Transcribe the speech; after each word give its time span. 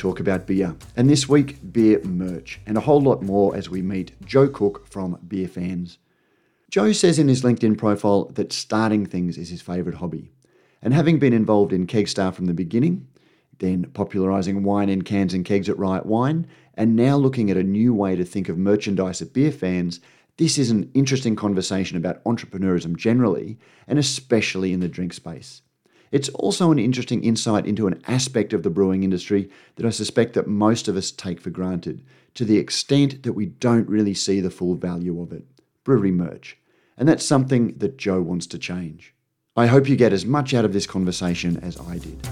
talk 0.00 0.18
about 0.18 0.46
beer. 0.46 0.74
And 0.96 1.10
this 1.10 1.28
week, 1.28 1.58
beer 1.72 2.02
merch, 2.02 2.58
and 2.66 2.78
a 2.78 2.80
whole 2.80 3.02
lot 3.02 3.22
more 3.22 3.54
as 3.54 3.68
we 3.68 3.82
meet 3.82 4.12
Joe 4.24 4.48
Cook 4.48 4.86
from 4.88 5.18
Beer 5.28 5.46
Fans. 5.46 5.98
Joe 6.70 6.92
says 6.92 7.18
in 7.18 7.28
his 7.28 7.42
LinkedIn 7.42 7.76
profile 7.76 8.24
that 8.30 8.52
starting 8.52 9.04
things 9.04 9.36
is 9.36 9.50
his 9.50 9.60
favourite 9.60 9.98
hobby. 9.98 10.30
And 10.80 10.94
having 10.94 11.18
been 11.18 11.34
involved 11.34 11.74
in 11.74 11.86
Kegstar 11.86 12.32
from 12.32 12.46
the 12.46 12.54
beginning, 12.54 13.08
then 13.58 13.90
popularising 13.92 14.62
wine 14.62 14.88
in 14.88 15.02
cans 15.02 15.34
and 15.34 15.44
kegs 15.44 15.68
at 15.68 15.78
Riot 15.78 16.06
Wine, 16.06 16.46
and 16.74 16.96
now 16.96 17.16
looking 17.16 17.50
at 17.50 17.58
a 17.58 17.62
new 17.62 17.92
way 17.92 18.16
to 18.16 18.24
think 18.24 18.48
of 18.48 18.56
merchandise 18.56 19.20
at 19.20 19.34
beer 19.34 19.52
fans, 19.52 20.00
this 20.38 20.56
is 20.56 20.70
an 20.70 20.90
interesting 20.94 21.36
conversation 21.36 21.98
about 21.98 22.24
entrepreneurism 22.24 22.96
generally, 22.96 23.58
and 23.86 23.98
especially 23.98 24.72
in 24.72 24.80
the 24.80 24.88
drink 24.88 25.12
space. 25.12 25.60
It's 26.12 26.28
also 26.30 26.72
an 26.72 26.78
interesting 26.80 27.22
insight 27.22 27.66
into 27.66 27.86
an 27.86 28.02
aspect 28.08 28.52
of 28.52 28.64
the 28.64 28.70
brewing 28.70 29.04
industry 29.04 29.48
that 29.76 29.86
I 29.86 29.90
suspect 29.90 30.34
that 30.34 30.48
most 30.48 30.88
of 30.88 30.96
us 30.96 31.12
take 31.12 31.40
for 31.40 31.50
granted, 31.50 32.02
to 32.34 32.44
the 32.44 32.58
extent 32.58 33.22
that 33.22 33.34
we 33.34 33.46
don't 33.46 33.88
really 33.88 34.14
see 34.14 34.40
the 34.40 34.50
full 34.50 34.74
value 34.74 35.22
of 35.22 35.32
it. 35.32 35.44
Brewery 35.84 36.10
merch. 36.10 36.58
And 36.96 37.08
that's 37.08 37.24
something 37.24 37.78
that 37.78 37.96
Joe 37.96 38.20
wants 38.20 38.48
to 38.48 38.58
change. 38.58 39.14
I 39.56 39.66
hope 39.66 39.88
you 39.88 39.94
get 39.94 40.12
as 40.12 40.26
much 40.26 40.52
out 40.52 40.64
of 40.64 40.72
this 40.72 40.86
conversation 40.86 41.58
as 41.58 41.78
I 41.80 41.98
did. 41.98 42.28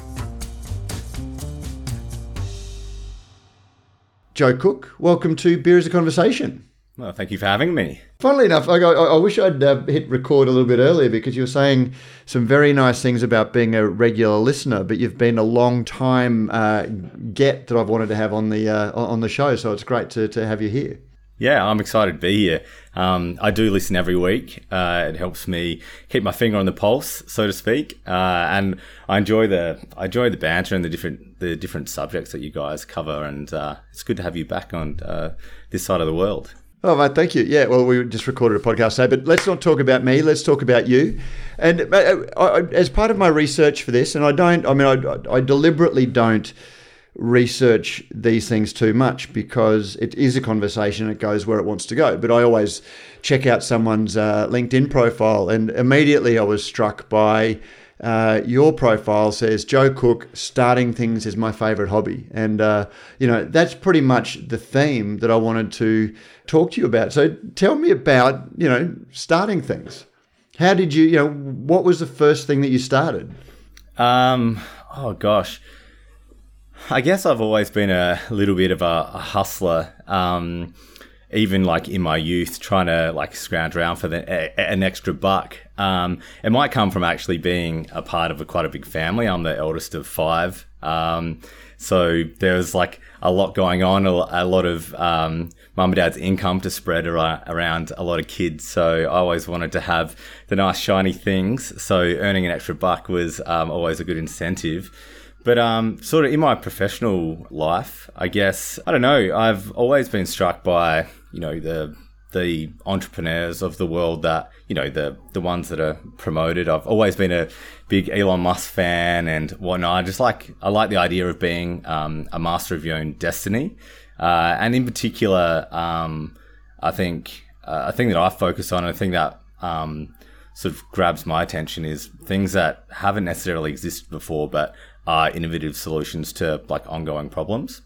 Joe 4.34 4.56
Cook, 4.56 4.94
welcome 4.98 5.36
to 5.36 5.56
Beer 5.56 5.78
is 5.78 5.86
a 5.86 5.90
Conversation. 5.90 6.67
Well, 6.98 7.12
thank 7.12 7.30
you 7.30 7.38
for 7.38 7.46
having 7.46 7.74
me. 7.74 8.00
Funnily 8.18 8.46
enough, 8.46 8.66
like, 8.66 8.82
I, 8.82 8.90
I 8.90 9.16
wish 9.16 9.38
I'd 9.38 9.62
uh, 9.62 9.82
hit 9.82 10.08
record 10.10 10.48
a 10.48 10.50
little 10.50 10.66
bit 10.66 10.80
earlier 10.80 11.08
because 11.08 11.36
you 11.36 11.44
were 11.44 11.46
saying 11.46 11.94
some 12.26 12.44
very 12.44 12.72
nice 12.72 13.00
things 13.00 13.22
about 13.22 13.52
being 13.52 13.76
a 13.76 13.86
regular 13.88 14.38
listener, 14.38 14.82
but 14.82 14.98
you've 14.98 15.16
been 15.16 15.38
a 15.38 15.44
long 15.44 15.84
time 15.84 16.50
uh, 16.50 16.86
get 17.32 17.68
that 17.68 17.78
I've 17.78 17.88
wanted 17.88 18.08
to 18.08 18.16
have 18.16 18.32
on 18.32 18.48
the 18.48 18.68
uh, 18.68 18.90
on 18.92 19.20
the 19.20 19.28
show. 19.28 19.54
So 19.54 19.72
it's 19.72 19.84
great 19.84 20.10
to, 20.10 20.26
to 20.26 20.44
have 20.44 20.60
you 20.60 20.70
here. 20.70 20.98
Yeah, 21.38 21.64
I'm 21.64 21.78
excited 21.78 22.12
to 22.12 22.18
be 22.18 22.36
here. 22.36 22.64
Um, 22.96 23.38
I 23.40 23.52
do 23.52 23.70
listen 23.70 23.94
every 23.94 24.16
week. 24.16 24.64
Uh, 24.72 25.06
it 25.08 25.16
helps 25.16 25.46
me 25.46 25.80
keep 26.08 26.24
my 26.24 26.32
finger 26.32 26.58
on 26.58 26.66
the 26.66 26.72
pulse, 26.72 27.22
so 27.28 27.46
to 27.46 27.52
speak, 27.52 28.00
uh, 28.08 28.10
and 28.50 28.80
I 29.08 29.18
enjoy 29.18 29.46
the 29.46 29.80
I 29.96 30.06
enjoy 30.06 30.30
the 30.30 30.36
banter 30.36 30.74
and 30.74 30.84
the 30.84 30.88
different 30.88 31.38
the 31.38 31.54
different 31.54 31.88
subjects 31.88 32.32
that 32.32 32.40
you 32.40 32.50
guys 32.50 32.84
cover. 32.84 33.24
And 33.24 33.54
uh, 33.54 33.76
it's 33.92 34.02
good 34.02 34.16
to 34.16 34.24
have 34.24 34.34
you 34.34 34.44
back 34.44 34.74
on 34.74 34.98
uh, 34.98 35.36
this 35.70 35.84
side 35.84 36.00
of 36.00 36.08
the 36.08 36.14
world. 36.14 36.54
Oh, 36.84 36.94
mate, 36.94 37.16
thank 37.16 37.34
you. 37.34 37.42
Yeah, 37.42 37.66
well, 37.66 37.84
we 37.84 38.04
just 38.04 38.28
recorded 38.28 38.60
a 38.60 38.62
podcast 38.62 38.96
today, 38.96 39.16
but 39.16 39.26
let's 39.26 39.48
not 39.48 39.60
talk 39.60 39.80
about 39.80 40.04
me. 40.04 40.22
Let's 40.22 40.44
talk 40.44 40.62
about 40.62 40.86
you. 40.86 41.18
And 41.58 41.92
uh, 41.92 42.26
as 42.70 42.88
part 42.88 43.10
of 43.10 43.18
my 43.18 43.26
research 43.26 43.82
for 43.82 43.90
this, 43.90 44.14
and 44.14 44.24
I 44.24 44.30
don't, 44.30 44.64
I 44.64 44.74
mean, 44.74 44.86
I, 44.86 45.18
I 45.28 45.40
deliberately 45.40 46.06
don't 46.06 46.52
research 47.16 48.04
these 48.14 48.48
things 48.48 48.72
too 48.72 48.94
much 48.94 49.32
because 49.32 49.96
it 49.96 50.14
is 50.14 50.36
a 50.36 50.40
conversation. 50.40 51.10
It 51.10 51.18
goes 51.18 51.48
where 51.48 51.58
it 51.58 51.64
wants 51.64 51.84
to 51.86 51.96
go. 51.96 52.16
But 52.16 52.30
I 52.30 52.44
always 52.44 52.80
check 53.22 53.44
out 53.44 53.64
someone's 53.64 54.16
uh, 54.16 54.46
LinkedIn 54.46 54.88
profile, 54.88 55.48
and 55.48 55.70
immediately 55.70 56.38
I 56.38 56.44
was 56.44 56.64
struck 56.64 57.08
by 57.08 57.58
uh, 58.00 58.42
your 58.44 58.72
profile 58.72 59.32
says 59.32 59.64
Joe 59.64 59.92
Cook 59.92 60.28
starting 60.32 60.92
things 60.92 61.26
is 61.26 61.36
my 61.36 61.50
favorite 61.50 61.88
hobby, 61.88 62.26
and 62.30 62.60
uh, 62.60 62.86
you 63.18 63.26
know 63.26 63.44
that's 63.44 63.74
pretty 63.74 64.00
much 64.00 64.46
the 64.48 64.58
theme 64.58 65.18
that 65.18 65.30
I 65.30 65.36
wanted 65.36 65.72
to 65.72 66.14
talk 66.46 66.72
to 66.72 66.80
you 66.80 66.86
about. 66.86 67.12
So 67.12 67.36
tell 67.56 67.74
me 67.74 67.90
about 67.90 68.48
you 68.56 68.68
know 68.68 68.94
starting 69.10 69.60
things. 69.60 70.06
How 70.58 70.74
did 70.74 70.94
you 70.94 71.04
you 71.04 71.16
know 71.16 71.28
what 71.28 71.84
was 71.84 71.98
the 71.98 72.06
first 72.06 72.46
thing 72.46 72.60
that 72.60 72.68
you 72.68 72.78
started? 72.78 73.34
Um, 73.96 74.60
oh 74.96 75.14
gosh, 75.14 75.60
I 76.90 77.00
guess 77.00 77.26
I've 77.26 77.40
always 77.40 77.68
been 77.68 77.90
a 77.90 78.20
little 78.30 78.54
bit 78.54 78.70
of 78.70 78.80
a, 78.80 79.10
a 79.12 79.18
hustler. 79.18 79.92
Um, 80.06 80.72
even 81.32 81.64
like 81.64 81.88
in 81.88 82.00
my 82.00 82.16
youth, 82.16 82.58
trying 82.58 82.86
to 82.86 83.12
like 83.12 83.36
scrounge 83.36 83.76
around 83.76 83.96
for 83.96 84.08
the, 84.08 84.24
a, 84.30 84.60
an 84.60 84.82
extra 84.82 85.12
buck. 85.12 85.56
Um, 85.76 86.20
it 86.42 86.50
might 86.50 86.72
come 86.72 86.90
from 86.90 87.04
actually 87.04 87.38
being 87.38 87.86
a 87.92 88.02
part 88.02 88.30
of 88.30 88.40
a 88.40 88.44
quite 88.44 88.64
a 88.64 88.68
big 88.68 88.86
family. 88.86 89.26
I'm 89.26 89.42
the 89.42 89.56
eldest 89.56 89.94
of 89.94 90.06
five. 90.06 90.66
Um, 90.82 91.40
so 91.76 92.24
there 92.38 92.54
was 92.56 92.74
like 92.74 93.00
a 93.22 93.30
lot 93.30 93.54
going 93.54 93.82
on, 93.82 94.06
a, 94.06 94.44
lot 94.44 94.66
of 94.66 94.94
um, 94.94 95.50
mum 95.76 95.90
and 95.90 95.96
dad's 95.96 96.16
income 96.16 96.60
to 96.62 96.70
spread 96.70 97.06
ar- 97.06 97.42
around 97.46 97.92
a 97.96 98.02
lot 98.02 98.18
of 98.18 98.26
kids. 98.26 98.66
So 98.66 99.02
I 99.02 99.06
always 99.06 99.46
wanted 99.46 99.72
to 99.72 99.80
have 99.80 100.16
the 100.48 100.56
nice 100.56 100.78
shiny 100.78 101.12
things. 101.12 101.80
So 101.80 102.00
earning 102.00 102.46
an 102.46 102.52
extra 102.52 102.74
buck 102.74 103.08
was 103.08 103.40
um, 103.46 103.70
always 103.70 104.00
a 104.00 104.04
good 104.04 104.16
incentive. 104.16 104.90
But 105.44 105.58
um, 105.58 106.02
sort 106.02 106.24
of 106.24 106.32
in 106.32 106.40
my 106.40 106.56
professional 106.56 107.46
life, 107.50 108.10
I 108.16 108.28
guess 108.28 108.78
I 108.86 108.90
don't 108.90 109.00
know. 109.00 109.36
I've 109.36 109.70
always 109.72 110.08
been 110.08 110.26
struck 110.26 110.64
by 110.64 111.06
you 111.32 111.40
know 111.40 111.58
the 111.60 111.96
the 112.32 112.70
entrepreneurs 112.84 113.62
of 113.62 113.78
the 113.78 113.86
world 113.86 114.22
that 114.22 114.50
you 114.66 114.74
know 114.74 114.90
the 114.90 115.16
the 115.32 115.40
ones 115.40 115.68
that 115.70 115.80
are 115.80 115.94
promoted. 116.16 116.68
I've 116.68 116.86
always 116.86 117.16
been 117.16 117.32
a 117.32 117.48
big 117.88 118.10
Elon 118.10 118.40
Musk 118.40 118.70
fan 118.70 119.28
and 119.28 119.50
whatnot. 119.52 119.96
I 119.96 120.02
just 120.06 120.20
like 120.20 120.54
I 120.60 120.68
like 120.68 120.90
the 120.90 120.98
idea 120.98 121.26
of 121.28 121.38
being 121.38 121.84
um, 121.86 122.28
a 122.32 122.38
master 122.38 122.74
of 122.74 122.84
your 122.84 122.96
own 122.96 123.12
destiny, 123.14 123.76
uh, 124.18 124.56
and 124.60 124.74
in 124.74 124.84
particular, 124.84 125.66
um, 125.70 126.36
I 126.80 126.90
think 126.90 127.44
uh, 127.64 127.84
a 127.86 127.92
thing 127.92 128.08
that 128.08 128.18
I 128.18 128.28
focus 128.28 128.72
on, 128.72 128.84
a 128.84 128.92
thing 128.92 129.12
that 129.12 129.40
um, 129.62 130.14
sort 130.54 130.74
of 130.74 130.82
grabs 130.92 131.24
my 131.24 131.42
attention 131.42 131.84
is 131.84 132.10
things 132.24 132.52
that 132.52 132.84
haven't 132.90 133.24
necessarily 133.24 133.70
existed 133.70 134.10
before, 134.10 134.50
but 134.50 134.74
are 135.06 135.30
innovative 135.30 135.76
solutions 135.76 136.34
to 136.34 136.60
like 136.68 136.86
ongoing 136.86 137.30
problems, 137.30 137.80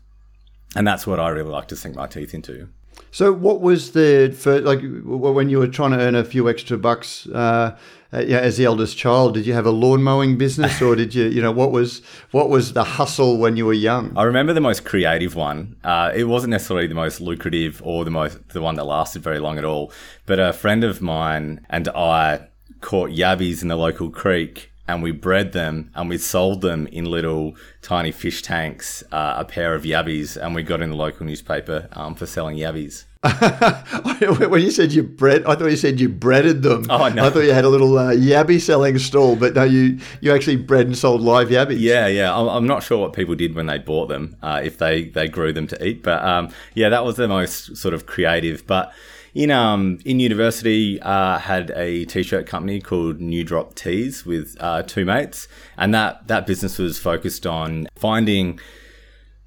and 0.74 0.84
that's 0.84 1.06
what 1.06 1.20
I 1.20 1.28
really 1.28 1.50
like 1.50 1.68
to 1.68 1.76
sink 1.76 1.94
my 1.94 2.08
teeth 2.08 2.34
into. 2.34 2.70
So, 3.10 3.30
what 3.32 3.60
was 3.60 3.92
the 3.92 4.34
first, 4.36 4.64
like 4.64 4.80
when 4.82 5.50
you 5.50 5.58
were 5.58 5.68
trying 5.68 5.90
to 5.90 5.98
earn 5.98 6.14
a 6.14 6.24
few 6.24 6.48
extra 6.48 6.78
bucks 6.78 7.26
uh, 7.26 7.76
yeah, 8.10 8.38
as 8.38 8.56
the 8.56 8.64
eldest 8.64 8.96
child? 8.96 9.34
Did 9.34 9.44
you 9.44 9.52
have 9.52 9.66
a 9.66 9.70
lawn 9.70 10.02
mowing 10.02 10.38
business, 10.38 10.80
or 10.80 10.96
did 10.96 11.14
you, 11.14 11.24
you 11.24 11.42
know, 11.42 11.52
what 11.52 11.72
was 11.72 12.00
what 12.30 12.48
was 12.48 12.72
the 12.72 12.84
hustle 12.84 13.36
when 13.36 13.58
you 13.58 13.66
were 13.66 13.74
young? 13.74 14.16
I 14.16 14.22
remember 14.22 14.54
the 14.54 14.62
most 14.62 14.84
creative 14.84 15.34
one. 15.34 15.76
Uh, 15.84 16.10
it 16.14 16.24
wasn't 16.24 16.52
necessarily 16.52 16.86
the 16.86 16.94
most 16.94 17.20
lucrative 17.20 17.82
or 17.84 18.04
the 18.04 18.10
most 18.10 18.48
the 18.48 18.62
one 18.62 18.76
that 18.76 18.84
lasted 18.84 19.22
very 19.22 19.38
long 19.38 19.58
at 19.58 19.64
all. 19.64 19.92
But 20.24 20.38
a 20.40 20.54
friend 20.54 20.82
of 20.82 21.02
mine 21.02 21.66
and 21.68 21.88
I 21.88 22.48
caught 22.80 23.10
yabbies 23.10 23.60
in 23.62 23.68
the 23.68 23.76
local 23.76 24.10
creek 24.10 24.71
and 24.88 25.02
we 25.02 25.12
bred 25.12 25.52
them 25.52 25.90
and 25.94 26.08
we 26.08 26.18
sold 26.18 26.60
them 26.60 26.86
in 26.88 27.04
little 27.04 27.56
tiny 27.80 28.12
fish 28.12 28.42
tanks, 28.42 29.02
uh, 29.12 29.34
a 29.38 29.44
pair 29.44 29.74
of 29.74 29.84
yabbies, 29.84 30.36
and 30.36 30.54
we 30.54 30.62
got 30.62 30.82
in 30.82 30.90
the 30.90 30.96
local 30.96 31.26
newspaper 31.26 31.88
um, 31.92 32.14
for 32.14 32.26
selling 32.26 32.56
yabbies. 32.56 33.04
when 34.50 34.60
you 34.60 34.70
said 34.72 34.90
you 34.90 35.04
bred, 35.04 35.44
I 35.46 35.54
thought 35.54 35.70
you 35.70 35.76
said 35.76 36.00
you 36.00 36.08
breaded 36.08 36.62
them. 36.62 36.86
Oh 36.90 37.08
no! 37.08 37.24
I 37.24 37.30
thought 37.30 37.44
you 37.44 37.52
had 37.52 37.64
a 37.64 37.68
little 37.68 37.96
uh, 37.96 38.10
yabby 38.10 38.60
selling 38.60 38.98
stall, 38.98 39.36
but 39.36 39.54
no, 39.54 39.62
you 39.62 40.00
you 40.20 40.34
actually 40.34 40.56
bred 40.56 40.86
and 40.86 40.98
sold 40.98 41.20
live 41.20 41.48
yabbies. 41.48 41.78
Yeah, 41.78 42.08
yeah. 42.08 42.36
I'm 42.36 42.66
not 42.66 42.82
sure 42.82 42.98
what 42.98 43.12
people 43.12 43.36
did 43.36 43.54
when 43.54 43.66
they 43.66 43.78
bought 43.78 44.08
them, 44.08 44.36
uh, 44.42 44.60
if 44.64 44.78
they 44.78 45.04
they 45.04 45.28
grew 45.28 45.52
them 45.52 45.68
to 45.68 45.86
eat, 45.86 46.02
but 46.02 46.20
um, 46.24 46.48
yeah, 46.74 46.88
that 46.88 47.04
was 47.04 47.14
the 47.14 47.28
most 47.28 47.76
sort 47.76 47.94
of 47.94 48.06
creative, 48.06 48.66
but 48.66 48.92
in 49.34 49.50
um 49.50 49.98
in 50.04 50.20
university 50.20 51.00
uh, 51.00 51.38
had 51.38 51.70
a 51.74 52.04
t-shirt 52.04 52.46
company 52.46 52.80
called 52.80 53.20
New 53.20 53.44
Drop 53.44 53.74
Tees 53.74 54.26
with 54.26 54.56
uh, 54.60 54.82
two 54.82 55.04
mates, 55.04 55.48
and 55.76 55.94
that 55.94 56.28
that 56.28 56.46
business 56.46 56.78
was 56.78 56.98
focused 56.98 57.46
on 57.46 57.88
finding 57.96 58.58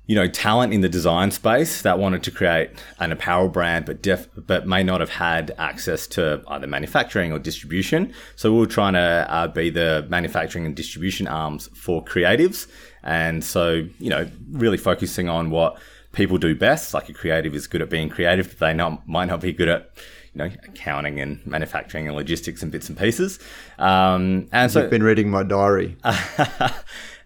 you 0.07 0.15
know 0.15 0.27
talent 0.27 0.73
in 0.73 0.81
the 0.81 0.89
design 0.89 1.31
space 1.31 1.81
that 1.81 1.97
wanted 1.97 2.23
to 2.23 2.31
create 2.31 2.69
an 2.99 3.11
apparel 3.11 3.49
brand 3.49 3.85
but 3.85 4.01
def- 4.01 4.29
but 4.35 4.67
may 4.67 4.83
not 4.83 4.99
have 4.99 5.09
had 5.09 5.53
access 5.57 6.05
to 6.07 6.43
either 6.47 6.67
manufacturing 6.67 7.31
or 7.31 7.39
distribution. 7.39 8.13
So 8.35 8.51
we 8.53 8.59
were 8.59 8.67
trying 8.67 8.93
to 8.93 9.25
uh, 9.29 9.47
be 9.47 9.69
the 9.69 10.05
manufacturing 10.09 10.65
and 10.65 10.75
distribution 10.75 11.27
arms 11.27 11.69
for 11.75 12.03
creatives. 12.03 12.67
And 13.03 13.43
so 13.43 13.87
you 13.99 14.09
know 14.09 14.29
really 14.51 14.77
focusing 14.77 15.29
on 15.29 15.51
what 15.51 15.79
people 16.15 16.37
do 16.37 16.55
best. 16.55 16.93
Like 16.93 17.09
a 17.09 17.13
creative 17.13 17.53
is 17.53 17.67
good 17.67 17.81
at 17.81 17.89
being 17.89 18.09
creative, 18.09 18.49
but 18.49 18.59
they 18.59 18.73
not, 18.73 19.07
might 19.07 19.25
not 19.25 19.41
be 19.41 19.53
good 19.53 19.67
at 19.67 19.91
you 20.33 20.39
know 20.39 20.45
accounting 20.63 21.19
and 21.19 21.45
manufacturing 21.45 22.07
and 22.07 22.15
logistics 22.15 22.63
and 22.63 22.71
bits 22.71 22.89
and 22.89 22.97
pieces. 22.97 23.39
Um, 23.77 24.47
and 24.51 24.71
so 24.71 24.81
you've 24.81 24.89
been 24.89 25.03
reading 25.03 25.29
my 25.29 25.43
diary. 25.43 25.97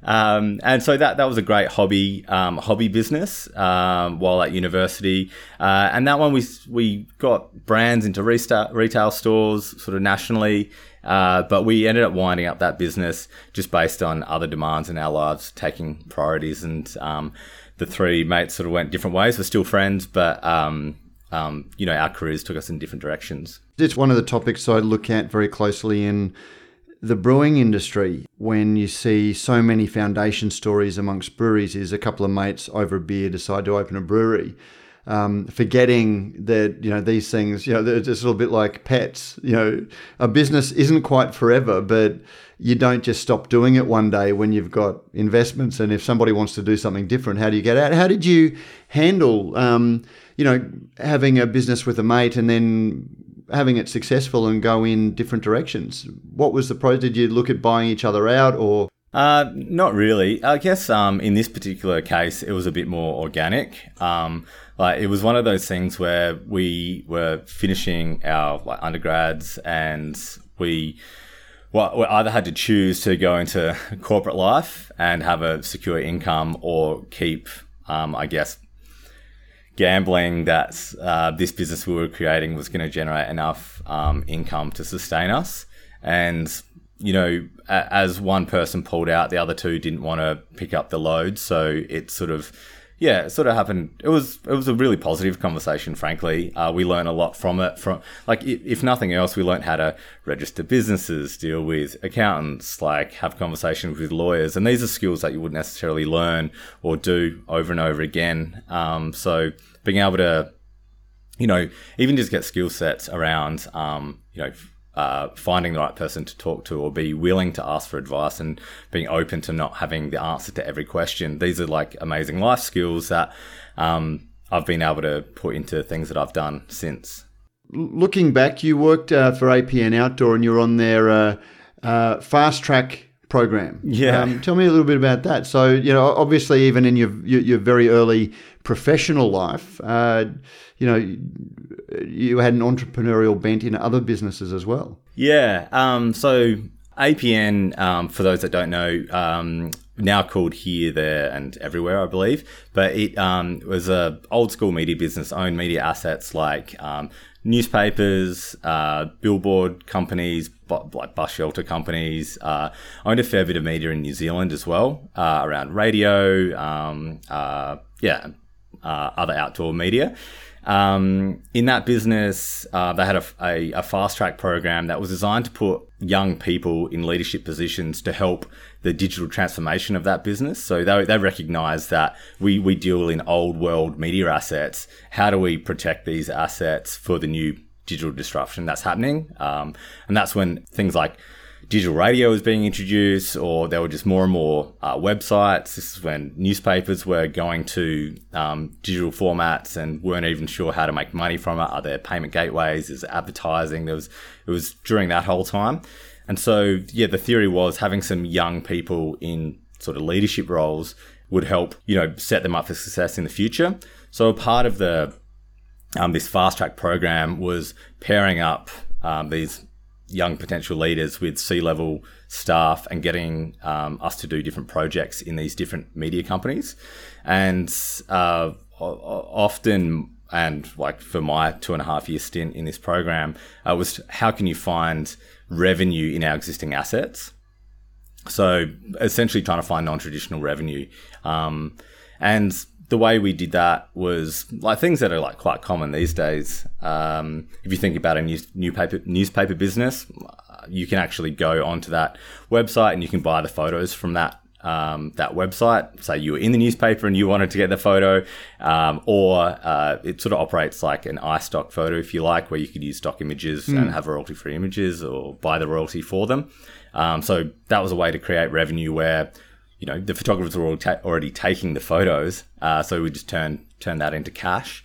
Um, 0.03 0.59
and 0.63 0.81
so 0.81 0.95
that 0.95 1.17
that 1.17 1.25
was 1.25 1.37
a 1.37 1.41
great 1.41 1.67
hobby 1.69 2.25
um, 2.27 2.57
hobby 2.57 2.87
business 2.87 3.53
um, 3.57 4.19
while 4.19 4.41
at 4.41 4.51
university. 4.51 5.31
Uh, 5.59 5.89
and 5.91 6.07
that 6.07 6.19
one 6.19 6.31
we 6.31 6.45
we 6.69 7.07
got 7.17 7.65
brands 7.65 8.05
into 8.05 8.23
retail 8.23 8.69
retail 8.71 9.11
stores 9.11 9.81
sort 9.81 9.95
of 9.95 10.01
nationally. 10.01 10.71
Uh, 11.03 11.43
but 11.43 11.63
we 11.63 11.87
ended 11.87 12.03
up 12.03 12.11
winding 12.11 12.45
up 12.45 12.59
that 12.59 12.77
business 12.77 13.29
just 13.53 13.71
based 13.71 14.03
on 14.03 14.23
other 14.23 14.47
demands 14.47 14.89
in 14.89 14.97
our 14.97 15.11
lives 15.11 15.51
taking 15.51 15.95
priorities. 16.09 16.63
And 16.63 16.93
um, 16.99 17.31
the 17.79 17.85
three 17.85 18.23
mates 18.23 18.53
sort 18.53 18.67
of 18.67 18.71
went 18.71 18.91
different 18.91 19.15
ways. 19.15 19.37
We're 19.37 19.43
still 19.45 19.63
friends, 19.63 20.05
but 20.05 20.43
um, 20.43 20.97
um, 21.31 21.69
you 21.77 21.85
know 21.85 21.95
our 21.95 22.09
careers 22.09 22.43
took 22.43 22.57
us 22.57 22.69
in 22.69 22.77
different 22.77 23.01
directions. 23.01 23.59
It's 23.77 23.97
one 23.97 24.11
of 24.11 24.17
the 24.17 24.23
topics 24.23 24.69
I 24.69 24.79
look 24.79 25.09
at 25.09 25.31
very 25.31 25.47
closely 25.47 26.05
in 26.05 26.33
the 27.01 27.15
brewing 27.15 27.57
industry 27.57 28.25
when 28.37 28.75
you 28.75 28.87
see 28.87 29.33
so 29.33 29.61
many 29.61 29.87
foundation 29.87 30.51
stories 30.51 30.97
amongst 30.97 31.37
breweries 31.37 31.75
is 31.75 31.93
a 31.93 31.97
couple 31.97 32.25
of 32.25 32.31
mates 32.31 32.69
over 32.73 32.97
a 32.97 32.99
beer 32.99 33.29
decide 33.29 33.63
to 33.65 33.77
open 33.77 33.95
a 33.95 34.01
brewery 34.01 34.53
um, 35.09 35.47
forgetting 35.47 36.33
that 36.45 36.77
you 36.81 36.89
know 36.89 37.01
these 37.01 37.29
things 37.29 37.65
you 37.67 37.73
know 37.73 37.83
just 37.99 38.21
a 38.21 38.25
little 38.25 38.37
bit 38.37 38.51
like 38.51 38.83
pets 38.85 39.39
you 39.43 39.51
know 39.51 39.85
a 40.19 40.27
business 40.27 40.71
isn't 40.71 41.01
quite 41.01 41.33
forever 41.35 41.81
but 41.81 42.19
you 42.59 42.75
don't 42.75 43.03
just 43.03 43.21
stop 43.21 43.49
doing 43.49 43.75
it 43.75 43.87
one 43.87 44.11
day 44.11 44.31
when 44.31 44.51
you've 44.51 44.69
got 44.69 45.01
investments 45.13 45.79
and 45.79 45.91
if 45.91 46.03
somebody 46.03 46.31
wants 46.31 46.53
to 46.53 46.61
do 46.61 46.77
something 46.77 47.07
different 47.07 47.39
how 47.39 47.49
do 47.49 47.57
you 47.57 47.63
get 47.63 47.75
out 47.75 47.91
how 47.91 48.07
did 48.07 48.23
you 48.23 48.55
handle 48.89 49.57
um, 49.57 50.03
you 50.37 50.45
know 50.45 50.63
having 50.99 51.39
a 51.39 51.47
business 51.47 51.87
with 51.87 51.97
a 51.97 52.03
mate 52.03 52.37
and 52.37 52.47
then 52.47 53.09
having 53.51 53.77
it 53.77 53.89
successful 53.89 54.47
and 54.47 54.61
go 54.61 54.83
in 54.83 55.13
different 55.15 55.43
directions. 55.43 56.07
What 56.35 56.53
was 56.53 56.69
the 56.69 56.75
pro? 56.75 56.97
Did 56.97 57.17
you 57.17 57.27
look 57.27 57.49
at 57.49 57.63
buying 57.63 57.89
each 57.89 58.05
other 58.05 58.27
out 58.27 58.55
or? 58.55 58.89
Uh, 59.11 59.45
not 59.55 59.95
really. 59.95 60.43
I 60.43 60.59
guess 60.59 60.87
um, 60.87 61.19
in 61.19 61.33
this 61.33 61.47
particular 61.47 61.99
case, 62.01 62.43
it 62.43 62.51
was 62.51 62.67
a 62.67 62.71
bit 62.71 62.87
more 62.87 63.19
organic. 63.19 63.89
Um, 63.99 64.45
like 64.79 65.01
it 65.01 65.07
was 65.07 65.21
one 65.21 65.35
of 65.35 65.45
those 65.45 65.67
things 65.67 65.99
where 65.99 66.39
we 66.47 67.03
were 67.05 67.43
finishing 67.45 68.21
our 68.25 68.59
like 68.65 68.79
undergrads 68.81 69.59
and 69.59 70.17
we 70.57 70.97
well, 71.71 71.95
we 71.99 72.05
either 72.05 72.31
had 72.31 72.45
to 72.45 72.51
choose 72.51 73.01
to 73.01 73.15
go 73.15 73.37
into 73.37 73.77
corporate 74.01 74.35
life 74.35 74.91
and 74.97 75.21
have 75.21 75.41
a 75.41 75.61
secure 75.61 75.99
income 75.99 76.57
or 76.61 77.03
keep, 77.11 77.47
um, 77.87 78.15
I 78.15 78.25
guess, 78.25 78.57
gambling 79.75 80.45
that 80.45 80.93
uh, 80.99 81.31
this 81.31 81.51
business 81.51 81.85
we 81.85 81.93
were 81.93 82.07
creating 82.07 82.55
was 82.55 82.69
going 82.69 82.81
to 82.81 82.89
generate 82.89 83.29
enough 83.29 83.83
um, 83.85 84.23
income 84.27 84.71
to 84.71 84.83
sustain 84.83 85.29
us. 85.29 85.67
And, 86.01 86.51
you 86.97 87.13
know, 87.13 87.47
a- 87.67 87.93
as 87.93 88.19
one 88.19 88.47
person 88.47 88.81
pulled 88.81 89.09
out, 89.09 89.29
the 89.29 89.37
other 89.37 89.53
two 89.53 89.77
didn't 89.77 90.01
want 90.01 90.21
to 90.21 90.41
pick 90.55 90.73
up 90.73 90.89
the 90.89 90.99
load. 90.99 91.37
So 91.37 91.83
it 91.87 92.09
sort 92.09 92.31
of 92.31 92.51
yeah, 92.99 93.21
it 93.21 93.29
sort 93.29 93.47
of 93.47 93.55
happened. 93.55 94.01
It 94.03 94.09
was 94.09 94.39
it 94.45 94.51
was 94.53 94.67
a 94.67 94.73
really 94.73 94.97
positive 94.97 95.39
conversation. 95.39 95.95
Frankly, 95.95 96.53
uh, 96.53 96.71
we 96.71 96.83
learned 96.83 97.07
a 97.07 97.13
lot 97.13 97.35
from 97.35 97.61
it. 97.61 97.79
From 97.79 98.01
like, 98.27 98.43
if 98.43 98.83
nothing 98.83 99.13
else, 99.13 99.37
we 99.37 99.43
learned 99.43 99.63
how 99.63 99.77
to 99.77 99.95
register 100.25 100.63
businesses, 100.63 101.37
deal 101.37 101.63
with 101.63 101.95
accountants, 102.03 102.81
like 102.81 103.13
have 103.13 103.37
conversations 103.37 103.97
with 103.97 104.11
lawyers, 104.11 104.57
and 104.57 104.67
these 104.67 104.83
are 104.83 104.87
skills 104.87 105.21
that 105.21 105.31
you 105.31 105.39
wouldn't 105.39 105.57
necessarily 105.57 106.05
learn 106.05 106.51
or 106.81 106.97
do 106.97 107.41
over 107.47 107.71
and 107.71 107.79
over 107.79 108.01
again. 108.01 108.63
Um, 108.67 109.13
so 109.13 109.51
being 109.85 109.99
able 109.99 110.17
to, 110.17 110.51
you 111.37 111.47
know, 111.47 111.69
even 111.97 112.17
just 112.17 112.31
get 112.31 112.43
skill 112.43 112.69
sets 112.69 113.07
around, 113.07 113.65
um, 113.73 114.19
you 114.33 114.43
know 114.43 114.51
uh, 114.99 115.29
finding 115.35 115.71
the 115.71 115.79
right 115.79 115.95
person 115.95 116.25
to 116.25 116.37
talk 116.37 116.65
to 116.65 116.81
or 116.81 116.91
be 116.91 117.13
willing 117.13 117.53
to 117.53 117.65
ask 117.65 117.89
for 117.89 117.97
advice 117.97 118.41
and 118.41 118.59
being 118.91 119.07
open 119.07 119.39
to 119.39 119.53
not 119.53 119.77
having 119.77 120.09
the 120.09 120.21
answer 120.21 120.51
to 120.51 120.67
every 120.67 120.83
question. 120.83 121.39
These 121.39 121.61
are 121.61 121.67
like 121.67 121.95
amazing 122.01 122.41
life 122.41 122.59
skills 122.59 123.07
that 123.07 123.31
um, 123.77 124.27
I've 124.51 124.65
been 124.65 124.81
able 124.81 125.01
to 125.03 125.23
put 125.35 125.55
into 125.55 125.83
things 125.83 126.09
that 126.09 126.17
I've 126.17 126.33
done 126.33 126.65
since. 126.67 127.23
Looking 127.71 128.33
back, 128.33 128.61
you 128.61 128.75
worked 128.75 129.13
uh, 129.13 129.31
for 129.31 129.47
APN 129.47 129.95
Outdoor 129.95 130.35
and 130.35 130.43
you're 130.43 130.59
on 130.59 130.75
their 130.75 131.09
uh, 131.09 131.35
uh, 131.81 132.19
fast 132.19 132.61
track 132.61 133.08
program. 133.29 133.79
Yeah. 133.83 134.21
Um, 134.21 134.41
tell 134.41 134.55
me 134.55 134.65
a 134.65 134.69
little 134.69 134.85
bit 134.85 134.97
about 134.97 135.23
that. 135.23 135.47
So, 135.47 135.69
you 135.69 135.93
know, 135.93 136.07
obviously, 136.07 136.63
even 136.63 136.85
in 136.85 136.97
your 136.97 137.11
your, 137.25 137.41
your 137.41 137.57
very 137.59 137.89
early 137.89 138.33
professional 138.63 139.29
life, 139.31 139.79
uh, 139.83 140.25
you 140.77 140.87
know, 140.87 141.17
you 142.05 142.39
had 142.39 142.53
an 142.53 142.59
entrepreneurial 142.59 143.39
bent 143.39 143.63
in 143.63 143.75
other 143.75 144.01
businesses 144.01 144.51
as 144.51 144.65
well. 144.65 144.99
Yeah. 145.15 145.67
Um, 145.71 146.13
so 146.13 146.55
APN, 146.97 147.77
um, 147.79 148.09
for 148.09 148.23
those 148.23 148.41
that 148.41 148.51
don't 148.51 148.69
know, 148.69 149.05
um, 149.11 149.71
now 149.97 150.23
called 150.23 150.53
Here, 150.53 150.91
There, 150.91 151.29
and 151.31 151.57
Everywhere, 151.57 152.01
I 152.01 152.05
believe. 152.07 152.49
But 152.73 152.93
it 152.95 153.17
um, 153.17 153.59
was 153.65 153.89
a 153.89 154.19
old 154.31 154.51
school 154.51 154.71
media 154.71 154.95
business, 154.95 155.31
owned 155.31 155.57
media 155.57 155.81
assets 155.83 156.33
like 156.33 156.81
um, 156.81 157.09
newspapers, 157.43 158.55
uh, 158.63 159.05
billboard 159.21 159.85
companies, 159.85 160.49
like 160.93 161.15
bus 161.15 161.31
shelter 161.31 161.63
companies. 161.63 162.37
Uh, 162.41 162.71
owned 163.05 163.19
a 163.19 163.23
fair 163.23 163.45
bit 163.45 163.55
of 163.55 163.63
media 163.63 163.91
in 163.91 164.01
New 164.01 164.13
Zealand 164.13 164.51
as 164.51 164.67
well, 164.67 165.09
uh, 165.15 165.41
around 165.43 165.73
radio, 165.73 166.57
um, 166.59 167.21
uh, 167.29 167.77
yeah, 168.01 168.27
uh, 168.83 169.11
other 169.17 169.33
outdoor 169.33 169.73
media. 169.73 170.15
Um, 170.65 171.41
in 171.53 171.65
that 171.65 171.85
business, 171.85 172.67
uh, 172.73 172.93
they 172.93 173.05
had 173.05 173.15
a, 173.15 173.23
a, 173.41 173.71
a, 173.71 173.81
fast 173.81 174.17
track 174.17 174.37
program 174.37 174.87
that 174.87 174.99
was 174.99 175.09
designed 175.09 175.45
to 175.45 175.51
put 175.51 175.81
young 175.99 176.37
people 176.37 176.87
in 176.87 177.07
leadership 177.07 177.45
positions 177.45 178.01
to 178.01 178.11
help 178.11 178.45
the 178.81 178.93
digital 178.93 179.27
transformation 179.27 179.95
of 179.95 180.03
that 180.05 180.23
business. 180.23 180.63
So 180.63 180.83
they, 180.83 181.05
they 181.05 181.17
recognize 181.17 181.89
that 181.89 182.15
we, 182.39 182.59
we 182.59 182.75
deal 182.75 183.09
in 183.09 183.21
old 183.21 183.57
world 183.57 183.99
media 183.99 184.31
assets. 184.31 184.87
How 185.11 185.29
do 185.29 185.37
we 185.37 185.57
protect 185.57 186.05
these 186.05 186.29
assets 186.29 186.95
for 186.95 187.19
the 187.19 187.27
new 187.27 187.57
digital 187.85 188.13
disruption 188.13 188.65
that's 188.65 188.81
happening? 188.81 189.31
Um, 189.37 189.75
and 190.07 190.15
that's 190.15 190.33
when 190.33 190.63
things 190.71 190.95
like 190.95 191.17
digital 191.67 191.95
radio 191.95 192.29
was 192.29 192.41
being 192.41 192.65
introduced, 192.65 193.35
or 193.35 193.67
there 193.67 193.79
were 193.81 193.87
just 193.87 194.05
more 194.05 194.23
and 194.23 194.31
more 194.31 194.73
uh, 194.81 194.95
websites. 194.95 195.75
This 195.75 195.97
is 195.97 196.03
when 196.03 196.33
newspapers 196.35 197.05
were 197.05 197.27
going 197.27 197.63
to 197.65 198.17
um, 198.33 198.75
digital 198.81 199.11
formats 199.11 199.77
and 199.77 200.01
weren't 200.01 200.25
even 200.25 200.47
sure 200.47 200.73
how 200.73 200.87
to 200.87 200.91
make 200.91 201.13
money 201.13 201.37
from 201.37 201.59
it. 201.59 201.63
Are 201.63 201.81
there 201.81 201.99
payment 201.99 202.33
gateways? 202.33 202.89
Is 202.89 203.03
advertising? 203.03 203.85
There 203.85 203.95
was 203.95 204.09
it 204.47 204.51
was 204.51 204.73
during 204.83 205.09
that 205.09 205.25
whole 205.25 205.45
time, 205.45 205.81
and 206.29 206.37
so 206.37 206.79
yeah, 206.93 207.07
the 207.07 207.17
theory 207.17 207.47
was 207.47 207.77
having 207.77 208.03
some 208.03 208.23
young 208.23 208.61
people 208.61 209.17
in 209.19 209.57
sort 209.79 209.97
of 209.97 210.03
leadership 210.03 210.47
roles 210.47 210.93
would 211.31 211.43
help 211.43 211.73
you 211.87 211.95
know 211.95 212.15
set 212.17 212.43
them 212.43 212.55
up 212.55 212.67
for 212.67 212.75
success 212.75 213.17
in 213.17 213.23
the 213.23 213.29
future. 213.31 213.77
So 214.11 214.29
a 214.29 214.33
part 214.33 214.67
of 214.67 214.77
the 214.77 215.11
um, 215.97 216.13
this 216.13 216.27
fast 216.27 216.59
track 216.59 216.77
program 216.77 217.39
was 217.39 217.73
pairing 217.99 218.39
up 218.39 218.69
um, 219.01 219.29
these 219.31 219.65
young 220.07 220.37
potential 220.37 220.77
leaders 220.77 221.19
with 221.19 221.39
C 221.39 221.61
level 221.61 222.03
staff 222.27 222.85
and 222.91 223.01
getting 223.01 223.55
um, 223.63 223.97
us 223.99 224.15
to 224.17 224.27
do 224.27 224.43
different 224.43 224.69
projects 224.69 225.23
in 225.23 225.35
these 225.35 225.55
different 225.55 225.95
media 225.95 226.21
companies. 226.21 226.75
And 227.25 227.75
uh, 228.07 228.51
often, 228.79 230.15
and 230.31 230.69
like 230.77 231.01
for 231.01 231.21
my 231.21 231.53
two 231.53 231.73
and 231.73 231.81
a 231.81 231.85
half 231.85 232.07
year 232.07 232.19
stint 232.19 232.55
in 232.55 232.65
this 232.65 232.77
program, 232.77 233.35
uh, 233.67 233.75
was 233.75 233.99
how 234.09 234.29
can 234.29 234.45
you 234.45 234.55
find 234.55 235.15
revenue 235.49 236.15
in 236.15 236.23
our 236.23 236.35
existing 236.35 236.73
assets? 236.73 237.33
So 238.27 238.65
essentially, 238.99 239.41
trying 239.41 239.59
to 239.59 239.67
find 239.67 239.85
non 239.85 239.99
traditional 239.99 240.41
revenue. 240.41 240.87
Um, 241.23 241.77
and 242.19 242.53
the 242.89 242.97
way 242.97 243.19
we 243.19 243.33
did 243.33 243.51
that 243.51 243.89
was 243.93 244.51
like 244.51 244.79
things 244.79 244.99
that 244.99 245.11
are 245.11 245.19
like 245.19 245.37
quite 245.37 245.61
common 245.61 245.91
these 245.91 246.13
days. 246.13 246.65
Um, 246.81 247.47
if 247.63 247.71
you 247.71 247.77
think 247.77 247.95
about 247.95 248.17
a 248.17 248.21
news, 248.21 248.47
newspaper 248.55 249.01
newspaper 249.05 249.55
business, 249.55 250.05
you 250.67 250.87
can 250.87 250.97
actually 250.97 251.31
go 251.31 251.63
onto 251.63 251.91
that 251.91 252.17
website 252.51 252.93
and 252.93 253.03
you 253.03 253.09
can 253.09 253.21
buy 253.21 253.41
the 253.41 253.47
photos 253.47 253.93
from 253.93 254.13
that 254.13 254.38
um, 254.61 255.11
that 255.15 255.35
website. 255.35 256.03
Say 256.03 256.17
you 256.17 256.33
were 256.33 256.37
in 256.37 256.51
the 256.51 256.57
newspaper 256.57 257.07
and 257.07 257.15
you 257.15 257.27
wanted 257.27 257.51
to 257.51 257.57
get 257.57 257.69
the 257.69 257.77
photo, 257.77 258.25
um, 258.59 259.01
or 259.05 259.57
uh, 259.63 259.99
it 260.03 260.21
sort 260.21 260.33
of 260.33 260.39
operates 260.39 260.83
like 260.83 261.05
an 261.05 261.17
iStock 261.17 261.71
photo, 261.71 261.97
if 261.97 262.13
you 262.13 262.23
like, 262.23 262.51
where 262.51 262.59
you 262.59 262.67
could 262.67 262.83
use 262.83 262.97
stock 262.97 263.21
images 263.21 263.67
mm. 263.67 263.77
and 263.77 263.91
have 263.91 264.07
royalty 264.07 264.33
free 264.33 264.55
images 264.55 265.03
or 265.03 265.35
buy 265.35 265.57
the 265.59 265.67
royalty 265.67 266.01
for 266.01 266.27
them. 266.27 266.49
Um, 266.93 267.21
so 267.21 267.49
that 267.67 267.79
was 267.79 267.91
a 267.91 267.95
way 267.95 268.11
to 268.11 268.19
create 268.19 268.51
revenue 268.51 268.91
where 268.91 269.31
you 269.79 269.85
know 269.85 269.99
the 269.99 270.13
photographers 270.13 270.57
were 270.57 270.77
already 271.05 271.31
taking 271.31 271.73
the 271.73 271.79
photos, 271.79 272.43
uh, 272.61 272.83
so 272.83 273.01
we 273.01 273.11
just 273.11 273.29
turned 273.29 273.65
turned 273.79 274.01
that 274.01 274.13
into 274.13 274.31
cash. 274.31 274.83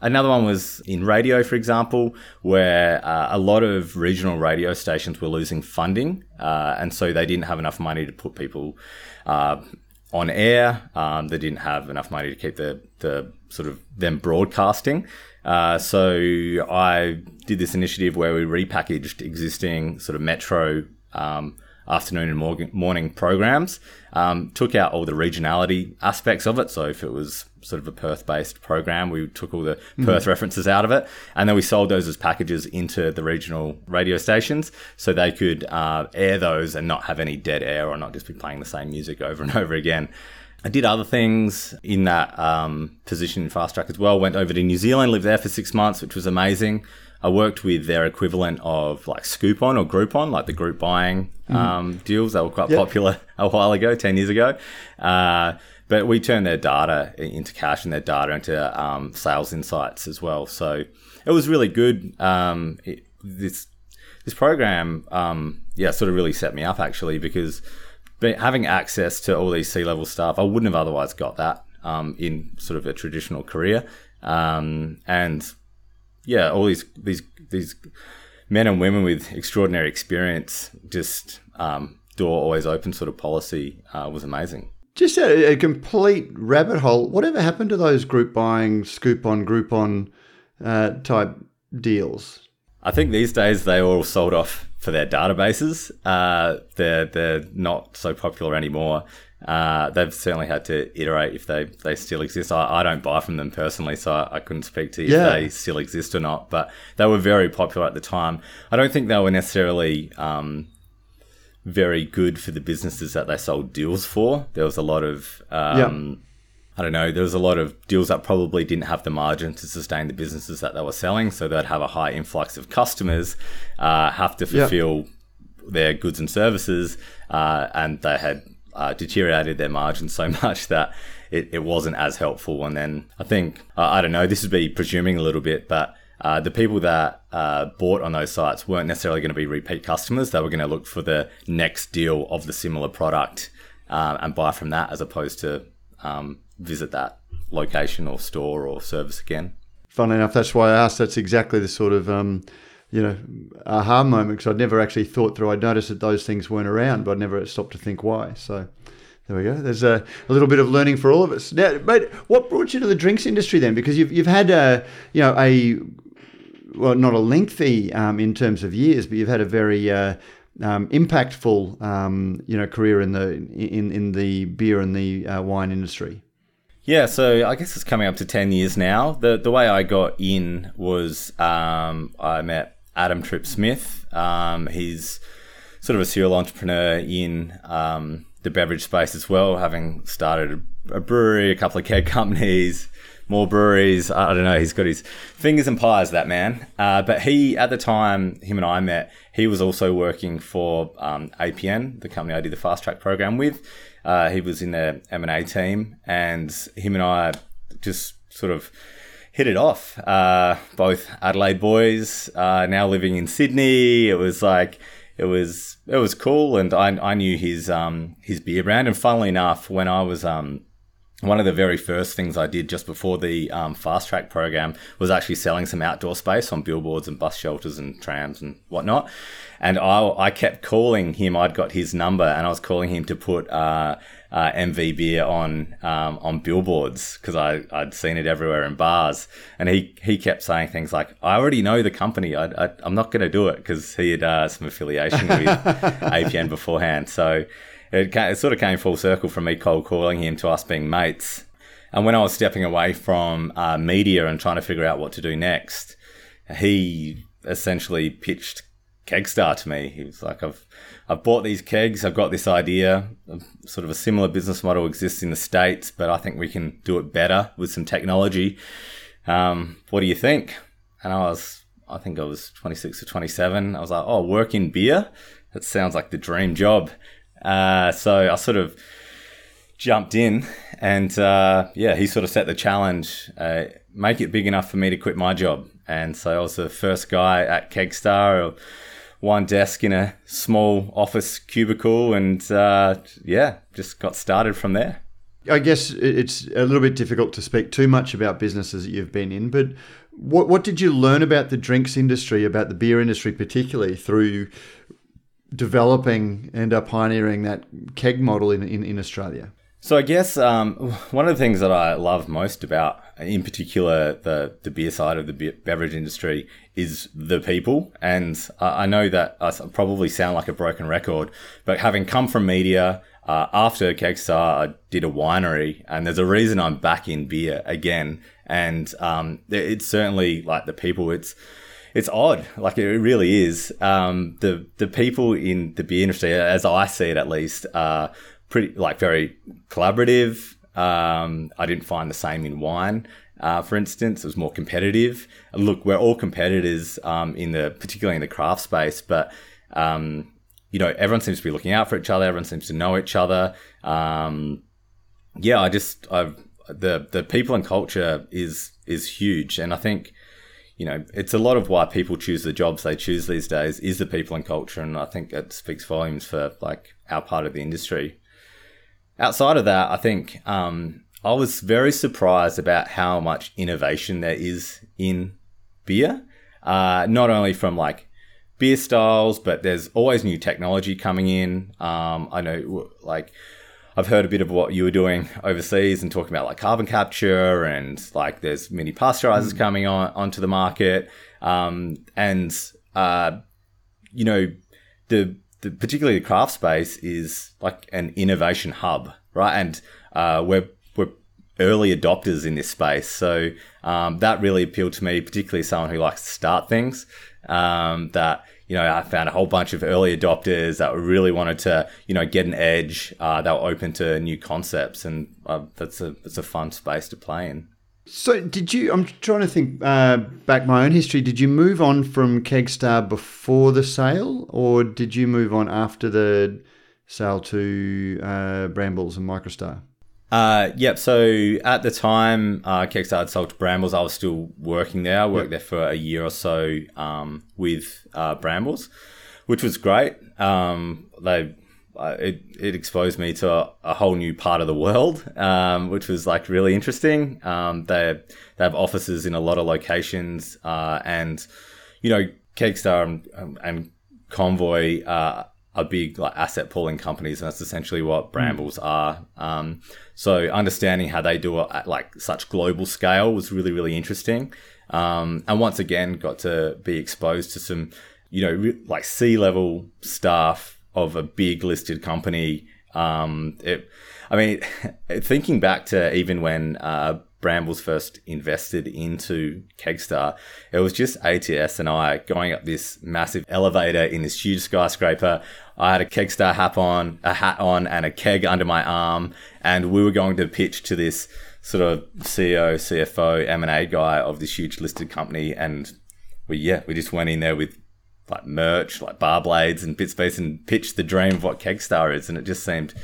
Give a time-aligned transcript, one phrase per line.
[0.00, 5.20] Another one was in radio, for example, where uh, a lot of regional radio stations
[5.20, 8.76] were losing funding, uh, and so they didn't have enough money to put people
[9.26, 9.60] uh,
[10.12, 10.90] on air.
[10.94, 15.06] Um, they didn't have enough money to keep the the sort of them broadcasting.
[15.44, 16.12] Uh, so
[16.70, 20.84] I did this initiative where we repackaged existing sort of metro.
[21.12, 21.56] Um,
[21.88, 23.80] afternoon and morning, morning programs.
[24.12, 26.70] Um, took out all the regionality aspects of it.
[26.70, 30.26] So if it was sort of a Perth based program, we took all the Perth
[30.26, 31.06] references out of it.
[31.34, 35.64] And then we sold those as packages into the regional radio stations so they could
[35.64, 38.66] uh, air those and not have any dead air or not just be playing the
[38.66, 40.08] same music over and over again.
[40.62, 44.20] I did other things in that um, position in Fast Track as well.
[44.20, 46.84] Went over to New Zealand, lived there for six months, which was amazing.
[47.22, 51.98] I worked with their equivalent of like Scoopon or Groupon, like the group buying um,
[52.04, 52.32] deals.
[52.32, 54.56] They were quite popular a while ago, 10 years ago.
[54.98, 55.54] Uh,
[55.90, 60.22] but we turned their data into cash and their data into um, sales insights as
[60.22, 60.46] well.
[60.46, 60.84] So
[61.26, 62.14] it was really good.
[62.20, 63.66] Um, it, this
[64.24, 67.60] this program, um, yeah, sort of really set me up actually because
[68.22, 72.14] having access to all these C level staff, I wouldn't have otherwise got that um,
[72.20, 73.84] in sort of a traditional career.
[74.22, 75.44] Um, and
[76.24, 77.74] yeah, all these these these
[78.48, 84.08] men and women with extraordinary experience, just um, door always open sort of policy uh,
[84.08, 84.70] was amazing.
[84.94, 87.08] Just a, a complete rabbit hole.
[87.08, 90.10] Whatever happened to those group buying, Scoopon, group on
[90.62, 91.36] uh, type
[91.80, 92.48] deals?
[92.82, 95.90] I think these days they all sold off for their databases.
[96.04, 99.04] Uh, they're they're not so popular anymore.
[99.46, 102.52] Uh, they've certainly had to iterate if they, they still exist.
[102.52, 105.30] I, I don't buy from them personally, so I, I couldn't speak to if Yeah.
[105.30, 106.50] they still exist or not.
[106.50, 108.40] But they were very popular at the time.
[108.70, 110.66] I don't think they were necessarily um,
[111.64, 114.46] very good for the businesses that they sold deals for.
[114.54, 116.22] There was a lot of um,
[116.78, 119.52] I don't know, there was a lot of deals that probably didn't have the margin
[119.54, 121.30] to sustain the businesses that they were selling.
[121.30, 123.36] So they'd have a high influx of customers,
[123.78, 124.62] uh, have to Yeah.
[124.62, 125.06] fulfill
[125.68, 126.96] their goods and services,
[127.28, 130.94] uh, and they had uh, deteriorated their margins so much that
[131.30, 132.64] it, it wasn't as helpful.
[132.64, 135.94] And then I think, I don't know, this would be presuming a little bit, but
[136.20, 139.82] uh, the people that uh, bought on those sites weren't necessarily going to be repeat
[139.82, 140.30] customers.
[140.30, 143.50] They were going to look for the next deal of the similar product
[143.88, 145.64] um, and buy from that as opposed to
[146.02, 147.18] um, visit that
[147.50, 149.54] location or store or service again.
[149.88, 150.98] Funnily enough, that's why I asked.
[150.98, 152.42] That's exactly the sort of um,
[152.90, 153.16] you know
[153.66, 155.50] aha moment because I'd never actually thought through.
[155.50, 158.34] I'd noticed that those things weren't around, but I'd never stopped to think why.
[158.34, 158.68] So
[159.26, 159.54] there we go.
[159.54, 161.52] There's a, a little bit of learning for all of us.
[161.52, 163.74] Now, but what brought you to the drinks industry then?
[163.74, 165.78] Because you've you've had a you know a
[166.74, 170.14] well not a lengthy um, in terms of years, but you've had a very uh,
[170.62, 175.42] um, impactful um, you know career in the in in the beer and the uh,
[175.42, 176.22] wine industry.
[176.84, 179.12] Yeah, so I guess it's coming up to 10 years now.
[179.12, 184.12] The the way I got in was um, I met Adam Trippe-Smith.
[184.12, 185.20] Um, he's
[185.80, 191.00] sort of a serial entrepreneur in um, the beverage space as well, having started a
[191.00, 192.88] brewery, a couple of keg companies,
[193.30, 194.10] more breweries.
[194.10, 194.58] I don't know.
[194.58, 196.66] He's got his fingers and pies, that man.
[196.78, 200.92] Uh, but he, at the time, him and I met, he was also working for
[200.98, 203.64] um, APN, the company I did the fast track program with.
[204.04, 207.32] Uh, he was in the M&A team, and him and I
[207.80, 208.72] just sort of
[209.30, 209.96] hit it off.
[210.00, 214.08] Uh, both Adelaide boys, uh, now living in Sydney.
[214.08, 214.80] It was like
[215.16, 218.88] it was it was cool, and I, I knew his um, his beer brand.
[218.88, 220.62] And funnily enough, when I was um,
[221.20, 224.74] one of the very first things I did just before the um, fast track program
[224.98, 229.08] was actually selling some outdoor space on billboards and bus shelters and trams and whatnot.
[229.60, 231.36] And I, I kept calling him.
[231.36, 233.96] I'd got his number, and I was calling him to put uh,
[234.32, 239.28] uh, MV beer on um, on billboards because I I'd seen it everywhere in bars.
[239.58, 242.36] And he he kept saying things like, "I already know the company.
[242.36, 245.46] I, I I'm not going to do it because he had uh, some affiliation with
[245.46, 247.44] APN beforehand." So
[247.92, 250.62] it, ca it sort of came full circle from me cold calling him to us
[250.62, 251.44] being mates.
[251.92, 255.12] And when I was stepping away from uh, media and trying to figure out what
[255.14, 255.96] to do next,
[256.58, 258.62] he essentially pitched
[259.08, 259.88] Kegstar to me.
[259.88, 260.64] He was like, "I've
[261.10, 262.04] I've bought these kegs.
[262.04, 263.08] I've got this idea.
[263.66, 266.80] Sort of a similar business model exists in the states, but I think we can
[266.84, 268.56] do it better with some technology.
[269.26, 270.54] Um, what do you think?"
[271.02, 273.74] And I was, I think I was 26 or 27.
[273.74, 275.08] I was like, "Oh, work in beer?
[275.52, 276.90] That sounds like the dream job."
[277.42, 278.76] Uh, so I sort of
[279.78, 280.46] jumped in,
[280.78, 284.76] and uh, yeah, he sort of set the challenge: uh, make it big enough for
[284.76, 285.68] me to quit my job.
[285.88, 288.56] And so I was the first guy at Kegstar,
[289.20, 295.02] one desk in a small office cubicle, and uh, yeah, just got started from there.
[295.50, 299.12] I guess it's a little bit difficult to speak too much about businesses that you've
[299.12, 299.68] been in, but
[300.10, 304.48] what what did you learn about the drinks industry, about the beer industry particularly, through
[305.54, 309.52] developing and pioneering that keg model in, in, in Australia?
[309.82, 310.74] So I guess um,
[311.10, 315.16] one of the things that I love most about, in particular, the the beer side
[315.16, 316.46] of the beverage industry
[316.76, 317.92] is the people.
[318.00, 321.30] And I, I know that I probably sound like a broken record,
[321.64, 326.26] but having come from media uh, after Kegstar, I did a winery, and there's a
[326.26, 328.22] reason I'm back in beer again.
[328.46, 331.10] And um, it's certainly like the people.
[331.10, 331.34] It's
[331.94, 333.72] it's odd, like it really is.
[333.80, 338.12] Um, the the people in the beer industry, as I see it at least, are
[338.50, 339.36] pretty like very
[339.68, 340.56] collaborative.
[340.76, 343.06] Um, I didn't find the same in wine.
[343.40, 345.26] Uh, for instance, it was more competitive.
[345.54, 349.32] Look, we're all competitors um, in the particularly in the craft space, but
[349.72, 350.32] um,
[350.70, 352.26] you know everyone seems to be looking out for each other.
[352.26, 353.54] Everyone seems to know each other.
[353.82, 354.62] Um,
[355.38, 356.36] yeah, I just I've
[356.68, 360.12] the the people and culture is is huge, and I think
[360.76, 363.80] you know it's a lot of why people choose the jobs they choose these days
[363.80, 367.46] is the people and culture, and I think it speaks volumes for like our part
[367.46, 368.19] of the industry
[369.20, 374.34] outside of that, I think um, I was very surprised about how much innovation there
[374.34, 375.34] is in
[375.84, 376.24] beer.
[376.62, 378.08] Uh, not only from like
[378.58, 381.72] beer styles, but there's always new technology coming in.
[381.78, 383.32] Um, I know, like,
[383.96, 386.86] I've heard a bit of what you were doing overseas and talking about like carbon
[386.86, 389.58] capture and like there's mini pasteurizers mm.
[389.58, 391.10] coming on onto the market.
[391.42, 392.56] Um, and,
[392.94, 393.40] uh,
[394.12, 394.46] you know,
[395.08, 399.54] the the, particularly the craft space is like an innovation hub, right?
[399.54, 399.80] And
[400.12, 401.10] uh, we're we're
[401.58, 403.50] early adopters in this space, so
[403.82, 407.06] um, that really appealed to me, particularly someone who likes to start things.
[407.48, 411.58] Um, that you know, I found a whole bunch of early adopters that really wanted
[411.60, 413.12] to, you know, get an edge.
[413.18, 417.08] Uh, they were open to new concepts, and uh, that's a that's a fun space
[417.08, 417.66] to play in.
[418.12, 418.92] So, did you?
[418.92, 421.20] I'm trying to think uh, back my own history.
[421.20, 426.10] Did you move on from Kegstar before the sale, or did you move on after
[426.10, 426.60] the
[427.06, 429.82] sale to uh, Brambles and Microstar?
[430.32, 430.98] Uh, yep.
[430.98, 435.20] So at the time uh, Kegstar had sold to Brambles, I was still working there.
[435.20, 435.60] I worked yep.
[435.60, 438.88] there for a year or so um, with uh, Brambles,
[439.46, 440.16] which was great.
[440.36, 441.54] Um, they
[442.18, 446.08] it, it exposed me to a, a, whole new part of the world, um, which
[446.08, 447.44] was like really interesting.
[447.44, 448.20] Um, they
[448.56, 451.46] they have offices in a lot of locations, uh, and
[452.00, 453.02] you know, Kegstar
[453.34, 453.90] and, and
[454.30, 458.32] Convoy uh, are big like asset pooling companies, and that's essentially what hmm.
[458.32, 458.84] Brambles mm.
[458.84, 459.26] are.
[459.36, 459.80] Um,
[460.14, 464.52] so understanding how they do it at like such global scale was really really interesting.
[464.90, 467.90] Um, and once again, got to be exposed to some,
[468.30, 472.66] you know, re- like C level staff of a big listed company.
[472.94, 473.88] Um, it,
[474.30, 474.60] I mean,
[475.20, 480.36] thinking back to even when uh, Brambles first invested into Kegstar,
[480.72, 485.42] it was just ATS and I going up this massive elevator in this huge skyscraper.
[485.78, 489.32] I had a Kegstar hat on, a hat on, and a keg under my arm,
[489.62, 491.28] and we were going to pitch to this
[491.62, 495.92] sort of CEO, CFO, M and A guy of this huge listed company, and
[496.48, 497.79] we yeah, we just went in there with
[498.30, 502.14] like merch, like bar blades and bit space, and pitched the dream of what Kegstar
[502.14, 502.94] is, and it just seemed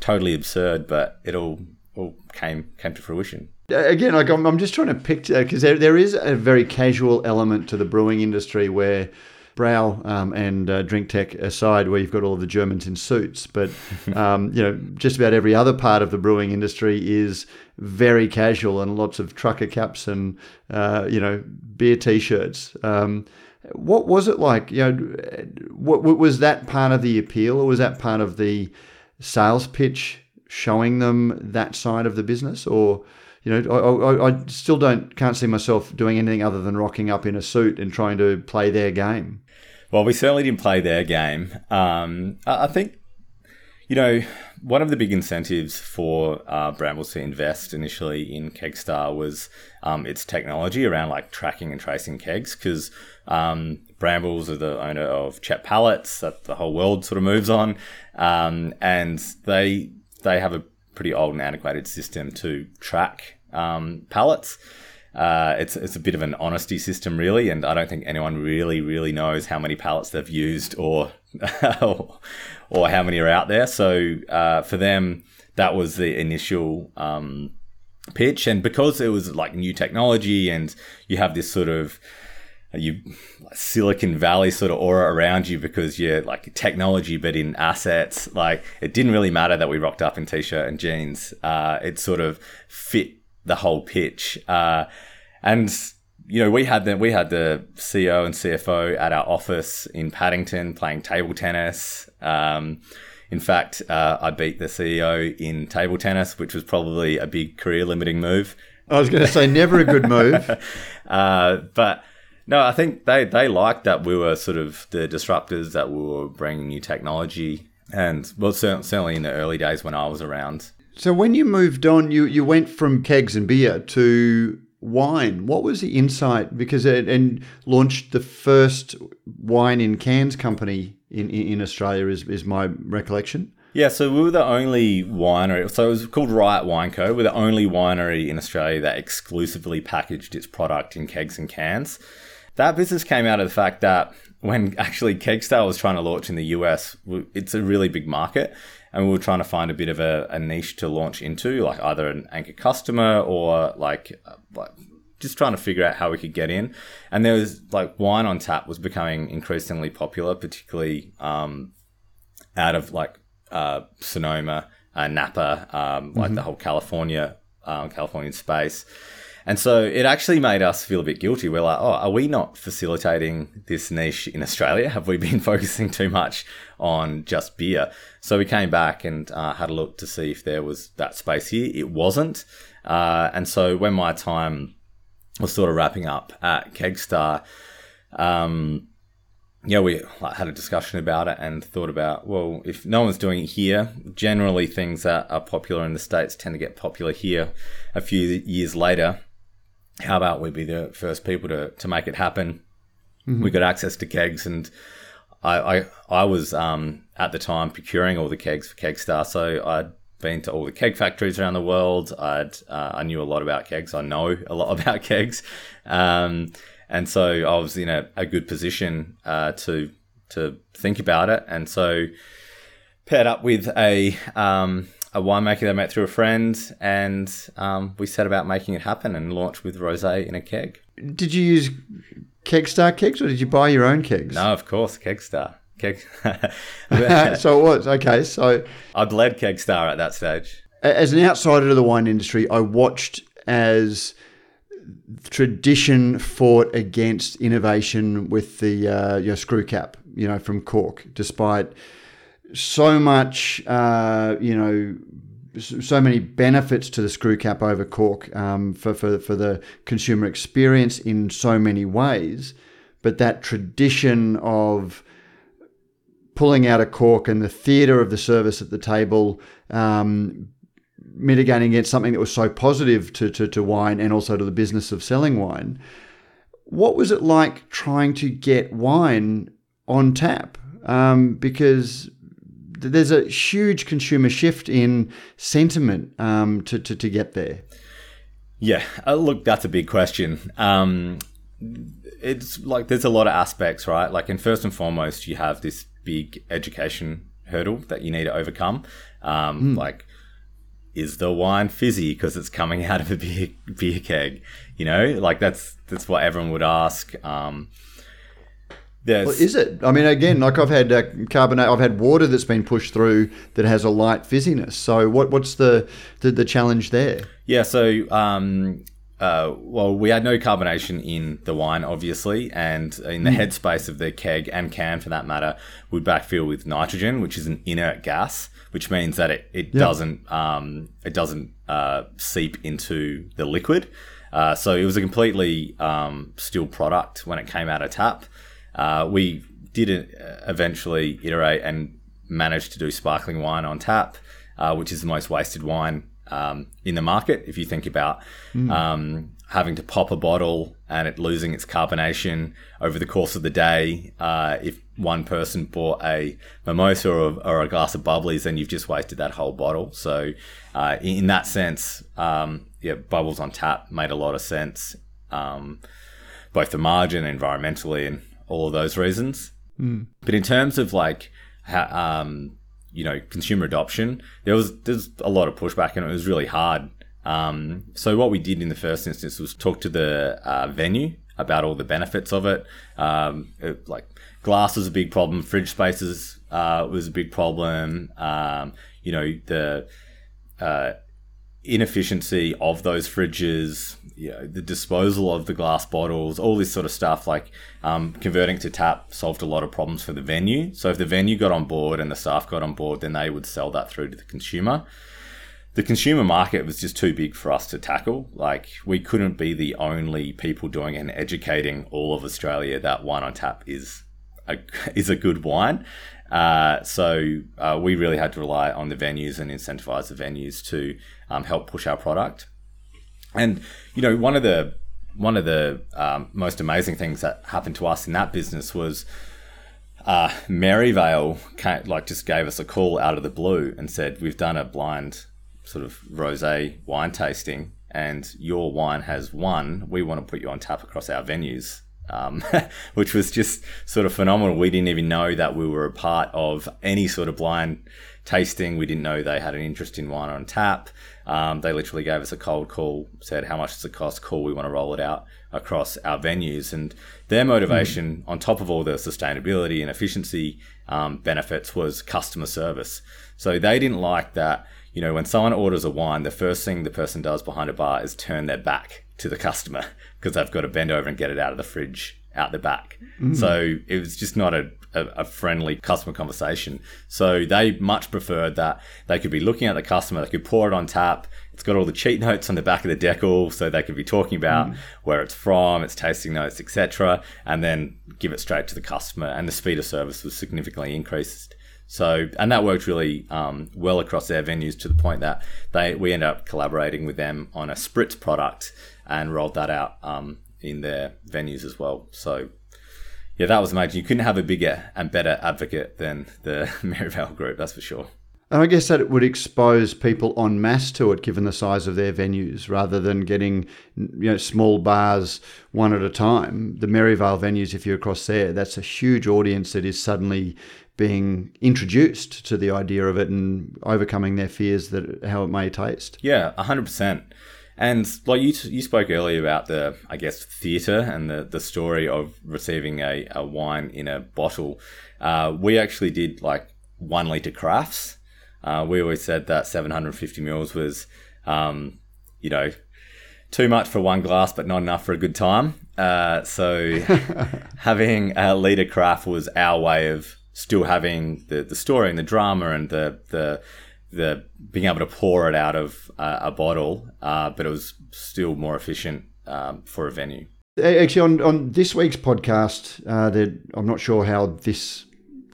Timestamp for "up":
37.10-37.24, 90.02-90.16, 186.06-186.32, 223.26-223.42, 496.28-496.46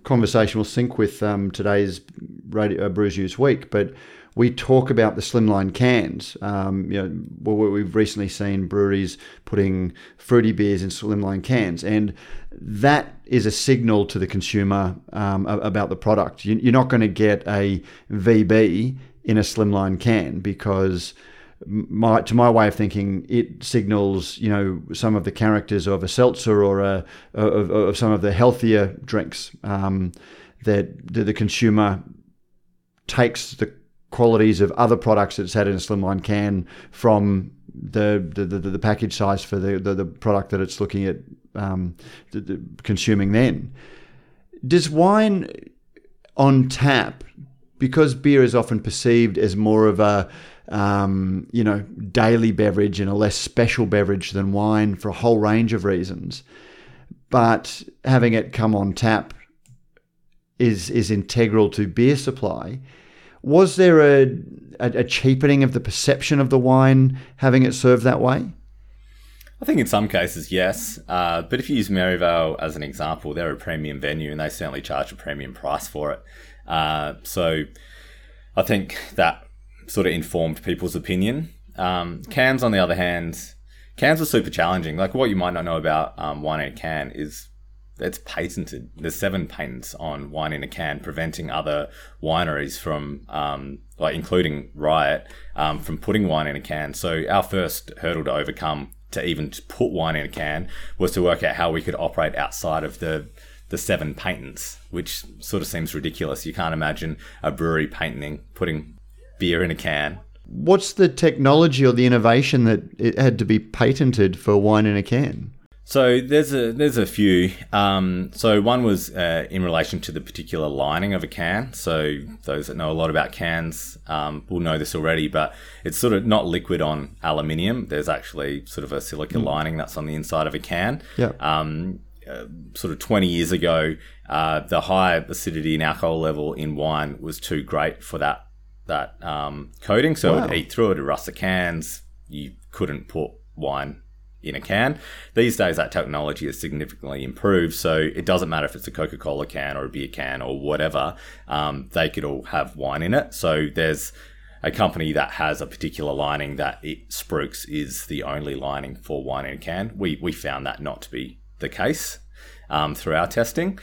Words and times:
conversation 0.05 0.59
will 0.59 0.65
sync 0.65 0.99
with 0.99 1.23
um, 1.23 1.51
today's 1.51 2.01
radio, 2.49 2.87
uh, 2.87 2.89
Brews 2.89 3.19
News 3.19 3.39
Week, 3.39 3.71
but 3.71 3.93
we 4.37 4.51
talk 4.51 4.91
about 4.91 5.17
the 5.17 5.23
slimline 5.23 5.73
cans. 5.73 6.37
Um, 6.43 6.93
you 6.93 7.03
know, 7.03 7.53
we've 7.53 7.97
recently 7.97 8.29
seen 8.29 8.67
breweries 8.69 9.17
putting 9.47 9.95
fruity 10.19 10.53
beers 10.53 10.83
in 10.83 10.91
slimline 10.91 11.43
cans, 11.43 11.83
and 11.83 12.13
that 12.61 13.15
is 13.27 13.47
a 13.47 13.51
signal 13.51 14.07
to 14.07 14.19
the 14.19 14.27
consumer 14.27 14.97
um, 15.13 15.47
about 15.47 15.89
the 15.89 15.97
product. 15.97 16.45
You're 16.45 16.73
not 16.73 16.89
going 16.89 17.01
to 17.01 17.09
get 17.09 17.47
a 17.47 17.83
VB 18.11 18.97
in 19.25 19.39
a 19.39 19.43
slimline 19.43 19.99
can 20.01 20.41
because 20.41 21.15
my, 21.67 22.21
to 22.23 22.35
my 22.35 22.51
way 22.51 22.69
of 22.69 22.75
thinking, 22.75 23.27
it 23.29 23.65
signals 23.65 24.39
you 24.39 24.49
know 24.49 24.83
some 24.93 25.17
of 25.17 25.25
the 25.25 25.33
characters 25.33 25.87
of 25.87 26.03
a 26.03 26.09
seltzer 26.09 26.63
or 26.63 26.81
a 26.81 27.05
of, 27.35 27.71
of 27.71 27.97
some 27.97 28.13
of 28.13 28.21
the 28.21 28.33
healthier 28.33 28.97
drinks 29.05 29.51
um, 29.65 30.13
that 30.65 31.13
the 31.13 31.33
consumer 31.33 32.03
takes 33.07 33.53
the 33.55 33.73
qualities 34.11 34.61
of 34.61 34.71
other 34.73 34.97
products 34.97 35.37
that's 35.37 35.53
had 35.53 35.67
in 35.67 35.75
a 35.75 35.79
slimline 35.79 36.23
can 36.23 36.67
from 36.91 37.51
the 37.75 38.31
the, 38.35 38.45
the, 38.45 38.59
the 38.59 38.79
package 38.79 39.15
size 39.15 39.45
for 39.45 39.59
the, 39.59 39.79
the, 39.79 39.95
the, 39.95 40.05
product 40.05 40.51
that 40.51 40.61
it's 40.61 40.81
looking 40.81 41.05
at 41.05 41.17
um, 41.57 41.97
consuming 42.83 43.33
then. 43.33 43.73
Does 44.67 44.91
wine 44.91 45.49
on 46.37 46.69
tap, 46.69 47.25
because 47.79 48.15
beer 48.15 48.43
is 48.43 48.55
often 48.55 48.81
perceived 48.81 49.39
as 49.39 49.57
more 49.57 49.87
of 49.87 50.01
a 50.01 50.29
um, 50.69 51.47
you 51.53 51.63
know 51.63 51.81
daily 51.81 52.53
beverage 52.53 53.01
and 53.01 53.09
a 53.09 53.15
less 53.15 53.37
special 53.37 53.87
beverage 53.87 54.33
than 54.33 54.53
wine 54.53 54.97
for 54.97 55.09
a 55.09 55.15
whole 55.15 55.39
range 55.39 55.73
of 55.73 55.85
reasons, 55.85 56.43
but 57.31 57.83
having 58.05 58.33
it 58.33 58.53
come 58.53 58.75
on 58.75 58.93
tap 58.93 59.35
is 60.59 60.91
is 60.91 61.11
integral 61.11 61.69
to 61.71 61.87
beer 61.87 62.17
supply 62.17 62.81
was 63.47 63.77
there 63.77 64.01
a, 64.01 64.25
a, 64.81 64.99
a 64.99 65.05
cheapening 65.05 65.63
of 65.63 65.73
the 65.73 65.79
perception 65.79 66.41
of 66.41 66.51
the 66.51 66.59
wine 66.59 67.17
having 67.37 67.63
it 67.63 67.75
served 67.75 68.03
that 68.03 68.21
way? 68.21 68.51
I 69.61 69.65
think 69.65 69.81
in 69.81 69.87
some 69.87 70.09
cases, 70.09 70.53
yes. 70.53 70.99
Uh, 71.09 71.43
but 71.43 71.61
if 71.61 71.71
you 71.71 71.77
use 71.77 71.89
Merivale 71.89 72.57
as 72.61 72.77
an 72.77 72.83
example, 72.83 73.33
they're 73.33 73.53
a 73.53 73.57
premium 73.57 74.01
venue 74.01 74.31
and 74.31 74.41
they 74.41 74.51
certainly 74.51 74.83
charge 74.83 75.13
a 75.13 75.17
premium 75.17 75.55
price 75.55 75.89
for 75.89 76.13
it. 76.13 76.23
Uh, 76.67 77.15
so 77.23 77.65
I 78.55 78.63
think 78.63 78.99
that 79.15 79.47
sort 79.87 80.07
of 80.07 80.13
informed 80.13 80.63
people's 80.63 80.95
opinion. 80.95 81.51
Um, 81.77 82.23
cans, 82.25 82.63
on 82.63 82.73
the 82.73 82.79
other 82.79 82.95
hand, 82.95 83.55
cans 83.97 84.21
are 84.21 84.27
super 84.27 84.51
challenging. 84.51 84.97
Like 84.97 85.15
what 85.15 85.31
you 85.31 85.37
might 85.37 85.55
not 85.55 85.65
know 85.65 85.77
about 85.77 86.19
um, 86.19 86.43
wine 86.43 86.61
in 86.61 86.73
a 86.73 86.77
can 86.77 87.11
is 87.13 87.49
it's 87.99 88.19
patented. 88.27 88.91
There's 88.97 89.15
seven 89.15 89.47
patents 89.47 89.95
on 89.95 90.31
wine 90.31 90.53
in 90.53 90.63
a 90.63 90.69
can, 90.69 91.01
preventing 91.01 91.51
other 91.51 91.89
wineries 92.23 92.79
from, 92.79 93.23
um, 93.31 93.79
like 93.99 94.15
including 94.15 94.71
Riot, 94.75 95.27
um, 95.55 95.79
from 95.79 95.97
putting 95.97 96.29
wine 96.29 96.47
in 96.47 96.57
a 96.57 96.61
can. 96.61 96.93
So 96.93 97.25
our 97.31 97.43
first 97.43 97.93
hurdle 97.99 98.25
to 98.25 98.33
overcome 98.33 98.91
to 99.11 99.25
even 99.25 99.53
put 99.69 99.93
wine 99.93 100.17
in 100.17 100.27
a 100.27 100.29
can 100.29 100.69
was 100.99 101.13
to 101.13 101.23
work 101.23 101.43
out 101.43 101.57
how 101.57 101.71
we 101.71 101.83
could 101.83 101.95
operate 101.95 102.35
outside 102.37 102.85
of 102.85 102.99
the 102.99 103.29
the 103.69 103.79
seven 103.79 104.15
patents, 104.15 104.79
which 104.91 105.25
sort 105.41 105.61
of 105.61 105.67
seems 105.67 105.95
ridiculous. 105.95 106.47
You 106.47 106.55
can't 106.55 106.73
imagine 106.73 107.17
a 107.43 107.51
brewery 107.51 107.89
patenting 107.89 108.41
putting 108.55 108.97
beer 109.39 109.63
in 109.63 109.71
a 109.71 109.75
can. 109.75 110.21
What's 110.45 110.93
the 110.93 111.09
technology 111.09 111.85
or 111.85 111.93
the 111.93 112.07
innovation 112.07 112.65
that 112.65 112.83
it 112.99 113.19
had 113.19 113.39
to 113.41 113.45
be 113.45 113.59
patented 113.59 114.39
for 114.39 114.57
wine 114.57 114.87
in 114.87 114.97
a 114.97 115.03
can? 115.03 115.53
So 115.89 116.21
there's 116.21 116.53
a 116.53 116.73
there's 116.73 116.97
a 116.97 117.07
few. 117.07 117.53
Um, 117.73 118.33
so 118.35 118.61
one 118.61 118.83
was 118.83 119.15
uh, 119.15 119.47
in 119.53 119.63
relation 119.63 120.01
to 120.01 120.11
the 120.11 120.21
particular 120.21 120.67
lining 120.67 121.15
of 121.15 121.23
a 121.23 121.29
can. 121.29 121.73
So 121.75 122.17
those 122.43 122.67
that 122.67 122.77
know 122.77 122.91
a 122.91 122.93
lot 122.93 123.09
about 123.09 123.31
cans 123.31 123.97
um, 124.09 124.45
will 124.49 124.59
know 124.59 124.79
this 124.79 124.97
already, 124.97 125.29
but 125.29 125.55
it's 125.85 125.97
sort 125.97 126.13
of 126.13 126.27
not 126.27 126.45
liquid 126.45 126.81
on 126.83 127.15
aluminium. 127.23 127.87
There's 127.87 128.09
actually 128.09 128.67
sort 128.67 128.83
of 128.83 128.91
a 128.91 129.01
silica 129.01 129.39
lining 129.39 129.77
that's 129.77 129.97
on 129.97 130.07
the 130.07 130.17
inside 130.17 130.49
of 130.49 130.57
a 130.57 130.59
can. 130.59 131.03
Yeah. 131.17 131.31
Um, 131.39 132.01
uh, 132.29 132.47
sort 132.75 132.93
of 132.93 132.99
20 132.99 133.29
years 133.29 133.53
ago, 133.53 133.95
uh, 134.29 134.59
the 134.59 134.81
high 134.81 135.15
acidity 135.19 135.75
and 135.75 135.85
alcohol 135.85 136.19
level 136.21 136.53
in 136.55 136.75
wine 136.75 137.17
was 137.21 137.39
too 137.39 137.63
great 137.63 138.03
for 138.03 138.19
that 138.19 138.41
that 138.87 139.23
um, 139.23 139.71
coating, 139.83 140.17
so 140.17 140.33
it 140.33 140.37
Wow. 140.41 140.49
would 140.49 140.57
eat 140.57 140.73
through 140.73 140.89
it, 140.89 140.93
it'd 140.95 141.05
rust 141.05 141.27
the 141.27 141.33
cans. 141.33 142.03
You 142.29 142.55
couldn't 142.73 143.07
put 143.07 143.31
wine 143.55 144.03
in 144.43 144.55
a 144.55 144.61
can. 144.61 144.99
These 145.35 145.57
days, 145.57 145.77
that 145.77 145.93
technology 145.93 146.47
has 146.47 146.61
significantly 146.61 147.25
improved, 147.25 147.75
so 147.75 147.97
it 147.97 148.25
doesn't 148.25 148.49
matter 148.49 148.67
if 148.67 148.75
it's 148.75 148.87
a 148.87 148.91
Coca 148.91 149.17
Cola 149.17 149.47
can 149.47 149.77
or 149.77 149.85
a 149.85 149.89
beer 149.89 150.09
can 150.09 150.43
or 150.43 150.61
whatever, 150.61 151.17
um, 151.49 151.89
they 151.93 152.09
could 152.09 152.25
all 152.25 152.45
have 152.45 152.77
wine 152.77 153.03
in 153.03 153.15
it. 153.15 153.35
So 153.35 153.69
there's 153.75 154.13
a 154.63 154.71
company 154.71 155.13
that 155.13 155.33
has 155.33 155.61
a 155.61 155.67
particular 155.67 156.13
lining 156.13 156.57
that 156.57 156.81
it 156.83 157.11
Spruks 157.11 157.69
is 157.69 158.07
the 158.07 158.23
only 158.23 158.55
lining 158.55 158.97
for 158.97 159.23
wine 159.23 159.47
in 159.47 159.55
a 159.55 159.59
can. 159.59 159.93
We, 159.97 160.19
we 160.21 160.33
found 160.33 160.67
that 160.67 160.81
not 160.81 161.03
to 161.03 161.11
be 161.11 161.41
the 161.59 161.69
case 161.69 162.19
um, 162.69 162.95
through 162.95 163.15
our 163.15 163.27
testing. 163.27 163.79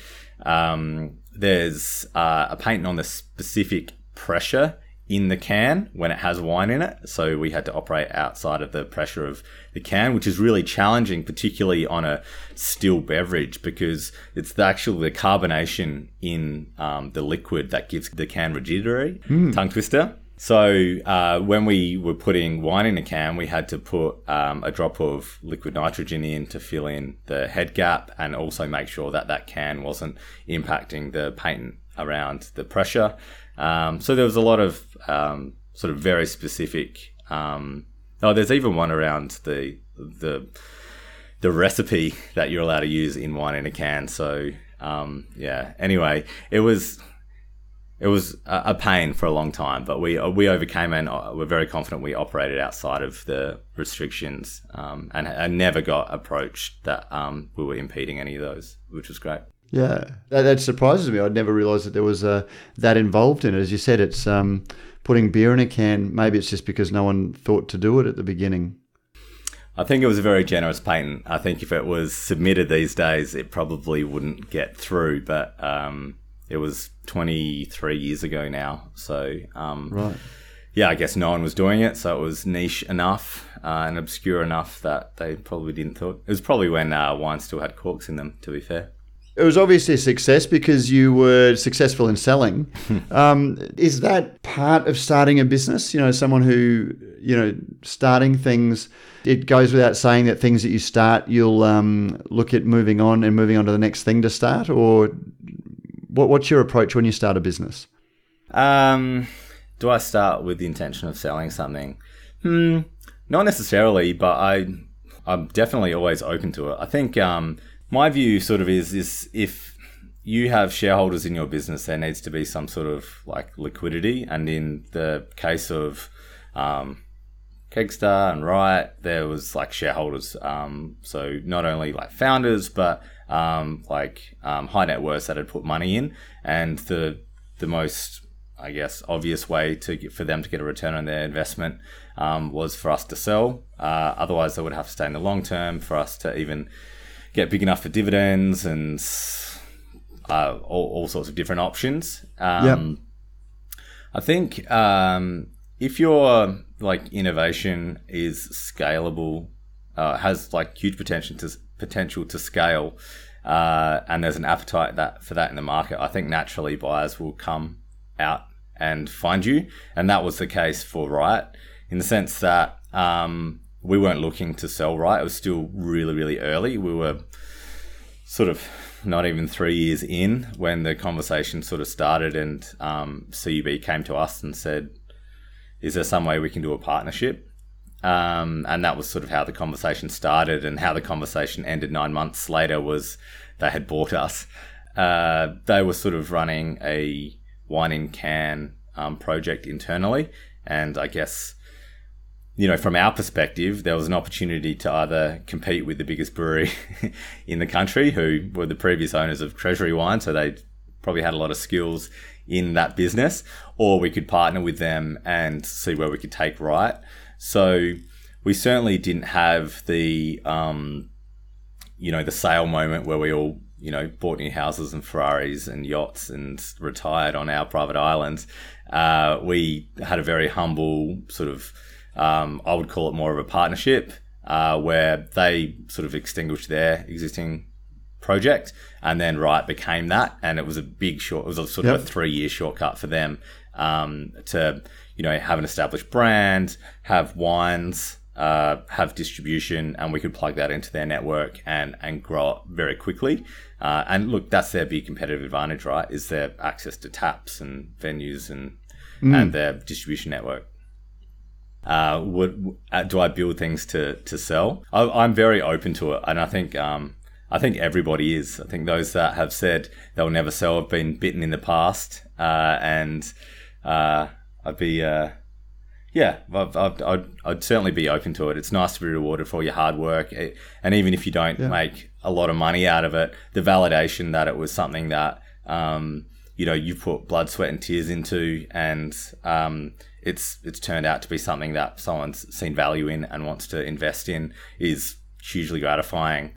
Um, 0.46 1.20
there's 1.36 2.06
uh, 2.16 2.48
a 2.50 2.58
patent 2.58 2.86
on 2.86 2.96
the 2.96 3.04
specific 3.04 3.94
pressure 4.16 4.78
in 5.14 5.28
the 5.28 5.38
can 5.38 5.92
when 5.94 6.12
it 6.12 6.18
has 6.18 6.42
wine 6.42 6.72
in 6.72 6.82
it. 6.82 6.98
So 7.06 7.38
we 7.38 7.52
had 7.52 7.66
to 7.66 7.74
operate 7.74 8.08
outside 8.12 8.64
of 8.64 8.72
the 8.72 8.84
pressure 8.84 9.28
of 9.28 9.44
the 9.74 9.80
can, 9.80 10.16
which 10.16 10.26
is 10.26 10.40
really 10.40 10.64
challenging, 10.64 11.24
particularly 11.24 11.86
on 11.86 12.04
a 12.04 12.24
still 12.56 13.00
beverage, 13.00 13.62
because 13.62 14.12
it's 14.34 14.54
the 14.54 14.64
actual 14.64 14.98
the 14.98 15.12
carbonation 15.12 16.08
in 16.20 16.72
um, 16.80 17.12
the 17.12 17.22
liquid 17.22 17.70
that 17.70 17.90
gives 17.90 18.10
the 18.10 18.26
can 18.26 18.56
rigidity, 18.56 19.20
tongue 19.52 19.70
twister. 19.70 20.16
So 20.36 20.98
uh, 21.06 21.40
when 21.42 21.66
we 21.66 21.96
were 21.96 22.16
putting 22.16 22.64
wine 22.64 22.88
in 22.88 22.98
a 22.98 23.04
can, 23.04 23.38
we 23.38 23.48
had 23.48 23.70
to 23.70 23.78
put 23.78 24.28
um, 24.28 24.64
a 24.64 24.72
drop 24.72 25.00
of 25.00 25.38
liquid 25.44 25.76
nitrogen 25.76 26.26
in 26.26 26.48
to 26.48 26.60
fill 26.60 26.88
in 26.88 27.18
the 27.28 27.48
head 27.48 27.76
gap 27.76 28.10
and 28.18 28.36
also 28.36 28.66
make 28.68 28.88
sure 28.88 29.12
that 29.12 29.28
that 29.28 29.46
can 29.46 29.84
wasn't 29.84 30.18
impacting 30.50 31.14
the 31.14 31.32
patent 31.34 31.76
around 31.98 32.52
the 32.56 32.64
pressure. 32.64 33.16
Um, 33.58 34.02
so 34.02 34.16
there 34.16 34.26
was 34.26 34.36
a 34.36 34.42
lot 34.42 34.60
of 34.60 34.86
um, 35.08 35.54
sort 35.74 35.92
of 35.92 36.00
very 36.00 36.26
specific. 36.26 37.14
Um, 37.30 37.86
oh, 38.22 38.34
there's 38.34 38.52
even 38.52 38.76
one 38.76 38.92
around 38.92 39.40
the 39.44 39.78
the 39.98 40.48
the 41.42 41.52
recipe 41.52 42.16
that 42.36 42.50
you're 42.50 42.64
allowed 42.64 42.82
to 42.82 42.88
use 42.88 43.18
in 43.18 43.36
wine 43.36 43.56
in 43.56 43.66
a 43.66 43.72
can. 43.72 44.08
So 44.08 44.52
um, 44.80 45.28
yeah. 45.36 45.74
Anyway, 45.80 46.26
it 46.52 46.60
was 46.60 47.00
it 48.00 48.08
was 48.08 48.36
a 48.46 48.76
pain 48.76 49.14
for 49.14 49.28
a 49.28 49.32
long 49.32 49.52
time, 49.52 49.86
but 49.86 50.00
we 50.00 50.20
we 50.20 50.50
overcame 50.50 50.92
and 50.92 51.08
uh, 51.08 51.32
we're 51.34 51.46
very 51.46 51.66
confident 51.66 52.02
we 52.02 52.14
operated 52.14 52.60
outside 52.60 53.02
of 53.02 53.24
the 53.26 53.62
restrictions 53.78 54.62
um, 54.74 55.10
and, 55.14 55.26
and 55.26 55.58
never 55.58 55.82
got 55.82 56.14
approached 56.14 56.84
that 56.84 57.08
um, 57.14 57.50
we 57.56 57.64
were 57.64 57.76
impeding 57.76 58.20
any 58.20 58.36
of 58.36 58.42
those, 58.42 58.78
which 58.90 59.08
was 59.08 59.20
great. 59.20 59.40
Yeah, 59.74 60.04
that, 60.30 60.44
that 60.44 60.60
surprises 60.60 61.10
me. 61.10 61.18
I'd 61.18 61.34
never 61.34 61.52
realised 61.52 61.88
that 61.88 61.94
there 61.94 62.04
was 62.04 62.24
uh, 62.24 62.44
that 62.78 62.96
involved 62.96 63.44
in 63.44 63.56
it. 63.56 63.60
As 63.60 63.72
you 63.72 63.80
said, 63.80 64.00
it's 64.00 64.28
um, 64.28 64.66
putting 65.04 65.32
beer 65.32 65.52
in 65.52 65.60
a 65.60 65.66
can. 65.66 66.14
Maybe 66.14 66.38
it's 66.38 66.50
just 66.52 66.68
because 66.68 66.92
no 66.92 67.04
one 67.04 67.34
thought 67.34 67.70
to 67.70 67.80
do 67.80 68.00
it 68.00 68.06
at 68.06 68.16
the 68.16 68.22
beginning. 68.22 68.76
I 69.76 69.84
think 69.84 70.04
it 70.04 70.08
was 70.08 70.20
a 70.20 70.22
very 70.22 70.44
generous 70.44 70.80
patent. 70.80 71.24
I 71.26 71.40
think 71.40 71.64
if 71.64 71.72
it 71.72 71.88
was 71.88 72.14
submitted 72.16 72.70
these 72.70 72.94
days, 72.94 73.34
it 73.34 73.50
probably 73.50 74.04
wouldn't 74.04 74.52
get 74.52 74.78
through, 74.78 75.26
but 75.26 75.56
um, 75.64 76.20
it 76.50 76.58
was 76.58 76.92
23 77.08 77.98
years 77.98 78.24
ago 78.24 78.48
now. 78.50 78.92
So, 78.94 79.38
um, 79.56 79.90
Right. 79.92 80.16
yeah, 80.76 80.90
I 80.90 80.94
guess 80.94 81.16
no 81.16 81.32
one 81.32 81.42
was 81.42 81.56
doing 81.56 81.82
it, 81.82 81.98
so 81.98 82.16
it 82.16 82.22
was 82.22 82.46
niche 82.46 82.84
enough 82.84 83.50
uh, 83.64 83.86
and 83.88 83.98
obscure 83.98 84.44
enough 84.44 84.80
that 84.84 85.18
they 85.18 85.36
probably 85.36 85.74
didn't 85.74 85.98
thought. 85.98 86.22
It 86.28 86.32
was 86.32 86.42
probably 86.42 86.70
when 86.70 86.94
uh, 86.94 87.16
wine 87.16 87.40
still 87.40 87.60
had 87.62 87.76
corks 87.76 88.08
in 88.08 88.18
them. 88.18 88.38
To 88.44 88.52
be 88.52 88.60
fair, 88.60 88.92
It 89.36 89.44
was 89.44 89.58
obviously 89.58 89.96
a 89.96 89.98
success 89.98 90.46
because 90.46 90.92
you 90.92 91.12
were 91.14 91.56
successful 91.56 92.08
in 92.08 92.16
selling. 92.16 92.72
um, 93.12 93.58
is 93.78 94.02
that 94.02 94.42
part 94.44 94.88
of 94.88 94.98
starting 94.98 95.40
a 95.40 95.46
business? 95.46 95.94
You 95.94 96.00
know, 96.00 96.12
someone 96.12 96.44
who, 96.44 96.94
you 97.20 97.36
know, 97.36 97.56
starting 97.82 98.38
things, 98.38 98.90
it 99.26 99.48
goes 99.48 99.74
without 99.74 99.98
saying 99.98 100.26
that 100.26 100.40
things 100.40 100.62
that 100.62 100.70
you 100.70 100.78
start, 100.78 101.28
you'll 101.28 101.64
um, 101.64 102.22
look 102.30 102.54
at 102.54 102.64
moving 102.64 103.02
on 103.02 103.24
and 103.24 103.36
moving 103.36 103.58
on 103.58 103.66
to 103.66 103.72
the 103.72 103.80
next 103.80 104.04
thing 104.04 104.22
to 104.22 104.30
start? 104.30 104.70
Or 104.70 105.08
what, 106.10 106.30
what's 106.30 106.52
your 106.52 106.62
approach 106.62 106.94
when 106.94 107.06
you 107.06 107.12
start 107.12 107.36
a 107.36 107.40
business? 107.40 107.88
um, 108.52 109.28
do 109.80 109.90
I 109.90 109.98
start 109.98 110.44
with 110.44 110.60
the 110.60 110.66
intention 110.66 111.10
of 111.10 111.18
selling 111.18 111.50
something? 111.50 111.98
Hmm, 112.42 112.82
not 113.30 113.44
necessarily, 113.44 114.14
but 114.14 114.38
I, 114.38 114.68
I'm 115.26 115.48
definitely 115.48 115.94
always 115.94 116.22
open 116.22 116.52
to 116.54 116.70
it. 116.70 116.78
I 116.80 116.86
think 116.86 117.18
um, 117.18 117.58
my 117.94 118.10
view 118.10 118.40
sort 118.40 118.60
of 118.60 118.68
is 118.68 118.94
is 118.94 119.30
if 119.34 119.78
you 120.24 120.50
have 120.50 120.74
shareholders 120.74 121.26
in 121.26 121.36
your 121.36 121.46
business, 121.46 121.86
there 121.86 121.98
needs 121.98 122.22
to 122.22 122.32
be 122.32 122.44
some 122.44 122.68
sort 122.68 122.88
of 122.88 123.06
like 123.26 123.58
liquidity, 123.58 124.26
and 124.28 124.50
in 124.50 124.86
the 124.92 125.28
case 125.36 125.70
of 125.70 126.10
um, 126.56 127.04
Kegstar 127.70 128.34
and 128.34 128.44
Riot, 128.44 128.96
there 129.02 129.28
was 129.28 129.54
like 129.56 129.72
shareholders. 129.72 130.36
Um, 130.42 130.98
so 131.02 131.40
not 131.44 131.66
only 131.66 131.94
like 131.94 132.12
founders, 132.12 132.68
but 132.68 133.04
um, 133.30 133.84
like 133.90 134.38
um, 134.44 134.68
high 134.70 134.86
net 134.86 135.04
worths 135.04 135.28
that 135.28 135.38
had 135.38 135.48
put 135.48 135.64
money 135.64 135.96
in, 135.96 136.16
and 136.44 136.80
the 136.80 137.20
the 137.60 137.68
most 137.68 138.26
I 138.58 138.72
guess 138.72 139.04
obvious 139.08 139.48
way 139.48 139.76
to 139.76 139.96
get, 139.98 140.14
for 140.14 140.24
them 140.24 140.42
to 140.42 140.50
get 140.50 140.62
a 140.62 140.64
return 140.64 140.96
on 140.96 141.06
their 141.06 141.24
investment 141.24 141.80
um, 142.18 142.52
was 142.52 142.76
for 142.76 142.90
us 142.90 143.04
to 143.06 143.16
sell. 143.16 143.66
Uh, 143.78 144.16
otherwise, 144.18 144.56
they 144.56 144.64
would 144.64 144.74
have 144.74 144.88
to 144.88 144.92
stay 144.92 145.06
in 145.06 145.14
the 145.14 145.20
long 145.20 145.44
term 145.44 145.80
for 145.80 145.96
us 145.96 146.18
to 146.20 146.36
even 146.36 146.70
get 147.34 147.50
big 147.50 147.64
enough 147.64 147.82
for 147.82 147.90
dividends 147.90 148.66
and 148.66 149.04
uh, 150.30 150.58
all, 150.64 150.90
all 150.94 151.08
sorts 151.08 151.28
of 151.28 151.36
different 151.36 151.60
options. 151.60 152.26
Um, 152.38 152.66
I 154.14 154.22
think 154.22 154.70
um, 154.72 155.48
if 155.80 156.00
your 156.00 156.60
like 156.80 157.12
innovation 157.12 158.00
is 158.08 158.48
scalable, 158.50 159.50
uh, 159.98 160.18
has 160.18 160.54
like 160.54 160.78
huge 160.78 160.98
potential 160.98 161.36
to 161.38 161.50
potential 161.78 162.26
to 162.26 162.40
scale, 162.40 162.98
uh, 163.44 164.02
and 164.08 164.24
there's 164.24 164.36
an 164.36 164.46
appetite 164.46 164.96
that 164.96 165.24
for 165.24 165.34
that 165.34 165.50
in 165.50 165.56
the 165.56 165.62
market, 165.62 166.00
I 166.00 166.08
think 166.08 166.28
naturally 166.28 166.76
buyers 166.76 167.20
will 167.20 167.34
come 167.34 167.80
out 168.20 168.42
and 168.76 169.10
find 169.10 169.46
you, 169.46 169.68
and 169.96 170.10
that 170.10 170.24
was 170.24 170.38
the 170.38 170.48
case 170.48 170.84
for 170.84 171.10
Riot, 171.10 171.48
in 171.90 171.98
the 171.98 172.04
sense 172.04 172.40
that 172.40 172.80
um, 172.94 173.62
we 173.84 173.98
weren't 173.98 174.22
looking 174.22 174.56
to 174.56 174.70
sell 174.70 174.98
right. 174.98 175.20
It 175.20 175.24
was 175.24 175.36
still 175.36 175.70
really 175.74 176.16
really 176.16 176.40
early. 176.40 176.78
We 176.78 176.94
were 176.94 177.20
sort 178.26 178.50
of 178.50 178.68
not 179.06 179.26
even 179.26 179.48
three 179.48 179.76
years 179.76 180.02
in 180.02 180.48
when 180.58 180.84
the 180.84 180.96
conversation 180.96 181.62
sort 181.62 181.82
of 181.82 181.88
started, 181.88 182.36
and 182.36 182.66
um, 182.80 183.28
CUB 183.32 183.82
came 183.82 184.04
to 184.06 184.16
us 184.16 184.42
and 184.42 184.56
said, 184.56 184.90
"Is 185.82 185.94
there 185.94 186.04
some 186.04 186.26
way 186.26 186.40
we 186.40 186.50
can 186.50 186.62
do 186.62 186.74
a 186.74 186.80
partnership?" 186.80 187.50
Um, 188.02 188.66
and 188.68 188.84
that 188.84 188.98
was 188.98 189.10
sort 189.10 189.24
of 189.24 189.30
how 189.30 189.44
the 189.44 189.52
conversation 189.52 190.10
started, 190.10 190.64
and 190.64 190.80
how 190.80 190.94
the 190.94 191.02
conversation 191.02 191.66
ended 191.66 191.92
nine 191.92 192.14
months 192.14 192.50
later 192.50 192.80
was 192.80 193.18
they 193.60 193.70
had 193.70 193.88
bought 193.88 194.14
us. 194.14 194.48
Uh, 194.96 195.56
they 195.66 195.82
were 195.82 195.94
sort 195.94 196.14
of 196.14 196.32
running 196.32 196.78
a 196.82 197.38
wine 197.68 197.92
in 197.92 198.10
can 198.10 198.76
um, 198.96 199.18
project 199.18 199.66
internally, 199.66 200.30
and 200.66 200.98
I 200.98 201.08
guess 201.08 201.56
you 202.56 202.68
know, 202.68 202.78
from 202.78 202.96
our 202.96 203.12
perspective, 203.12 203.84
there 203.84 203.96
was 203.96 204.08
an 204.08 204.14
opportunity 204.14 204.76
to 204.76 204.92
either 204.92 205.42
compete 205.48 205.86
with 205.86 205.98
the 205.98 206.04
biggest 206.04 206.36
brewery 206.36 206.72
in 207.48 207.60
the 207.60 207.66
country, 207.66 208.12
who 208.12 208.50
were 208.54 208.68
the 208.68 208.76
previous 208.76 209.14
owners 209.14 209.42
of 209.42 209.56
Treasury 209.56 209.92
Wine, 209.92 210.20
so 210.20 210.32
they 210.32 210.56
probably 211.02 211.24
had 211.24 211.34
a 211.34 211.38
lot 211.38 211.52
of 211.52 211.58
skills 211.58 212.10
in 212.48 212.74
that 212.74 212.96
business, 212.96 213.44
or 213.78 214.00
we 214.00 214.12
could 214.12 214.28
partner 214.28 214.62
with 214.62 214.78
them 214.78 215.18
and 215.26 215.66
see 215.66 215.96
where 215.96 216.12
we 216.12 216.18
could 216.18 216.32
take 216.32 216.60
right. 216.60 216.96
So 217.38 217.94
we 218.44 218.54
certainly 218.54 218.98
didn't 218.98 219.24
have 219.24 219.84
the, 219.86 220.40
um, 220.46 221.10
you 221.98 222.12
know, 222.12 222.24
the 222.24 222.32
sale 222.32 222.68
moment 222.68 223.08
where 223.08 223.18
we 223.18 223.34
all, 223.34 223.62
you 223.80 223.92
know, 223.92 224.08
bought 224.20 224.38
new 224.38 224.52
houses 224.52 224.94
and 224.94 225.04
Ferraris 225.04 225.68
and 225.68 225.86
yachts 225.86 226.30
and 226.30 226.64
retired 226.80 227.36
on 227.36 227.50
our 227.50 227.66
private 227.66 227.96
islands. 227.96 228.46
Uh, 228.92 229.40
we 229.42 229.90
had 230.04 230.20
a 230.20 230.24
very 230.24 230.48
humble 230.48 231.20
sort 231.30 231.50
of 231.50 231.74
um, 232.16 232.62
I 232.66 232.74
would 232.74 232.90
call 232.90 233.10
it 233.10 233.14
more 233.14 233.32
of 233.32 233.40
a 233.40 233.44
partnership 233.44 234.14
uh, 234.46 234.80
where 234.80 235.28
they 235.34 235.76
sort 235.88 236.06
of 236.06 236.16
extinguished 236.16 236.70
their 236.70 237.06
existing 237.08 237.68
project 238.20 238.74
and 239.02 239.20
then 239.20 239.38
Riot 239.38 239.68
became 239.68 240.08
that. 240.08 240.38
And 240.42 240.60
it 240.60 240.66
was 240.66 240.78
a 240.78 240.84
big 240.84 241.22
short, 241.22 241.46
it 241.46 241.48
was 241.48 241.58
a 241.58 241.68
sort 241.68 241.88
of 241.88 242.02
a 242.02 242.04
three 242.04 242.32
year 242.32 242.50
shortcut 242.50 242.98
for 242.98 243.08
them 243.08 243.40
um, 243.74 244.32
to, 244.46 244.82
you 245.16 245.24
know, 245.24 245.38
have 245.40 245.60
an 245.60 245.66
established 245.66 246.10
brand, 246.10 246.78
have 247.04 247.36
wines 247.36 248.18
uh, 248.36 248.78
have 248.90 249.14
distribution 249.14 249.96
and 250.00 250.12
we 250.12 250.20
could 250.20 250.34
plug 250.34 250.56
that 250.56 250.72
into 250.72 250.92
their 250.92 251.06
network 251.06 251.62
and, 251.66 251.96
and 252.02 252.24
grow 252.24 252.52
it 252.52 252.58
very 252.68 252.96
quickly. 252.96 253.44
Uh, 253.80 254.04
and 254.08 254.32
look, 254.32 254.50
that's 254.50 254.72
their 254.72 254.86
big 254.86 255.06
competitive 255.06 255.44
advantage, 255.44 255.86
right? 255.86 256.10
Is 256.10 256.30
their 256.30 256.56
access 256.60 256.98
to 256.98 257.10
taps 257.10 257.62
and 257.62 257.94
venues 258.00 258.50
and, 258.50 258.78
and 259.22 259.54
their 259.54 259.74
distribution 259.74 260.32
network. 260.32 260.68
Uh, 261.86 262.22
would 262.26 262.78
uh, 262.92 263.04
do 263.04 263.20
I 263.20 263.28
build 263.28 263.58
things 263.58 263.86
to 263.88 264.16
to 264.16 264.38
sell? 264.38 264.84
I, 264.94 265.10
I'm 265.10 265.34
very 265.34 265.62
open 265.62 265.94
to 265.96 266.14
it, 266.14 266.22
and 266.28 266.40
I 266.40 266.46
think 266.46 266.76
um, 266.76 267.16
I 267.52 267.60
think 267.60 267.78
everybody 267.78 268.36
is. 268.36 268.60
I 268.60 268.66
think 268.68 268.86
those 268.86 269.14
that 269.14 269.36
have 269.36 269.52
said 269.52 269.90
they'll 270.16 270.30
never 270.30 270.52
sell 270.52 270.80
have 270.80 270.90
been 270.90 271.18
bitten 271.18 271.44
in 271.44 271.50
the 271.50 271.58
past, 271.58 272.24
uh, 272.40 272.78
and 272.82 273.32
uh, 273.84 274.28
I'd 274.64 274.78
be 274.78 275.04
uh, 275.04 275.30
yeah, 276.14 276.38
I'd, 276.54 276.76
I'd, 276.78 277.02
I'd, 277.02 277.26
I'd 277.44 277.64
certainly 277.64 277.92
be 277.92 278.08
open 278.08 278.34
to 278.36 278.50
it. 278.50 278.58
It's 278.58 278.72
nice 278.72 278.94
to 278.94 279.00
be 279.02 279.08
rewarded 279.08 279.48
for 279.48 279.62
your 279.64 279.74
hard 279.74 279.98
work, 279.98 280.32
It- 280.32 280.56
and 280.84 280.94
even 280.94 281.14
if 281.14 281.26
you 281.26 281.32
don't 281.32 281.60
make 281.60 282.12
a 282.24 282.32
lot 282.32 282.50
of 282.50 282.56
money 282.56 282.88
out 282.88 283.04
of 283.04 283.14
it, 283.14 283.34
the 283.54 283.62
validation 283.62 284.32
that 284.32 284.48
it 284.48 284.56
was 284.56 284.72
something 284.72 285.10
that 285.10 285.42
um, 285.66 286.28
you 286.56 286.66
know 286.66 286.74
you 286.74 286.96
put 286.96 287.28
blood, 287.28 287.50
sweat, 287.50 287.70
and 287.70 287.82
tears 287.82 288.10
into, 288.10 288.66
and 288.72 289.14
um, 289.44 289.94
it's 290.26 290.58
it's 290.64 290.80
turned 290.80 291.06
out 291.06 291.22
to 291.22 291.30
be 291.30 291.38
something 291.38 291.74
that 291.74 292.00
someone's 292.00 292.54
seen 292.56 292.76
value 292.76 293.08
in 293.08 293.26
and 293.26 293.46
wants 293.46 293.68
to 293.68 293.84
invest 293.84 294.30
in 294.30 294.54
is 294.80 295.18
hugely 295.42 295.80
gratifying. 295.80 296.52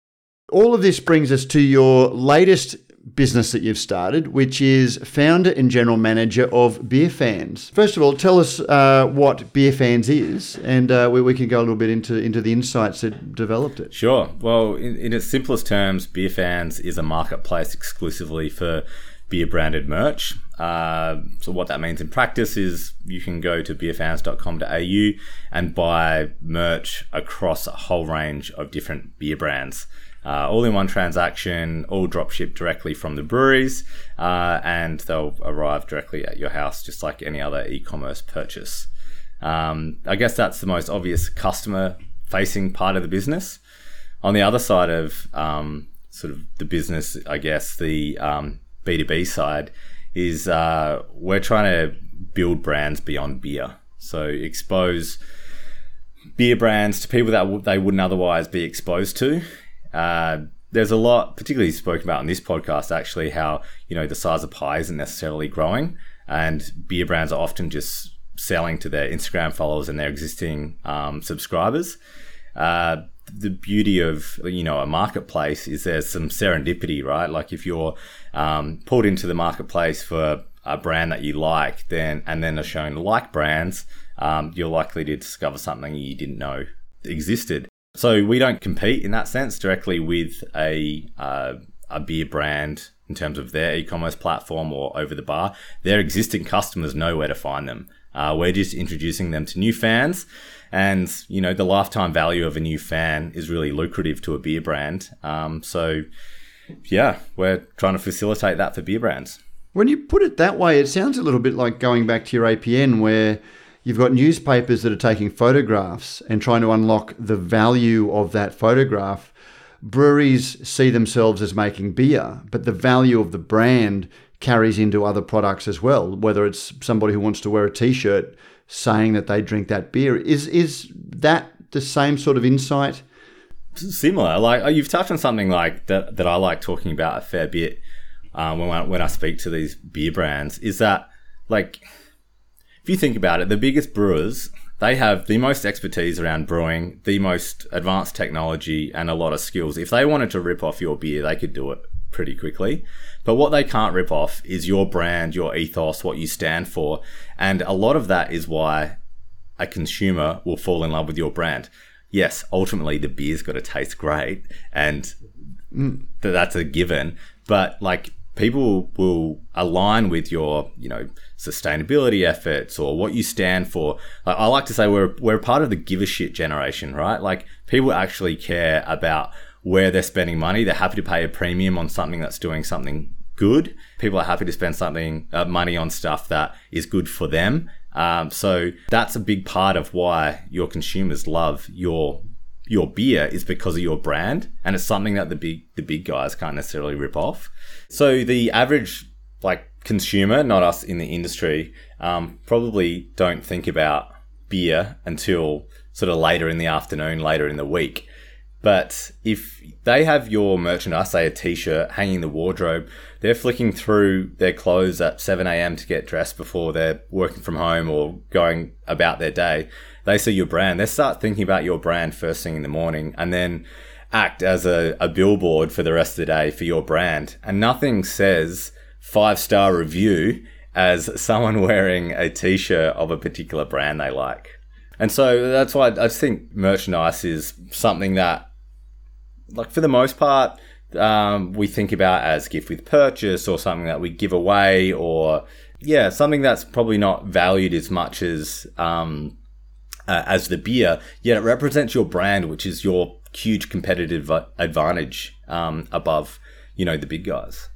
All 0.52 0.74
of 0.74 0.82
this 0.82 1.00
brings 1.00 1.32
us 1.32 1.44
to 1.46 1.60
your 1.60 2.08
latest 2.08 2.76
business 3.14 3.52
that 3.52 3.62
you've 3.62 3.78
started, 3.78 4.28
which 4.28 4.60
is 4.60 4.96
founder 4.98 5.50
and 5.52 5.70
general 5.70 5.96
manager 5.96 6.48
of 6.52 6.88
Beer 6.88 7.08
Fans. 7.08 7.70
First 7.70 7.96
of 7.96 8.02
all, 8.02 8.14
tell 8.14 8.40
us 8.40 8.58
uh, 8.60 9.06
what 9.06 9.52
Beer 9.52 9.72
Fans 9.72 10.08
is, 10.08 10.56
and 10.58 10.90
uh, 10.90 11.08
we, 11.12 11.22
we 11.22 11.34
can 11.34 11.46
go 11.46 11.58
a 11.58 11.62
little 11.62 11.76
bit 11.76 11.90
into, 11.90 12.16
into 12.16 12.40
the 12.40 12.52
insights 12.52 13.02
that 13.02 13.34
developed 13.34 13.78
it. 13.78 13.94
Sure. 13.94 14.30
Well, 14.40 14.74
in, 14.74 14.96
in 14.96 15.12
its 15.12 15.26
simplest 15.26 15.66
terms, 15.66 16.06
Beer 16.06 16.28
Fans 16.28 16.80
is 16.80 16.98
a 16.98 17.02
marketplace 17.02 17.74
exclusively 17.74 18.48
for 18.48 18.82
beer 19.29 19.47
branded 19.47 19.89
merch. 19.89 20.35
Uh, 20.59 21.16
so, 21.41 21.53
what 21.53 21.68
that 21.68 21.81
means 21.81 22.01
in 22.01 22.09
practice 22.09 22.57
is 22.57 22.95
you 23.05 23.20
can 23.20 23.41
go 23.41 23.62
to 23.62 23.74
beerfans.com.au 23.74 25.18
and 25.53 25.74
buy 25.74 26.31
merch 26.41 27.05
across 27.12 27.66
a 27.66 27.72
whole 27.72 28.07
range 28.07 28.51
of 28.53 28.70
different 28.70 29.18
beer 29.18 29.37
brands. 29.37 29.87
Uh, 30.24 30.49
all 30.51 30.64
in 30.64 30.74
one 30.74 30.89
transaction, 30.89 31.85
all 31.89 32.09
drop 32.09 32.33
shipped 32.33 32.59
directly 32.59 32.93
from 32.93 33.14
the 33.14 33.22
breweries, 33.22 33.85
uh, 34.18 34.61
and 34.64 35.01
they'll 35.01 35.37
arrive 35.43 35.87
directly 35.87 36.27
at 36.27 36.37
your 36.37 36.51
house 36.51 36.83
just 36.83 37.03
like 37.03 37.22
any 37.22 37.41
other 37.41 37.64
e 37.66 37.79
commerce 37.79 38.22
purchase. 38.22 38.89
Um, 39.41 39.99
I 40.07 40.16
guess 40.16 40.35
that's 40.35 40.61
the 40.61 40.66
most 40.66 40.89
obvious 40.89 41.29
customer 41.29 41.97
facing 42.24 42.72
part 42.72 42.97
of 42.97 43.03
the 43.03 43.09
business. 43.09 43.61
On 44.22 44.35
the 44.35 44.43
other 44.43 44.59
side 44.59 44.91
of 44.91 45.29
um, 45.33 45.89
sort 46.11 46.33
of 46.33 46.41
the 46.59 46.64
business, 46.64 47.16
I 47.29 47.39
guess 47.39 47.77
the 47.77 48.18
um, 48.18 48.59
B2B 48.87 49.26
side 49.26 49.70
is 50.14 50.49
uh, 50.49 51.03
we're 51.12 51.41
trying 51.41 51.64
to 51.64 51.97
build 52.32 52.62
brands 52.62 53.01
beyond 53.01 53.41
beer. 53.41 53.76
So 53.99 54.24
expose 54.24 55.18
beer 56.37 56.57
brands 56.57 57.01
to 57.01 57.09
people 57.09 57.32
that 57.32 57.41
w- 57.41 57.61
they 57.61 57.78
wouldn't 57.78 58.01
otherwise 58.01 58.49
be 58.49 58.62
exposed 58.62 59.16
to. 59.18 59.43
Uh, 59.93 60.39
there's 60.72 60.91
a 60.91 60.97
lot, 60.97 61.37
particularly 61.37 61.72
spoken 61.72 62.03
about 62.03 62.20
in 62.20 62.26
this 62.26 62.41
podcast, 62.41 62.95
actually, 62.95 63.30
how 63.30 63.62
you 63.89 63.97
know 63.97 64.07
the 64.07 64.14
size 64.14 64.43
of 64.43 64.51
pie 64.51 64.78
isn't 64.78 64.97
necessarily 64.97 65.49
growing, 65.49 65.97
and 66.26 66.62
beer 66.87 67.07
brands 67.07 67.32
are 67.32 67.41
often 67.41 67.70
just 67.70 68.11
selling 68.37 68.78
to 68.78 68.89
their 68.89 69.11
Instagram 69.11 69.53
followers 69.53 69.89
and 69.89 69.99
their 69.99 70.09
existing 70.09 70.78
um, 70.84 71.22
subscribers. 71.22 71.97
Uh, 72.55 72.97
the 73.33 73.51
beauty 73.51 74.01
of 74.01 74.41
you 74.45 74.62
know 74.62 74.79
a 74.79 74.87
marketplace 74.87 75.68
is 75.68 75.85
there's 75.85 76.09
some 76.09 76.29
serendipity, 76.29 77.05
right? 77.05 77.29
Like 77.29 77.53
if 77.53 77.66
you're 77.66 77.95
um, 78.35 78.81
pulled 78.87 79.07
into 79.07 79.27
the 79.27 79.35
marketplace 79.35 80.03
for 80.03 80.45
a 80.64 80.77
brand 80.77 81.12
that 81.12 81.22
you 81.22 81.35
like, 81.35 81.89
then 81.89 82.22
and 82.27 82.43
then 82.43 82.59
are 82.59 82.64
shown 82.64 82.95
like 82.97 83.33
brands, 83.33 83.87
um, 84.18 84.53
you're 84.55 84.68
likely 84.68 85.05
to 85.05 85.16
discover 85.16 85.59
something 85.59 85.95
you 85.95 86.16
didn't 86.16 86.39
know 86.39 86.64
existed. 87.05 87.68
So 87.95 88.24
we 88.24 88.39
don't 88.39 88.61
compete 88.61 89.05
in 89.05 89.11
that 89.12 89.29
sense 89.29 89.59
directly 89.59 90.01
with 90.01 90.43
a 90.55 91.09
uh, 91.18 91.55
a 91.89 92.01
beer 92.01 92.27
brand 92.27 92.91
in 93.09 93.14
terms 93.14 93.39
of 93.39 93.53
their 93.53 93.77
e-commerce 93.77 94.16
platform 94.16 94.72
or 94.72 94.97
over 94.99 95.14
the 95.14 95.22
bar. 95.22 95.55
Their 95.83 96.01
existing 96.01 96.45
customers 96.45 96.95
know 96.95 97.16
where 97.16 97.29
to 97.29 97.35
find 97.35 97.68
them. 97.68 97.89
Uh, 98.14 98.35
we're 98.37 98.53
just 98.53 98.74
introducing 98.74 99.31
them 99.31 99.45
to 99.47 99.59
new 99.59 99.72
fans, 99.72 100.27
and 100.77 101.24
you 101.29 101.41
know 101.41 101.55
the 101.55 101.64
lifetime 101.64 102.12
value 102.12 102.47
of 102.47 102.55
a 102.55 102.61
new 102.61 102.79
fan 102.79 103.33
is 103.35 103.49
really 103.49 103.72
lucrative 103.72 104.20
to 104.20 104.35
a 104.35 104.39
beer 104.39 104.61
brand. 104.61 105.09
Um, 105.22 105.62
so 105.62 106.03
yeah, 106.85 107.20
we're 107.35 107.66
trying 107.79 107.95
to 107.95 107.99
facilitate 107.99 108.59
that 108.59 108.74
for 108.74 108.83
beer 108.83 109.01
brands. 109.01 109.43
When 109.72 109.89
you 109.89 109.97
put 109.97 110.22
it 110.22 110.37
that 110.37 110.59
way, 110.59 110.79
it 110.79 110.89
sounds 110.89 111.16
a 111.16 111.22
little 111.22 111.41
bit 111.41 111.55
like 111.55 111.81
going 111.81 112.07
back 112.07 112.27
to 112.27 112.37
your 112.37 112.45
APN 112.45 113.01
where 113.01 113.41
you've 113.85 113.97
got 113.97 114.12
newspapers 114.12 114.83
that 114.83 114.93
are 114.93 114.97
taking 114.97 115.31
photographs 115.31 116.20
and 116.29 116.43
trying 116.43 116.61
to 116.61 116.72
unlock 116.72 117.14
the 117.18 117.37
value 117.37 118.12
of 118.12 118.33
that 118.33 118.53
photograph. 118.53 119.33
Breweries 119.83 120.68
see 120.68 120.91
themselves 120.91 121.41
as 121.41 121.55
making 121.55 121.93
beer, 121.93 122.43
but 122.51 122.66
the 122.66 122.72
value 122.72 123.18
of 123.18 123.33
the 123.33 123.39
brand 123.39 124.11
carries 124.41 124.79
into 124.79 125.07
other 125.07 125.22
products 125.22 125.66
as 125.68 125.81
well, 125.81 126.14
whether 126.14 126.45
it's 126.45 126.74
somebody 126.83 127.14
who 127.14 127.20
wants 127.20 127.41
to 127.41 127.51
wear 127.51 127.64
a 127.64 127.72
t-shirt 127.72 128.37
saying 128.66 129.12
that 129.12 129.26
they 129.26 129.42
drink 129.42 129.68
that 129.68 129.92
beer. 129.92 130.16
Is 130.16 130.46
is 130.48 130.90
that 130.94 131.52
the 131.70 131.80
same 131.80 132.18
sort 132.18 132.36
of 132.36 132.44
insight? 132.44 133.02
similar. 133.78 134.38
Like 134.38 134.64
uh, 134.64 134.68
you've 134.68 134.88
touched 134.88 135.10
on 135.10 135.18
something 135.18 135.50
like 135.50 135.86
that 135.86 136.16
that 136.16 136.26
I 136.26 136.36
like 136.36 136.60
talking 136.60 136.92
about 136.92 137.18
a 137.18 137.20
fair 137.20 137.46
bit 137.46 137.80
um, 138.34 138.58
when 138.58 138.70
I, 138.70 138.82
when 138.82 139.02
I 139.02 139.06
speak 139.06 139.38
to 139.40 139.50
these 139.50 139.74
beer 139.74 140.12
brands 140.12 140.58
is 140.58 140.78
that 140.78 141.08
like 141.48 141.82
if 142.82 142.88
you 142.88 142.96
think 142.96 143.16
about 143.16 143.40
it, 143.40 143.48
the 143.48 143.56
biggest 143.56 143.94
brewers 143.94 144.50
they 144.78 144.96
have 144.96 145.26
the 145.26 145.38
most 145.38 145.64
expertise 145.64 146.20
around 146.20 146.46
brewing, 146.46 147.00
the 147.04 147.18
most 147.18 147.66
advanced 147.72 148.14
technology, 148.14 148.92
and 148.94 149.08
a 149.08 149.14
lot 149.14 149.32
of 149.32 149.40
skills. 149.40 149.78
If 149.78 149.88
they 149.88 150.04
wanted 150.04 150.30
to 150.32 150.40
rip 150.40 150.62
off 150.62 150.82
your 150.82 150.98
beer, 150.98 151.22
they 151.22 151.34
could 151.34 151.54
do 151.54 151.72
it 151.72 151.78
pretty 152.11 152.34
quickly. 152.34 152.84
But 153.24 153.34
what 153.34 153.50
they 153.50 153.64
can't 153.64 153.94
rip 153.94 154.12
off 154.12 154.42
is 154.44 154.68
your 154.68 154.88
brand, 154.88 155.34
your 155.34 155.54
ethos, 155.57 156.04
what 156.04 156.18
you 156.18 156.26
stand 156.26 156.68
for, 156.68 157.00
and 157.38 157.62
a 157.62 157.72
lot 157.72 157.96
of 157.96 158.09
that 158.09 158.32
is 158.32 158.48
why 158.48 158.96
a 159.59 159.66
consumer 159.66 160.40
will 160.44 160.57
fall 160.57 160.84
in 160.84 160.92
love 160.92 161.07
with 161.07 161.18
your 161.18 161.30
brand. 161.30 161.68
Yes, 162.11 162.44
ultimately 162.52 162.98
the 162.98 163.09
beer's 163.09 163.42
got 163.42 163.52
to 163.52 163.61
taste 163.61 163.98
great, 163.98 164.44
and 164.72 165.14
th- 165.72 166.00
that's 166.20 166.54
a 166.54 166.64
given. 166.64 167.16
But 167.46 167.80
like 167.82 168.11
people 168.36 168.92
will 168.96 169.40
align 169.54 170.09
with 170.09 170.30
your, 170.30 170.70
you 170.76 170.88
know, 170.88 171.09
sustainability 171.36 172.24
efforts 172.26 172.78
or 172.78 172.96
what 172.96 173.14
you 173.14 173.22
stand 173.22 173.66
for. 173.66 173.98
Like, 174.24 174.36
I 174.36 174.46
like 174.46 174.66
to 174.66 174.74
say 174.74 174.86
we're 174.86 175.14
we're 175.20 175.38
part 175.38 175.62
of 175.62 175.70
the 175.70 175.76
give 175.76 176.00
a 176.00 176.07
shit 176.07 176.34
generation, 176.34 176.94
right? 176.94 177.20
Like 177.20 177.46
people 177.66 177.92
actually 177.92 178.36
care 178.36 178.84
about 178.86 179.30
where 179.66 179.90
they're 179.90 180.00
spending 180.00 180.38
money. 180.38 180.62
They're 180.62 180.74
happy 180.74 180.94
to 180.94 181.02
pay 181.02 181.24
a 181.24 181.28
premium 181.28 181.76
on 181.76 181.88
something 181.88 182.20
that's 182.20 182.38
doing 182.38 182.62
something 182.62 183.12
good. 183.34 183.74
People 183.98 184.20
are 184.20 184.24
happy 184.24 184.44
to 184.44 184.52
spend 184.52 184.76
something 184.76 185.26
uh, 185.32 185.44
money 185.44 185.76
on 185.76 185.90
stuff 185.90 186.28
that 186.28 186.54
is 186.70 186.86
good 186.86 187.08
for 187.08 187.26
them. 187.26 187.68
Um, 187.92 188.30
so 188.30 188.70
that's 188.90 189.16
a 189.16 189.20
big 189.20 189.44
part 189.44 189.76
of 189.76 189.92
why 189.92 190.44
your 190.50 190.68
consumers 190.68 191.26
love 191.26 191.68
your 191.68 192.22
your 192.68 192.88
beer 192.88 193.26
is 193.26 193.44
because 193.44 193.74
of 193.74 193.82
your 193.82 193.96
brand, 193.96 194.52
and 194.64 194.76
it's 194.76 194.84
something 194.84 195.14
that 195.14 195.30
the 195.30 195.36
big 195.36 195.64
the 195.74 195.82
big 195.82 196.04
guys 196.04 196.36
can't 196.36 196.54
necessarily 196.54 196.94
rip 196.94 197.16
off. 197.16 197.50
So 197.88 198.22
the 198.22 198.52
average 198.52 199.10
like 199.42 199.68
consumer, 199.82 200.44
not 200.44 200.62
us 200.62 200.84
in 200.84 200.98
the 200.98 201.06
industry, 201.06 201.74
um, 201.98 202.38
probably 202.46 203.10
don't 203.16 203.44
think 203.44 203.66
about 203.66 204.12
beer 204.48 204.96
until 205.04 205.66
sort 205.92 206.08
of 206.08 206.18
later 206.18 206.48
in 206.48 206.58
the 206.58 206.66
afternoon, 206.66 207.18
later 207.18 207.48
in 207.48 207.56
the 207.56 207.64
week. 207.64 208.06
But 208.66 209.12
if 209.22 209.62
they 209.84 210.04
have 210.06 210.28
your 210.28 210.58
merchandise, 210.58 211.12
say 211.12 211.24
a 211.24 211.30
t-shirt 211.30 211.92
hanging 211.92 212.16
in 212.16 212.20
the 212.20 212.28
wardrobe, 212.28 212.88
they're 213.20 213.32
flicking 213.32 213.70
through 213.70 214.32
their 214.38 214.52
clothes 214.52 215.00
at 215.00 215.20
7 215.20 215.46
a.m. 215.46 215.76
to 215.76 215.86
get 215.86 216.08
dressed 216.08 216.36
before 216.36 216.72
they're 216.72 217.00
working 217.08 217.44
from 217.44 217.54
home 217.54 217.88
or 217.88 218.18
going 218.30 218.72
about 218.88 219.20
their 219.20 219.30
day. 219.30 219.68
They 220.02 220.18
see 220.18 220.32
your 220.32 220.46
brand. 220.46 220.80
They 220.80 220.86
start 220.86 221.20
thinking 221.20 221.44
about 221.44 221.62
your 221.62 221.78
brand 221.78 222.16
first 222.16 222.42
thing 222.42 222.56
in 222.56 222.62
the 222.62 222.68
morning 222.68 223.14
and 223.16 223.32
then 223.32 223.64
act 224.12 224.42
as 224.42 224.66
a, 224.66 224.96
a 224.98 225.08
billboard 225.08 225.70
for 225.70 225.84
the 225.84 225.92
rest 225.92 226.18
of 226.18 226.26
the 226.26 226.32
day 226.32 226.50
for 226.50 226.64
your 226.64 226.82
brand. 226.82 227.36
And 227.44 227.60
nothing 227.60 228.02
says 228.02 228.72
five 228.98 229.38
star 229.38 229.76
review 229.76 230.44
as 230.74 231.20
someone 231.20 231.60
wearing 231.68 232.10
a 232.10 232.28
t-shirt 232.30 232.96
of 232.96 233.12
a 233.12 233.16
particular 233.16 233.64
brand 233.64 234.00
they 234.00 234.10
like. 234.10 234.56
And 234.98 235.12
so 235.12 235.50
that's 235.50 235.74
why 235.74 235.88
I 235.88 236.08
think 236.08 236.54
merchandise 236.54 237.24
is 237.24 237.54
something 237.70 238.14
that, 238.14 238.45
like 239.53 239.70
for 239.70 239.80
the 239.80 239.88
most 239.88 240.18
part, 240.18 240.59
um, 240.94 241.53
we 241.53 241.66
think 241.66 241.92
about 241.92 242.24
as 242.24 242.49
gift 242.49 242.68
with 242.68 242.84
purchase 242.84 243.49
or 243.49 243.59
something 243.59 243.86
that 243.86 244.01
we 244.01 244.11
give 244.11 244.32
away 244.32 244.92
or 244.92 245.44
yeah, 245.80 246.09
something 246.09 246.42
that's 246.42 246.64
probably 246.64 246.99
not 246.99 247.26
valued 247.26 247.74
as 247.74 247.90
much 247.90 248.22
as 248.22 248.66
um, 248.78 249.36
uh, 250.09 250.22
as 250.26 250.49
the 250.49 250.59
beer, 250.59 251.01
yet 251.22 251.36
it 251.36 251.40
represents 251.40 251.94
your 251.94 252.05
brand, 252.05 252.49
which 252.49 252.64
is 252.64 252.84
your 252.84 253.18
huge 253.32 253.68
competitive 253.68 254.30
advantage 254.59 255.36
um, 255.49 255.88
above, 255.92 256.38
you 256.74 256.84
know, 256.84 256.97
the 256.97 257.07
big 257.07 257.24
guys. 257.24 257.68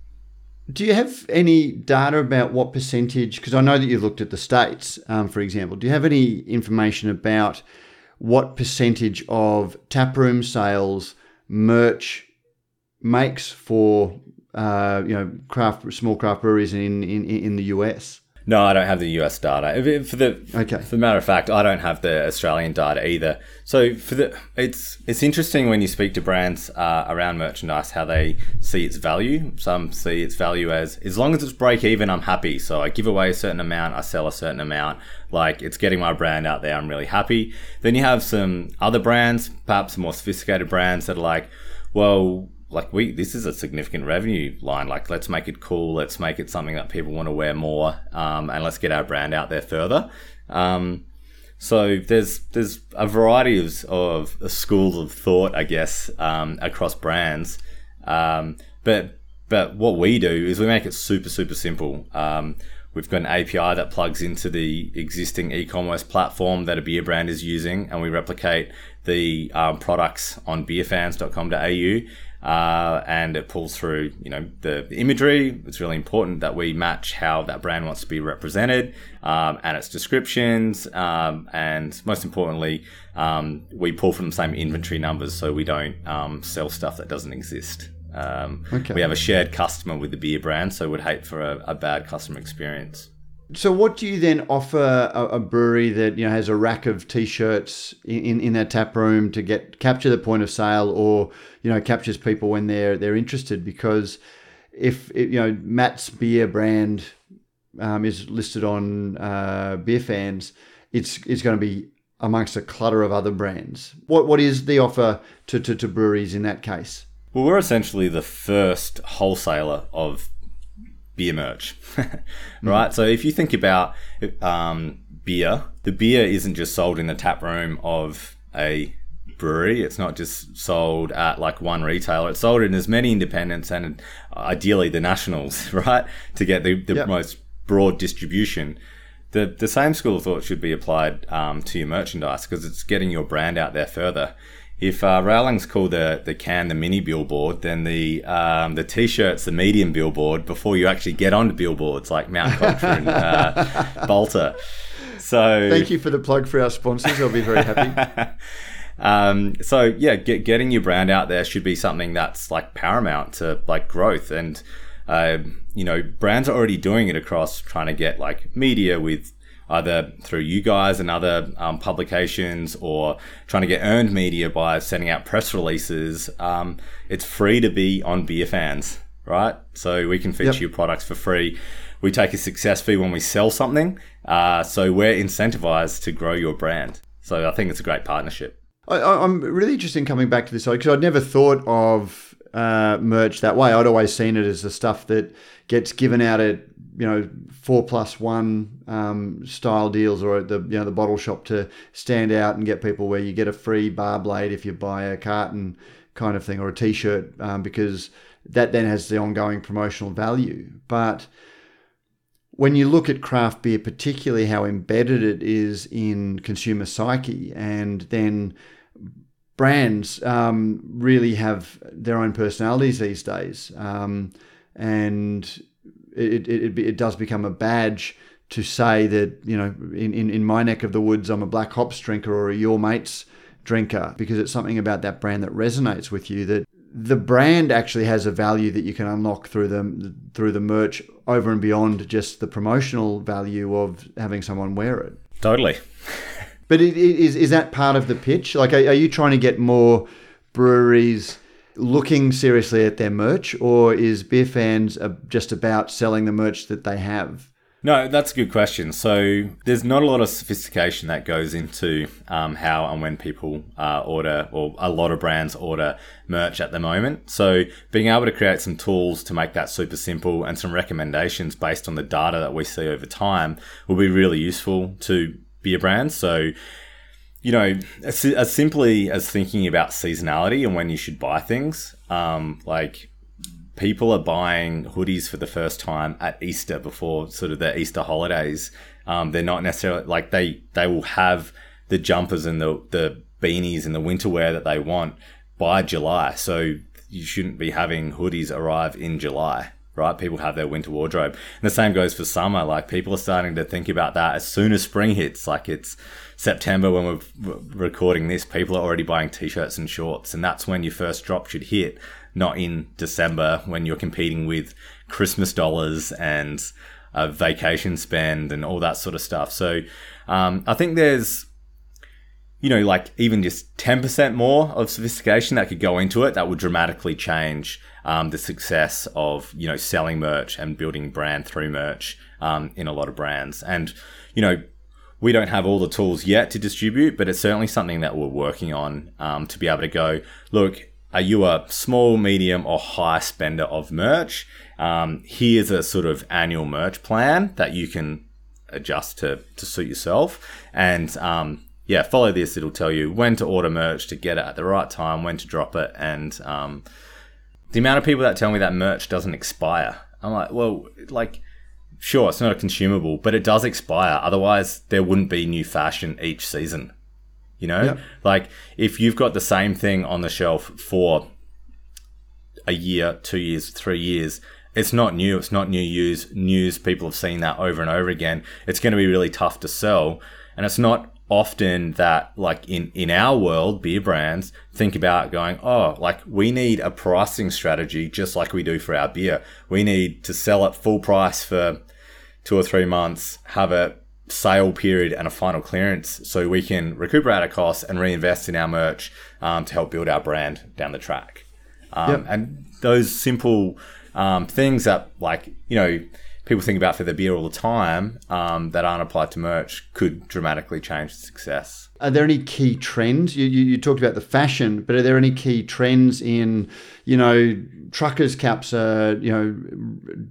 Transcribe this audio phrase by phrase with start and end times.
[0.73, 3.37] Do you have any data about what percentage?
[3.37, 5.77] Because I know that you looked at the states, um, for example.
[5.77, 7.63] Do you have any information about
[8.19, 11.17] what percentage of taproom sales
[11.51, 12.27] merch
[13.03, 14.19] makes for
[14.55, 18.21] uh, you know craft small craft breweries in, in in the US?
[18.47, 20.03] No, I don't have the US data.
[20.05, 20.79] For the okay.
[20.79, 23.39] for the matter of fact, I don't have the Australian data either.
[23.65, 28.05] So for the it's it's interesting when you speak to brands uh, around merchandise how
[28.05, 29.53] they see its value.
[29.57, 32.59] Some see its value as as long as it's break even, I'm happy.
[32.59, 35.01] So I give away a certain amount, I sell a certain amount.
[35.33, 37.53] Like it's getting my brand out there, I'm really happy.
[37.83, 41.49] Then you have some other brands, perhaps more sophisticated brands that are like,
[41.93, 44.89] well, like we this is a significant revenue line.
[44.89, 45.95] Like let's make it cool.
[45.95, 49.05] Let's make it something that people want to wear more um, and let's get our
[49.05, 50.11] brand out there further.
[50.49, 51.05] Um,
[51.59, 57.59] so there's there's a variety of, of schools of thought i guess um, across brands.
[58.05, 59.19] Um, but
[59.49, 62.07] but what we do is we make it super super simple.
[62.15, 62.57] Um,
[62.93, 67.31] We've got an API that plugs into the existing e-commerce platform that a beer brand
[67.31, 68.71] is using, and we replicate
[69.05, 72.11] the um, products on beerfans.com.au
[72.43, 75.61] uh, and it pulls through, you know, the, imagery.
[75.67, 79.77] It's really important that we match how that brand wants to be represented um, and
[79.77, 80.87] its descriptions.
[80.95, 82.85] Um, and most importantly,
[83.15, 87.09] um, we pull from the same inventory numbers so we don't um, sell stuff that
[87.09, 87.91] doesn't exist.
[88.15, 88.95] Um, okay.
[88.95, 91.75] We have a shared customer with the beer brand, so we'd hate for a, a
[91.75, 93.11] bad customer experience.
[93.55, 96.87] So, what do you then offer a, a, brewery that you know has a rack
[96.87, 101.31] of t-shirts in, in their tap room to get capture the point of sale, or
[101.63, 103.65] you know captures people when they're they're interested?
[103.65, 104.19] Because
[104.73, 107.05] if you know Matt's beer brand
[107.81, 110.53] um, is listed on uh, beer fans,
[110.93, 111.89] it's it's going to be
[112.21, 113.95] amongst a clutter of other brands.
[114.07, 117.07] What what is the offer to, to, to breweries in that case?
[117.33, 120.29] Well, we're essentially the first wholesaler of
[121.15, 121.77] beer merch,
[122.63, 122.91] right?
[122.91, 122.95] Mm.
[122.95, 123.95] So if you think about
[124.43, 128.95] um, beer, the beer isn't just sold in the tap room of a
[129.39, 129.83] brewery.
[129.83, 132.31] It's not just sold at like one retailer.
[132.31, 134.03] It's sold in as many independents and
[134.37, 136.05] ideally the nationals, right?
[136.35, 137.09] To get the, the yep.
[137.09, 138.79] most broad distribution.
[139.31, 142.83] The, the same school of thought should be applied um, to your merchandise because it's
[142.83, 144.35] getting your brand out there further
[144.81, 149.45] if uh, railings call the, the can the mini billboard, then the um, the t-shirt's
[149.45, 154.55] the medium billboard before you actually get onto billboards like Mountain Culture and uh, Bolter.
[155.19, 157.21] So thank you for the plug for our sponsors.
[157.21, 158.31] I'll be very happy.
[158.99, 163.35] um, so yeah, get, getting your brand out there should be something that's like paramount
[163.35, 164.63] to like growth and.
[165.09, 165.39] Uh,
[165.75, 169.33] you know, brands are already doing it across trying to get like media with
[169.71, 173.17] either through you guys and other um, publications or
[173.47, 176.77] trying to get earned media by sending out press releases, um,
[177.09, 179.55] it's free to be on Beer Fans, right?
[179.73, 180.61] So we can feature yep.
[180.61, 181.59] your products for free.
[182.01, 183.99] We take a success fee when we sell something.
[184.25, 187.01] Uh, so we're incentivized to grow your brand.
[187.21, 188.61] So I think it's a great partnership.
[188.89, 192.99] I, am really interested in coming back to this because I'd never thought of uh,
[193.01, 193.73] merch that way.
[193.73, 195.35] I'd always seen it as the stuff that
[195.69, 196.61] gets given out at
[197.01, 201.47] you know four plus one um, style deals or the you know the bottle shop
[201.47, 204.73] to stand out and get people where you get a free bar blade if you
[204.75, 205.79] buy a carton
[206.13, 208.11] kind of thing or a t-shirt um, because
[208.45, 210.71] that then has the ongoing promotional value.
[210.89, 211.27] But
[212.51, 218.03] when you look at craft beer particularly how embedded it is in consumer psyche and
[218.11, 218.53] then
[219.57, 224.33] brands um, really have their own personalities these days um,
[224.77, 225.63] and
[226.21, 228.17] it, it, it, does become a badge
[228.51, 231.47] to say that, you know, in, in, in my neck of the woods, I'm a
[231.47, 233.25] Black Hops drinker or a your mate's
[233.65, 238.05] drinker because it's something about that brand that resonates with you that the brand actually
[238.05, 242.09] has a value that you can unlock through the through the merch over and beyond
[242.09, 245.13] just the promotional value of having someone wear it.
[245.41, 245.79] Totally.
[246.69, 248.55] but it, it, is is that part of the pitch?
[248.55, 250.09] Like, are, are you trying to get more
[250.53, 251.39] breweries
[251.81, 256.85] looking seriously at their merch, or is beer fans just about selling the merch that
[256.85, 257.51] they have?
[257.83, 258.93] No, that's a good question.
[258.93, 263.65] So there's not a lot of sophistication that goes into um, how and when people
[263.79, 267.31] uh, order, or a lot of brands order merch at the moment.
[267.31, 271.57] So being able to create some tools to make that super simple and some recommendations
[271.57, 273.57] based on the data that we see over time
[273.89, 276.15] will be really useful to beer brands.
[276.15, 276.51] So
[277.43, 281.95] you know, as, as, simply as thinking about seasonality and when you should buy things,
[282.11, 283.11] um, like
[283.77, 288.03] people are buying hoodies for the first time at Easter before sort of the Easter
[288.03, 288.71] holidays.
[289.07, 291.53] Um, they're not necessarily like they they will have
[291.89, 295.15] the jumpers and the the beanies and the winter wear that they want
[295.57, 296.35] by July.
[296.35, 296.77] So
[297.09, 300.17] you shouldn't be having hoodies arrive in July, right?
[300.17, 301.33] People have their winter wardrobe.
[301.33, 302.65] And the same goes for summer.
[302.65, 305.47] Like people are starting to think about that as soon as spring hits.
[305.47, 305.97] Like it's
[306.37, 310.33] September when we're recording this, people are already buying t-shirts and shorts.
[310.35, 311.99] And that's when your first drop should hit,
[312.35, 314.75] not in December when you're competing with
[315.09, 316.73] Christmas dollars and
[317.15, 319.51] vacation spend and all that sort of stuff.
[319.51, 319.81] So
[320.29, 321.47] um, I think there's
[322.61, 326.47] you know, like even just 10% more of sophistication that could go into it, that
[326.49, 331.71] would dramatically change um, the success of, you know, selling merch and building brand through
[331.71, 333.63] merch um, in a lot of brands.
[333.63, 333.93] And,
[334.35, 334.63] you know,
[335.21, 338.27] we don't have all the tools yet to distribute, but it's certainly something that we're
[338.27, 340.21] working on um, to be able to go,
[340.51, 344.47] look, are you a small, medium, or high spender of merch?
[344.79, 348.25] Um, here's a sort of annual merch plan that you can
[348.71, 350.49] adjust to, to suit yourself.
[350.73, 352.57] And, um, yeah, follow this.
[352.57, 355.37] It'll tell you when to order merch to get it at the right time, when
[355.39, 356.85] to drop it, and um,
[357.73, 360.01] the amount of people that tell me that merch doesn't expire.
[360.23, 361.41] I'm like, well, like,
[361.99, 364.21] sure, it's not a consumable, but it does expire.
[364.23, 366.93] Otherwise, there wouldn't be new fashion each season.
[367.59, 367.99] You know, yep.
[368.25, 368.49] like
[368.79, 371.29] if you've got the same thing on the shelf for
[372.67, 374.41] a year, two years, three years,
[374.75, 375.37] it's not new.
[375.37, 376.79] It's not new use news.
[376.79, 378.45] People have seen that over and over again.
[378.67, 380.21] It's going to be really tough to sell,
[380.57, 385.59] and it's not often that like in in our world beer brands think about going
[385.63, 389.85] oh like we need a pricing strategy just like we do for our beer we
[389.85, 391.81] need to sell at full price for
[392.43, 393.95] two or three months have a
[394.29, 398.57] sale period and a final clearance so we can recuperate our costs and reinvest in
[398.57, 401.45] our merch um, to help build our brand down the track
[401.93, 402.25] um, yep.
[402.29, 403.79] and those simple
[404.17, 406.01] um, things that like you know
[406.45, 409.89] people think about for their beer all the time um, that aren't applied to merch
[409.93, 411.89] could dramatically change the success.
[412.01, 413.37] Are there any key trends?
[413.37, 416.69] You, you, you, talked about the fashion, but are there any key trends in,
[417.05, 419.55] you know, truckers' caps are, you know,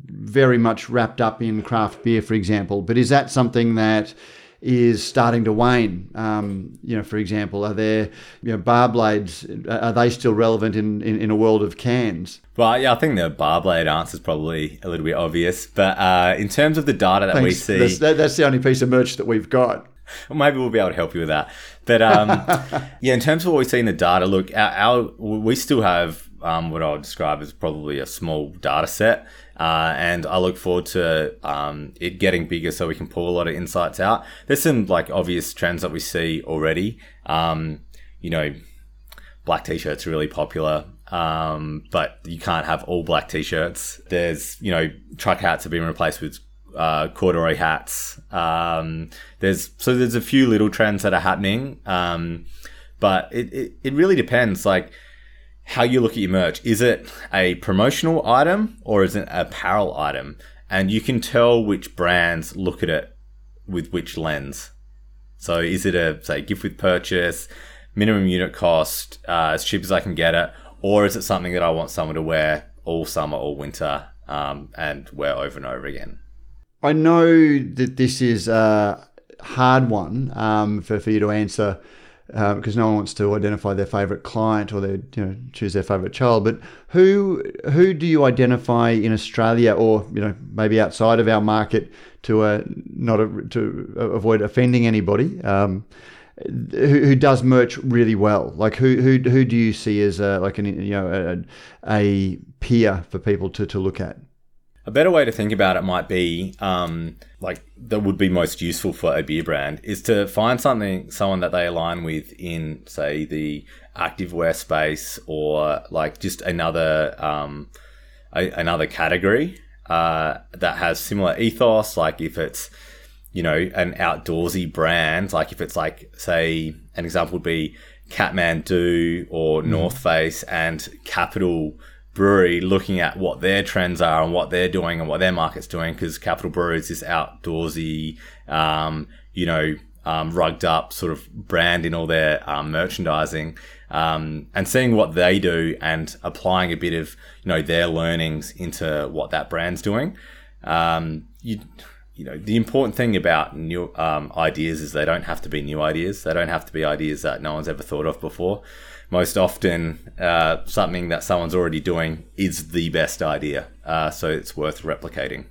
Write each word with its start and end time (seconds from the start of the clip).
very 0.07 0.57
much 0.57 0.89
wrapped 0.89 1.21
up 1.21 1.41
in 1.41 1.61
craft 1.61 2.03
beer, 2.03 2.21
for 2.21 2.33
example. 2.33 2.81
But 2.81 2.97
is 2.97 3.09
that 3.09 3.29
something 3.29 3.75
that 3.75 4.13
is 4.61 5.05
starting 5.05 5.45
to 5.45 5.53
wane. 5.53 6.09
Um, 6.15 6.77
you 6.83 6.97
know, 6.97 7.03
for 7.03 7.17
example, 7.17 7.65
are 7.65 7.73
there 7.73 8.09
you 8.41 8.51
know 8.51 8.57
bar 8.57 8.89
blades? 8.89 9.45
Are 9.69 9.93
they 9.93 10.09
still 10.09 10.33
relevant 10.33 10.75
in, 10.75 11.01
in, 11.01 11.19
in, 11.19 11.31
a 11.31 11.35
world 11.35 11.63
of 11.63 11.77
cans? 11.77 12.41
Well, 12.57 12.79
yeah, 12.79 12.93
I 12.93 12.95
think 12.95 13.15
the 13.15 13.29
bar 13.29 13.61
blade 13.61 13.87
answer 13.87 14.15
is 14.15 14.21
probably 14.21 14.79
a 14.83 14.89
little 14.89 15.05
bit 15.05 15.15
obvious. 15.15 15.65
But 15.65 15.97
uh, 15.97 16.35
in 16.37 16.49
terms 16.49 16.77
of 16.77 16.85
the 16.85 16.93
data 16.93 17.27
that 17.27 17.35
Thanks. 17.35 17.45
we 17.45 17.53
see, 17.53 17.79
that's, 17.79 17.99
that, 17.99 18.17
that's 18.17 18.35
the 18.35 18.45
only 18.45 18.59
piece 18.59 18.81
of 18.81 18.89
merch 18.89 19.17
that 19.17 19.27
we've 19.27 19.49
got. 19.49 19.87
Well, 20.27 20.39
maybe 20.39 20.57
we'll 20.57 20.71
be 20.71 20.79
able 20.79 20.89
to 20.89 20.95
help 20.95 21.13
you 21.13 21.21
with 21.21 21.29
that. 21.29 21.51
But 21.85 22.01
um, 22.01 22.29
yeah, 23.01 23.13
in 23.13 23.19
terms 23.19 23.45
of 23.45 23.53
what 23.53 23.59
we 23.59 23.65
see 23.65 23.79
in 23.79 23.85
the 23.85 23.93
data, 23.93 24.25
look, 24.25 24.51
our, 24.55 24.71
our 24.71 25.01
we 25.17 25.55
still 25.55 25.81
have 25.81 26.29
um, 26.41 26.71
what 26.71 26.83
I 26.83 26.91
would 26.91 27.01
describe 27.01 27.41
as 27.41 27.53
probably 27.53 27.99
a 27.99 28.05
small 28.05 28.49
data 28.49 28.87
set. 28.87 29.27
Uh, 29.59 29.93
and 29.97 30.25
I 30.25 30.37
look 30.37 30.55
forward 30.55 30.85
to 30.87 31.35
um, 31.43 31.93
it 31.99 32.17
getting 32.17 32.47
bigger 32.47 32.71
so 32.71 32.87
we 32.87 32.95
can 32.95 33.07
pull 33.07 33.29
a 33.29 33.31
lot 33.31 33.47
of 33.47 33.55
insights 33.55 33.99
out. 33.99 34.23
There's 34.47 34.61
some 34.61 34.85
like 34.85 35.09
obvious 35.09 35.53
trends 35.53 35.81
that 35.81 35.91
we 35.91 35.99
see 35.99 36.41
already. 36.45 36.97
Um, 37.25 37.81
you 38.21 38.29
know, 38.29 38.53
black 39.43 39.65
t-shirts 39.65 40.07
are 40.07 40.11
really 40.11 40.27
popular, 40.27 40.85
um, 41.11 41.83
but 41.91 42.19
you 42.25 42.39
can't 42.39 42.65
have 42.65 42.83
all 42.85 43.03
black 43.03 43.27
t-shirts. 43.27 43.99
There's 44.09 44.61
you 44.61 44.71
know 44.71 44.89
truck 45.17 45.39
hats 45.39 45.65
have 45.65 45.71
been 45.71 45.83
replaced 45.83 46.21
with 46.21 46.39
uh, 46.77 47.09
corduroy 47.09 47.55
hats. 47.55 48.19
Um, 48.31 49.09
there's 49.39 49.71
so 49.77 49.95
there's 49.95 50.15
a 50.15 50.21
few 50.21 50.47
little 50.47 50.69
trends 50.69 51.03
that 51.03 51.13
are 51.13 51.19
happening, 51.19 51.79
um, 51.85 52.45
but 53.01 53.27
it, 53.33 53.53
it 53.53 53.73
it 53.83 53.93
really 53.93 54.15
depends. 54.15 54.65
Like 54.65 54.91
how 55.69 55.83
you 55.83 56.01
look 56.01 56.13
at 56.13 56.17
your 56.17 56.31
merch. 56.31 56.65
Is 56.65 56.81
it 56.81 57.11
a 57.31 57.55
promotional 57.55 58.25
item 58.25 58.77
or 58.83 59.03
is 59.03 59.15
it 59.15 59.29
an 59.29 59.45
apparel 59.45 59.95
item? 59.95 60.37
And 60.67 60.89
you 60.89 60.99
can 60.99 61.21
tell 61.21 61.63
which 61.63 61.95
brands 61.95 62.55
look 62.55 62.81
at 62.81 62.89
it 62.89 63.15
with 63.67 63.91
which 63.91 64.17
lens. 64.17 64.71
So 65.37 65.59
is 65.59 65.85
it 65.85 65.93
a 65.93 66.23
say 66.23 66.41
gift 66.41 66.63
with 66.63 66.77
purchase, 66.77 67.47
minimum 67.93 68.27
unit 68.27 68.51
cost, 68.51 69.19
uh, 69.27 69.51
as 69.53 69.63
cheap 69.63 69.83
as 69.83 69.91
I 69.91 69.99
can 69.99 70.15
get 70.15 70.33
it, 70.33 70.51
or 70.81 71.05
is 71.05 71.15
it 71.15 71.21
something 71.21 71.53
that 71.53 71.63
I 71.63 71.69
want 71.69 71.91
someone 71.91 72.15
to 72.15 72.21
wear 72.21 72.71
all 72.83 73.05
summer 73.05 73.37
or 73.37 73.55
winter 73.55 74.07
um, 74.27 74.69
and 74.75 75.07
wear 75.11 75.35
over 75.35 75.57
and 75.57 75.67
over 75.67 75.85
again? 75.85 76.19
I 76.81 76.93
know 76.93 77.27
that 77.27 77.95
this 77.95 78.21
is 78.21 78.47
a 78.47 79.07
hard 79.39 79.89
one 79.89 80.31
um, 80.35 80.81
for, 80.81 80.99
for 80.99 81.11
you 81.11 81.19
to 81.19 81.29
answer 81.29 81.79
because 82.31 82.75
um, 82.75 82.79
no 82.79 82.85
one 82.87 82.95
wants 82.97 83.13
to 83.15 83.33
identify 83.33 83.73
their 83.73 83.87
favorite 83.87 84.21
client 84.21 84.71
or 84.71 84.79
they 84.79 85.01
you 85.15 85.25
know 85.25 85.35
choose 85.51 85.73
their 85.73 85.83
favorite 85.83 86.13
child. 86.13 86.43
But 86.43 86.59
who 86.89 87.43
who 87.71 87.93
do 87.93 88.05
you 88.05 88.23
identify 88.25 88.91
in 88.91 89.11
Australia 89.11 89.73
or 89.73 90.05
you 90.13 90.21
know 90.21 90.35
maybe 90.51 90.79
outside 90.79 91.19
of 91.19 91.27
our 91.27 91.41
market 91.41 91.91
to 92.23 92.41
uh, 92.41 92.63
not 92.95 93.19
a, 93.19 93.27
to 93.49 93.93
avoid 93.97 94.41
offending 94.41 94.85
anybody? 94.85 95.41
Um, 95.41 95.85
who, 96.71 97.05
who, 97.05 97.15
does 97.15 97.43
merch 97.43 97.77
really 97.79 98.15
well? 98.15 98.53
Like 98.55 98.75
who 98.75 99.01
who 99.01 99.17
who 99.29 99.43
do 99.43 99.55
you 99.55 99.73
see 99.73 100.01
as 100.03 100.19
a, 100.19 100.39
like 100.39 100.59
an 100.59 100.65
you 100.65 100.91
know 100.91 101.43
a, 101.83 101.91
a 101.91 102.37
peer 102.59 103.03
for 103.09 103.17
people 103.17 103.49
to, 103.51 103.65
to 103.65 103.79
look 103.79 103.99
at? 103.99 104.17
A 104.89 104.91
better 104.91 105.11
way 105.11 105.23
to 105.23 105.31
think 105.31 105.51
about 105.51 105.77
it 105.77 105.83
might 105.83 106.07
be 106.07 106.55
um, 106.57 107.17
like 107.39 107.61
that 107.77 107.99
would 107.99 108.17
be 108.17 108.27
most 108.27 108.59
useful 108.59 108.91
for 108.91 109.15
a 109.15 109.21
beer 109.21 109.43
brand 109.43 109.81
is 109.83 110.01
to 110.01 110.27
find 110.27 110.59
something, 110.59 111.11
someone 111.11 111.41
that 111.41 111.51
they 111.51 111.67
align 111.67 112.03
with 112.03 112.33
in, 112.39 112.81
say, 112.87 113.23
the 113.23 113.63
activewear 113.95 114.55
space 114.55 115.19
or 115.27 115.83
like 115.91 116.17
just 116.17 116.41
another 116.41 117.13
um, 117.23 117.69
a, 118.33 118.49
another 118.49 118.87
category 118.87 119.59
uh, 119.91 120.39
that 120.53 120.77
has 120.77 120.99
similar 120.99 121.37
ethos. 121.37 121.95
Like 121.95 122.19
if 122.19 122.39
it's 122.39 122.71
you 123.31 123.43
know 123.43 123.69
an 123.75 123.93
outdoorsy 123.93 124.73
brand, 124.73 125.33
like 125.33 125.51
if 125.51 125.61
it's 125.61 125.75
like 125.75 126.11
say 126.17 126.73
an 126.95 127.05
example 127.05 127.33
would 127.33 127.43
be 127.43 127.75
Kathmandu 128.09 129.27
or 129.29 129.61
mm. 129.61 129.67
North 129.67 129.99
Face 129.99 130.41
and 130.41 130.89
Capital 131.05 131.77
brewery 132.19 132.59
looking 132.59 132.99
at 132.99 133.15
what 133.15 133.39
their 133.39 133.63
trends 133.63 134.01
are 134.01 134.21
and 134.21 134.33
what 134.33 134.49
they're 134.49 134.67
doing 134.67 134.99
and 134.99 135.07
what 135.07 135.21
their 135.21 135.31
market's 135.31 135.67
doing 135.67 135.93
because 135.93 136.17
Capital 136.17 136.49
Brewery 136.49 136.77
is 136.77 136.89
this 136.89 137.01
outdoorsy, 137.01 138.17
um, 138.45 139.07
you 139.31 139.45
know, 139.45 139.75
um, 140.03 140.31
rugged 140.31 140.65
up 140.65 140.91
sort 140.91 141.13
of 141.13 141.31
brand 141.31 141.85
in 141.85 141.93
all 141.93 142.07
their 142.07 142.43
um, 142.49 142.71
merchandising 142.71 143.57
um, 143.89 144.47
and 144.53 144.67
seeing 144.67 144.97
what 144.97 145.15
they 145.15 145.39
do 145.39 145.77
and 145.79 146.17
applying 146.21 146.73
a 146.73 146.75
bit 146.75 146.91
of, 146.91 147.15
you 147.43 147.47
know, 147.47 147.61
their 147.61 147.87
learnings 147.87 148.51
into 148.51 149.07
what 149.09 149.29
that 149.29 149.49
brand's 149.49 149.81
doing. 149.81 150.17
Um, 150.65 151.25
you, 151.41 151.61
you 152.15 152.25
know, 152.25 152.37
the 152.37 152.57
important 152.57 152.95
thing 152.95 153.15
about 153.15 153.55
new 153.55 153.93
um, 153.95 154.33
ideas 154.35 154.81
is 154.81 154.91
they 154.91 155.05
don't 155.05 155.23
have 155.23 155.41
to 155.43 155.47
be 155.47 155.61
new 155.61 155.81
ideas. 155.81 156.23
They 156.23 156.33
don't 156.33 156.49
have 156.49 156.65
to 156.65 156.73
be 156.73 156.83
ideas 156.83 157.21
that 157.21 157.41
no 157.41 157.53
one's 157.53 157.69
ever 157.69 157.81
thought 157.81 158.05
of 158.05 158.19
before 158.19 158.61
most 159.11 159.37
often 159.37 160.11
uh, 160.19 160.65
something 160.65 161.09
that 161.09 161.23
someone's 161.23 161.55
already 161.55 161.79
doing 161.79 162.25
is 162.37 162.69
the 162.69 162.89
best 162.89 163.21
idea. 163.21 163.67
Uh, 163.85 164.09
so 164.09 164.29
it's 164.29 164.55
worth 164.55 164.83
replicating. 164.83 165.45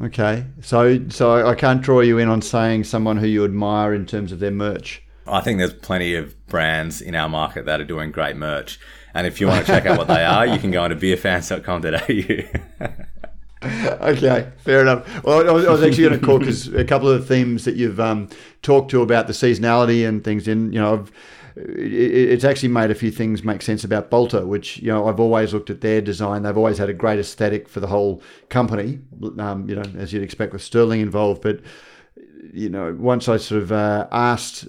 Okay, 0.00 0.44
so 0.60 1.08
so 1.08 1.46
I 1.46 1.56
can't 1.56 1.82
draw 1.82 2.00
you 2.00 2.18
in 2.18 2.28
on 2.28 2.40
saying 2.40 2.84
someone 2.84 3.16
who 3.16 3.26
you 3.26 3.44
admire 3.44 3.92
in 3.92 4.06
terms 4.06 4.30
of 4.30 4.38
their 4.38 4.52
merch. 4.52 5.02
I 5.26 5.40
think 5.40 5.58
there's 5.58 5.74
plenty 5.74 6.14
of 6.14 6.46
brands 6.46 7.00
in 7.00 7.14
our 7.14 7.28
market 7.28 7.66
that 7.66 7.80
are 7.80 7.84
doing 7.84 8.12
great 8.12 8.36
merch. 8.36 8.78
And 9.14 9.26
if 9.26 9.40
you 9.40 9.48
want 9.48 9.66
to 9.66 9.72
check 9.72 9.86
out 9.86 9.98
what 9.98 10.06
they 10.06 10.24
are, 10.24 10.46
you 10.46 10.58
can 10.58 10.70
go 10.70 10.84
into 10.84 10.96
beerfans.com.au. 10.96 12.98
okay, 14.08 14.52
fair 14.58 14.82
enough. 14.82 15.24
Well, 15.24 15.48
I 15.48 15.52
was, 15.52 15.66
I 15.66 15.70
was 15.70 15.82
actually 15.82 16.04
going 16.04 16.20
to 16.20 16.26
call 16.26 16.38
because 16.38 16.68
a 16.68 16.84
couple 16.84 17.08
of 17.08 17.20
the 17.20 17.26
themes 17.26 17.64
that 17.64 17.74
you've 17.74 17.98
um, 17.98 18.28
talked 18.62 18.90
to 18.92 19.02
about 19.02 19.26
the 19.26 19.32
seasonality 19.32 20.08
and 20.08 20.22
things. 20.22 20.46
In 20.46 20.72
you 20.72 20.80
know, 20.80 20.94
I've, 20.94 21.12
it's 21.60 22.44
actually 22.44 22.68
made 22.68 22.90
a 22.90 22.94
few 22.94 23.10
things 23.10 23.42
make 23.42 23.62
sense 23.62 23.84
about 23.84 24.10
Bolter, 24.10 24.46
which 24.46 24.78
you 24.78 24.88
know 24.88 25.08
I've 25.08 25.20
always 25.20 25.52
looked 25.52 25.70
at 25.70 25.80
their 25.80 26.00
design. 26.00 26.42
They've 26.42 26.56
always 26.56 26.78
had 26.78 26.88
a 26.88 26.94
great 26.94 27.18
aesthetic 27.18 27.68
for 27.68 27.80
the 27.80 27.86
whole 27.86 28.22
company. 28.48 29.00
Um, 29.38 29.68
you 29.68 29.74
know, 29.74 29.84
as 29.96 30.12
you'd 30.12 30.22
expect 30.22 30.52
with 30.52 30.62
Sterling 30.62 31.00
involved, 31.00 31.42
but 31.42 31.60
you 32.52 32.68
know, 32.68 32.96
once 32.98 33.28
I 33.28 33.36
sort 33.36 33.62
of 33.62 33.72
uh, 33.72 34.06
asked 34.10 34.68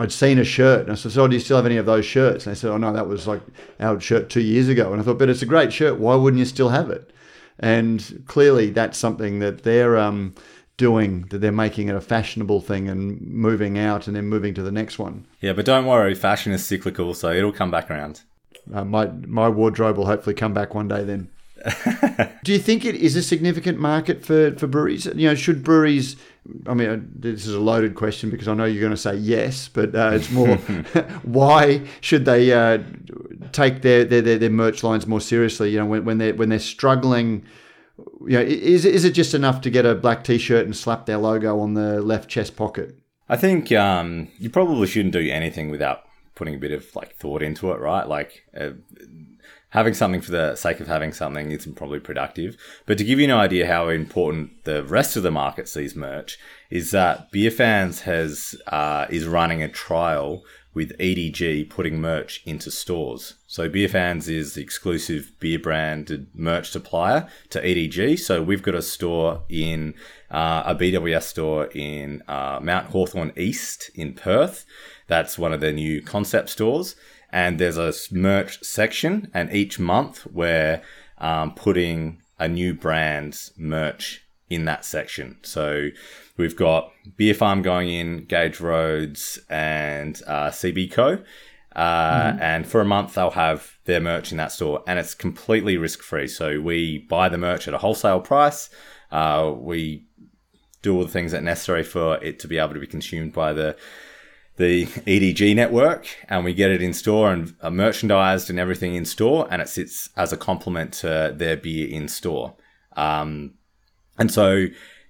I'd 0.00 0.10
seen 0.10 0.38
a 0.38 0.44
shirt 0.44 0.80
and 0.80 0.92
I 0.92 0.94
said, 0.94 1.12
So, 1.12 1.28
do 1.28 1.34
you 1.34 1.40
still 1.40 1.58
have 1.58 1.66
any 1.66 1.76
of 1.76 1.84
those 1.84 2.06
shirts? 2.06 2.46
And 2.46 2.54
they 2.54 2.58
said, 2.58 2.70
Oh, 2.70 2.78
no, 2.78 2.90
that 2.90 3.06
was 3.06 3.26
like 3.26 3.42
our 3.80 4.00
shirt 4.00 4.30
two 4.30 4.40
years 4.40 4.66
ago. 4.66 4.92
And 4.92 5.00
I 5.00 5.04
thought, 5.04 5.18
But 5.18 5.28
it's 5.28 5.42
a 5.42 5.46
great 5.46 5.74
shirt. 5.74 6.00
Why 6.00 6.14
wouldn't 6.14 6.38
you 6.38 6.46
still 6.46 6.70
have 6.70 6.88
it? 6.88 7.12
And 7.58 8.24
clearly, 8.26 8.70
that's 8.70 8.96
something 8.96 9.40
that 9.40 9.62
they're 9.62 9.98
um, 9.98 10.34
doing, 10.80 11.26
that 11.28 11.42
they're 11.42 11.52
making 11.52 11.88
it 11.88 11.94
a 11.94 12.00
fashionable 12.00 12.62
thing 12.62 12.88
and 12.88 13.20
moving 13.20 13.78
out 13.78 14.06
and 14.06 14.16
then 14.16 14.24
moving 14.24 14.54
to 14.54 14.62
the 14.62 14.72
next 14.72 14.98
one. 14.98 15.26
Yeah, 15.42 15.52
but 15.52 15.66
don't 15.66 15.84
worry, 15.84 16.14
fashion 16.14 16.52
is 16.52 16.66
cyclical, 16.66 17.12
so 17.12 17.30
it'll 17.30 17.52
come 17.52 17.70
back 17.70 17.90
around. 17.90 18.22
Uh, 18.72 18.84
my, 18.84 19.06
my 19.26 19.46
wardrobe 19.46 19.98
will 19.98 20.06
hopefully 20.06 20.34
come 20.34 20.54
back 20.54 20.74
one 20.74 20.88
day 20.88 21.04
then. 21.04 21.28
Do 22.44 22.52
you 22.52 22.58
think 22.58 22.86
it 22.86 22.94
is 22.94 23.14
a 23.14 23.22
significant 23.22 23.78
market 23.78 24.24
for, 24.24 24.52
for 24.52 24.66
breweries? 24.66 25.04
You 25.04 25.28
know, 25.28 25.34
should 25.34 25.62
breweries? 25.62 26.16
I 26.66 26.72
mean, 26.72 26.88
uh, 26.88 27.00
this 27.14 27.46
is 27.46 27.54
a 27.54 27.60
loaded 27.60 27.94
question 27.94 28.30
because 28.30 28.48
I 28.48 28.54
know 28.54 28.64
you're 28.64 28.80
going 28.80 28.90
to 28.90 28.96
say 28.96 29.16
yes, 29.16 29.68
but 29.68 29.94
uh, 29.94 30.12
it's 30.14 30.30
more 30.30 30.56
why 31.22 31.82
should 32.00 32.24
they 32.24 32.52
uh, 32.54 32.78
take 33.52 33.82
their, 33.82 34.06
their, 34.06 34.22
their 34.22 34.38
their 34.38 34.50
merch 34.50 34.82
lines 34.82 35.06
more 35.06 35.20
seriously? 35.20 35.70
You 35.70 35.80
know, 35.80 35.86
when, 35.86 36.06
when 36.06 36.16
they 36.16 36.32
when 36.32 36.48
they're 36.48 36.58
struggling. 36.58 37.44
You 38.26 38.38
know, 38.38 38.40
is 38.40 38.84
is 38.84 39.04
it 39.04 39.12
just 39.12 39.34
enough 39.34 39.60
to 39.62 39.70
get 39.70 39.86
a 39.86 39.94
black 39.94 40.24
T-shirt 40.24 40.64
and 40.64 40.76
slap 40.76 41.06
their 41.06 41.18
logo 41.18 41.60
on 41.60 41.74
the 41.74 42.00
left 42.00 42.28
chest 42.28 42.56
pocket? 42.56 42.96
I 43.28 43.36
think 43.36 43.70
um, 43.72 44.28
you 44.38 44.50
probably 44.50 44.86
shouldn't 44.86 45.12
do 45.12 45.30
anything 45.30 45.70
without 45.70 46.04
putting 46.34 46.54
a 46.54 46.58
bit 46.58 46.72
of 46.72 46.84
like 46.96 47.14
thought 47.14 47.42
into 47.42 47.70
it, 47.70 47.80
right? 47.80 48.06
Like 48.08 48.44
uh, 48.58 48.70
having 49.70 49.94
something 49.94 50.20
for 50.20 50.32
the 50.32 50.56
sake 50.56 50.80
of 50.80 50.88
having 50.88 51.12
something 51.12 51.50
isn't 51.50 51.76
probably 51.76 52.00
productive. 52.00 52.56
But 52.86 52.98
to 52.98 53.04
give 53.04 53.18
you 53.18 53.24
an 53.26 53.30
idea 53.30 53.66
how 53.66 53.88
important 53.88 54.64
the 54.64 54.82
rest 54.82 55.16
of 55.16 55.22
the 55.22 55.30
market 55.30 55.68
sees 55.68 55.94
merch 55.94 56.38
is 56.70 56.90
that 56.90 57.30
Beer 57.30 57.50
Fans 57.50 58.00
has 58.00 58.54
uh, 58.66 59.06
is 59.10 59.26
running 59.26 59.62
a 59.62 59.68
trial 59.68 60.42
with 60.80 60.96
EDG 60.96 61.68
putting 61.68 62.00
merch 62.00 62.42
into 62.46 62.70
stores. 62.70 63.34
So 63.46 63.68
Beer 63.68 63.86
Fans 63.86 64.30
is 64.30 64.54
the 64.54 64.62
exclusive 64.62 65.32
beer 65.38 65.58
branded 65.58 66.28
merch 66.34 66.70
supplier 66.70 67.28
to 67.50 67.60
EDG. 67.60 68.18
So 68.18 68.42
we've 68.42 68.62
got 68.62 68.74
a 68.74 68.80
store 68.80 69.42
in 69.50 69.92
uh, 70.30 70.62
a 70.64 70.74
BWS 70.74 71.24
store 71.24 71.66
in 71.74 72.22
uh, 72.26 72.60
Mount 72.62 72.86
Hawthorn 72.86 73.32
East 73.36 73.90
in 73.94 74.14
Perth. 74.14 74.64
That's 75.06 75.38
one 75.38 75.52
of 75.52 75.60
their 75.60 75.74
new 75.74 76.00
concept 76.00 76.48
stores 76.48 76.96
and 77.28 77.58
there's 77.58 77.76
a 77.76 77.92
merch 78.10 78.64
section, 78.64 79.30
and 79.34 79.52
each 79.52 79.78
month 79.78 80.26
we're 80.32 80.82
um, 81.18 81.54
putting 81.54 82.22
a 82.38 82.48
new 82.48 82.74
brand's 82.74 83.52
merch 83.56 84.24
in 84.50 84.66
that 84.66 84.84
section. 84.84 85.38
So 85.42 85.88
we've 86.36 86.56
got 86.56 86.92
Beer 87.16 87.34
Farm 87.34 87.62
going 87.62 87.88
in, 87.88 88.24
Gage 88.24 88.60
Roads, 88.60 89.38
and 89.48 90.20
uh, 90.26 90.50
CB 90.50 90.92
Co. 90.92 91.22
Uh, 91.74 92.32
mm-hmm. 92.32 92.42
And 92.42 92.66
for 92.66 92.80
a 92.80 92.84
month, 92.84 93.14
they'll 93.14 93.30
have 93.30 93.78
their 93.84 94.00
merch 94.00 94.32
in 94.32 94.38
that 94.38 94.52
store, 94.52 94.82
and 94.86 94.98
it's 94.98 95.14
completely 95.14 95.76
risk 95.76 96.02
free. 96.02 96.26
So 96.26 96.60
we 96.60 96.98
buy 96.98 97.28
the 97.28 97.38
merch 97.38 97.68
at 97.68 97.74
a 97.74 97.78
wholesale 97.78 98.20
price. 98.20 98.68
Uh, 99.10 99.52
we 99.56 100.04
do 100.82 100.96
all 100.96 101.04
the 101.04 101.10
things 101.10 101.32
that 101.32 101.38
are 101.38 101.44
necessary 101.44 101.84
for 101.84 102.22
it 102.22 102.38
to 102.40 102.48
be 102.48 102.58
able 102.58 102.74
to 102.74 102.80
be 102.80 102.86
consumed 102.86 103.32
by 103.32 103.52
the 103.52 103.76
the 104.56 104.84
EDG 104.84 105.56
network 105.56 106.06
and 106.28 106.44
we 106.44 106.52
get 106.52 106.70
it 106.70 106.82
in 106.82 106.92
store 106.92 107.32
and 107.32 107.54
uh, 107.62 107.70
merchandised 107.70 108.50
and 108.50 108.58
everything 108.58 108.94
in 108.94 109.06
store, 109.06 109.48
and 109.50 109.62
it 109.62 109.68
sits 109.68 110.10
as 110.16 110.32
a 110.32 110.36
complement 110.36 110.92
to 110.92 111.32
their 111.34 111.56
beer 111.56 111.88
in 111.88 112.08
store. 112.08 112.54
Um, 112.94 113.54
and 114.20 114.30
so 114.30 114.66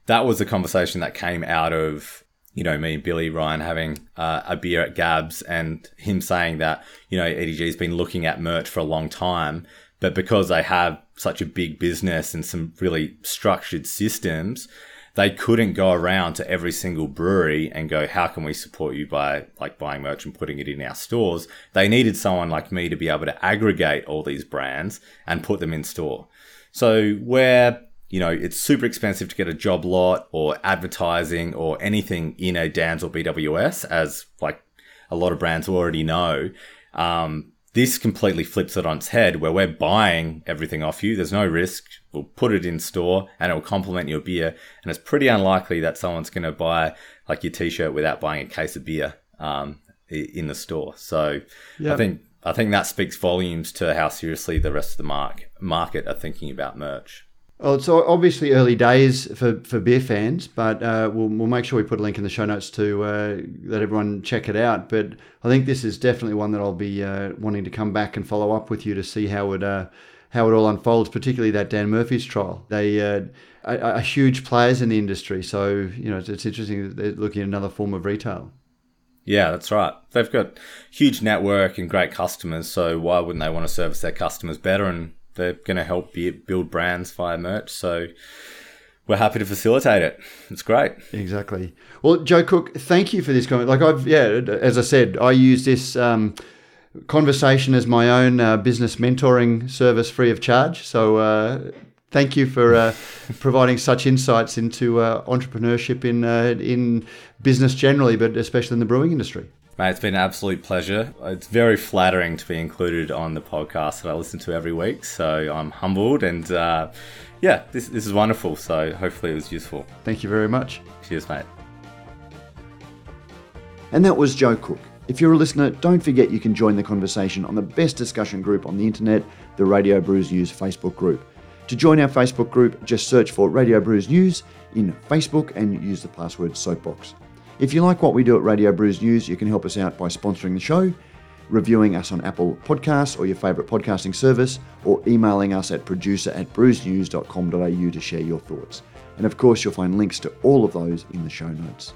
that 0.06 0.24
was 0.24 0.38
the 0.38 0.46
conversation 0.46 1.02
that 1.02 1.14
came 1.14 1.44
out 1.44 1.74
of 1.74 2.24
you 2.54 2.64
know 2.64 2.78
me 2.78 2.94
and 2.94 3.02
Billy 3.02 3.30
Ryan 3.30 3.60
having 3.60 3.98
uh, 4.16 4.42
a 4.46 4.56
beer 4.56 4.82
at 4.82 4.94
Gabs 4.94 5.42
and 5.42 5.88
him 5.98 6.20
saying 6.20 6.58
that 6.58 6.82
you 7.10 7.18
know 7.18 7.26
EDG's 7.26 7.76
been 7.76 7.96
looking 7.96 8.24
at 8.24 8.40
merch 8.40 8.68
for 8.68 8.80
a 8.80 8.84
long 8.84 9.08
time, 9.08 9.66
but 10.00 10.14
because 10.14 10.48
they 10.48 10.62
have 10.62 11.00
such 11.16 11.42
a 11.42 11.46
big 11.46 11.78
business 11.78 12.32
and 12.32 12.44
some 12.44 12.72
really 12.80 13.18
structured 13.22 13.86
systems, 13.86 14.68
they 15.14 15.30
couldn't 15.30 15.74
go 15.74 15.92
around 15.92 16.34
to 16.34 16.48
every 16.48 16.72
single 16.72 17.06
brewery 17.06 17.70
and 17.72 17.90
go, 17.90 18.06
how 18.06 18.26
can 18.26 18.42
we 18.42 18.54
support 18.54 18.94
you 18.94 19.06
by 19.06 19.46
like 19.60 19.78
buying 19.78 20.02
merch 20.02 20.24
and 20.24 20.34
putting 20.34 20.58
it 20.58 20.68
in 20.68 20.80
our 20.80 20.94
stores? 20.94 21.46
They 21.74 21.88
needed 21.88 22.16
someone 22.16 22.48
like 22.48 22.72
me 22.72 22.88
to 22.88 22.96
be 22.96 23.08
able 23.08 23.26
to 23.26 23.44
aggregate 23.44 24.06
all 24.06 24.22
these 24.22 24.44
brands 24.44 25.00
and 25.26 25.44
put 25.44 25.60
them 25.60 25.74
in 25.74 25.84
store. 25.84 26.28
So 26.72 27.14
where 27.16 27.82
you 28.10 28.18
know, 28.18 28.30
it's 28.30 28.60
super 28.60 28.84
expensive 28.84 29.28
to 29.28 29.36
get 29.36 29.48
a 29.48 29.54
job 29.54 29.84
lot 29.84 30.28
or 30.32 30.58
advertising 30.64 31.54
or 31.54 31.80
anything 31.80 32.34
in 32.38 32.56
a 32.56 32.68
Dan's 32.68 33.04
or 33.04 33.10
BWS, 33.10 33.84
as 33.86 34.26
like 34.40 34.62
a 35.10 35.16
lot 35.16 35.32
of 35.32 35.38
brands 35.38 35.68
already 35.68 36.02
know. 36.02 36.50
Um, 36.92 37.52
this 37.72 37.98
completely 37.98 38.42
flips 38.42 38.76
it 38.76 38.84
on 38.84 38.96
its 38.96 39.08
head 39.08 39.36
where 39.36 39.52
we're 39.52 39.68
buying 39.68 40.42
everything 40.44 40.82
off 40.82 41.04
you. 41.04 41.14
There's 41.14 41.32
no 41.32 41.46
risk. 41.46 41.84
We'll 42.12 42.24
put 42.24 42.52
it 42.52 42.66
in 42.66 42.80
store 42.80 43.28
and 43.38 43.52
it 43.52 43.54
will 43.54 43.62
complement 43.62 44.08
your 44.08 44.20
beer. 44.20 44.56
And 44.82 44.90
it's 44.90 44.98
pretty 44.98 45.28
unlikely 45.28 45.78
that 45.80 45.96
someone's 45.96 46.30
going 46.30 46.42
to 46.42 46.52
buy 46.52 46.96
like 47.28 47.44
your 47.44 47.52
t-shirt 47.52 47.94
without 47.94 48.20
buying 48.20 48.44
a 48.44 48.50
case 48.50 48.74
of 48.74 48.84
beer 48.84 49.14
um, 49.38 49.78
in 50.08 50.48
the 50.48 50.54
store. 50.56 50.94
So 50.96 51.42
yep. 51.78 51.94
I 51.94 51.96
think 51.96 52.22
I 52.42 52.52
think 52.52 52.72
that 52.72 52.86
speaks 52.86 53.16
volumes 53.16 53.70
to 53.72 53.94
how 53.94 54.08
seriously 54.08 54.58
the 54.58 54.72
rest 54.72 54.92
of 54.92 54.96
the 54.96 55.02
mark, 55.04 55.48
market 55.60 56.08
are 56.08 56.14
thinking 56.14 56.50
about 56.50 56.76
merch. 56.76 57.26
Well, 57.60 57.74
it's 57.74 57.90
obviously 57.90 58.52
early 58.52 58.74
days 58.74 59.26
for, 59.38 59.60
for 59.64 59.80
beer 59.80 60.00
fans, 60.00 60.48
but 60.48 60.82
uh, 60.82 61.10
we'll, 61.12 61.28
we'll 61.28 61.46
make 61.46 61.66
sure 61.66 61.76
we 61.76 61.86
put 61.86 62.00
a 62.00 62.02
link 62.02 62.16
in 62.16 62.24
the 62.24 62.30
show 62.30 62.46
notes 62.46 62.70
to 62.70 63.02
uh, 63.02 63.40
let 63.64 63.82
everyone 63.82 64.22
check 64.22 64.48
it 64.48 64.56
out. 64.56 64.88
But 64.88 65.10
I 65.44 65.48
think 65.48 65.66
this 65.66 65.84
is 65.84 65.98
definitely 65.98 66.34
one 66.34 66.52
that 66.52 66.62
I'll 66.62 66.72
be 66.72 67.04
uh, 67.04 67.32
wanting 67.38 67.64
to 67.64 67.70
come 67.70 67.92
back 67.92 68.16
and 68.16 68.26
follow 68.26 68.52
up 68.52 68.70
with 68.70 68.86
you 68.86 68.94
to 68.94 69.02
see 69.02 69.26
how 69.26 69.52
it 69.52 69.62
uh, 69.62 69.86
how 70.30 70.48
it 70.48 70.54
all 70.54 70.68
unfolds, 70.68 71.10
particularly 71.10 71.50
that 71.50 71.68
Dan 71.68 71.90
Murphy's 71.90 72.24
trial. 72.24 72.64
They 72.70 72.98
uh, 72.98 73.24
are, 73.64 73.78
are, 73.78 74.00
huge 74.00 74.44
players 74.44 74.80
in 74.80 74.88
the 74.88 74.98
industry, 74.98 75.42
so 75.42 75.90
you 75.96 76.08
know 76.10 76.16
it's, 76.16 76.30
it's 76.30 76.46
interesting 76.46 76.88
that 76.88 76.96
they're 76.96 77.12
looking 77.12 77.42
at 77.42 77.48
another 77.48 77.68
form 77.68 77.92
of 77.92 78.06
retail. 78.06 78.52
Yeah, 79.26 79.50
that's 79.50 79.70
right. 79.70 79.92
They've 80.12 80.32
got 80.32 80.58
huge 80.90 81.20
network 81.20 81.76
and 81.76 81.90
great 81.90 82.10
customers, 82.10 82.70
so 82.70 82.98
why 82.98 83.18
wouldn't 83.18 83.44
they 83.44 83.50
want 83.50 83.68
to 83.68 83.72
service 83.72 84.00
their 84.00 84.12
customers 84.12 84.56
better 84.56 84.86
and 84.86 85.12
they're 85.40 85.54
going 85.54 85.76
to 85.76 85.84
help 85.84 86.14
build 86.46 86.70
brands 86.70 87.10
via 87.10 87.38
merch. 87.38 87.70
So 87.70 88.08
we're 89.06 89.16
happy 89.16 89.40
to 89.40 89.44
facilitate 89.44 90.02
it. 90.02 90.20
It's 90.50 90.62
great. 90.62 90.92
Exactly. 91.12 91.74
Well, 92.02 92.18
Joe 92.18 92.44
Cook, 92.44 92.74
thank 92.74 93.12
you 93.12 93.22
for 93.22 93.32
this 93.32 93.46
comment. 93.46 93.68
Like 93.68 93.82
I've, 93.82 94.06
yeah, 94.06 94.20
as 94.20 94.78
I 94.78 94.82
said, 94.82 95.18
I 95.20 95.32
use 95.32 95.64
this 95.64 95.96
um, 95.96 96.34
conversation 97.08 97.74
as 97.74 97.86
my 97.86 98.08
own 98.08 98.40
uh, 98.40 98.56
business 98.56 98.96
mentoring 98.96 99.68
service 99.68 100.10
free 100.10 100.30
of 100.30 100.40
charge. 100.40 100.86
So 100.86 101.16
uh, 101.16 101.72
thank 102.10 102.36
you 102.36 102.46
for 102.46 102.74
uh, 102.74 102.94
providing 103.40 103.78
such 103.78 104.06
insights 104.06 104.58
into 104.58 105.00
uh, 105.00 105.24
entrepreneurship 105.24 106.04
in 106.04 106.24
uh, 106.24 106.54
in 106.60 107.06
business 107.42 107.74
generally, 107.74 108.16
but 108.16 108.36
especially 108.36 108.74
in 108.74 108.80
the 108.80 108.86
brewing 108.86 109.12
industry. 109.12 109.48
Mate, 109.80 109.92
it's 109.92 110.00
been 110.00 110.12
an 110.12 110.20
absolute 110.20 110.62
pleasure. 110.62 111.14
It's 111.22 111.46
very 111.46 111.78
flattering 111.78 112.36
to 112.36 112.46
be 112.46 112.60
included 112.60 113.10
on 113.10 113.32
the 113.32 113.40
podcast 113.40 114.02
that 114.02 114.10
I 114.10 114.12
listen 114.12 114.38
to 114.40 114.52
every 114.52 114.74
week. 114.74 115.06
So 115.06 115.50
I'm 115.50 115.70
humbled 115.70 116.22
and 116.22 116.52
uh, 116.52 116.90
yeah, 117.40 117.62
this, 117.72 117.88
this 117.88 118.04
is 118.04 118.12
wonderful. 118.12 118.56
So 118.56 118.92
hopefully 118.92 119.32
it 119.32 119.36
was 119.36 119.50
useful. 119.50 119.86
Thank 120.04 120.22
you 120.22 120.28
very 120.28 120.48
much. 120.48 120.82
Cheers, 121.08 121.26
mate. 121.30 121.46
And 123.92 124.04
that 124.04 124.14
was 124.14 124.34
Joe 124.34 124.54
Cook. 124.54 124.80
If 125.08 125.18
you're 125.18 125.32
a 125.32 125.36
listener, 125.38 125.70
don't 125.70 126.00
forget 126.00 126.30
you 126.30 126.40
can 126.40 126.54
join 126.54 126.76
the 126.76 126.82
conversation 126.82 127.46
on 127.46 127.54
the 127.54 127.62
best 127.62 127.96
discussion 127.96 128.42
group 128.42 128.66
on 128.66 128.76
the 128.76 128.86
internet, 128.86 129.24
the 129.56 129.64
Radio 129.64 129.98
Brews 129.98 130.30
News 130.30 130.52
Facebook 130.52 130.94
group. 130.94 131.26
To 131.68 131.74
join 131.74 132.00
our 132.00 132.08
Facebook 132.08 132.50
group, 132.50 132.84
just 132.84 133.08
search 133.08 133.30
for 133.30 133.48
Radio 133.48 133.80
Brews 133.80 134.10
News 134.10 134.42
in 134.74 134.92
Facebook 135.08 135.56
and 135.56 135.82
use 135.82 136.02
the 136.02 136.08
password 136.08 136.54
Soapbox. 136.54 137.14
If 137.60 137.74
you 137.74 137.84
like 137.84 138.00
what 138.00 138.14
we 138.14 138.24
do 138.24 138.36
at 138.36 138.42
Radio 138.42 138.72
Brews 138.72 139.02
News, 139.02 139.28
you 139.28 139.36
can 139.36 139.46
help 139.46 139.66
us 139.66 139.76
out 139.76 139.98
by 139.98 140.08
sponsoring 140.08 140.54
the 140.54 140.60
show, 140.60 140.90
reviewing 141.50 141.94
us 141.94 142.10
on 142.10 142.22
Apple 142.22 142.56
Podcasts 142.64 143.18
or 143.18 143.26
your 143.26 143.36
favourite 143.36 143.68
podcasting 143.68 144.14
service, 144.14 144.58
or 144.82 145.02
emailing 145.06 145.52
us 145.52 145.70
at 145.70 145.84
producer 145.84 146.30
at 146.30 146.50
brewsnews.com.au 146.54 147.90
to 147.90 148.00
share 148.00 148.22
your 148.22 148.40
thoughts. 148.40 148.82
And 149.18 149.26
of 149.26 149.36
course, 149.36 149.62
you'll 149.62 149.74
find 149.74 149.98
links 149.98 150.18
to 150.20 150.32
all 150.42 150.64
of 150.64 150.72
those 150.72 151.04
in 151.12 151.22
the 151.22 151.28
show 151.28 151.48
notes. 151.48 151.92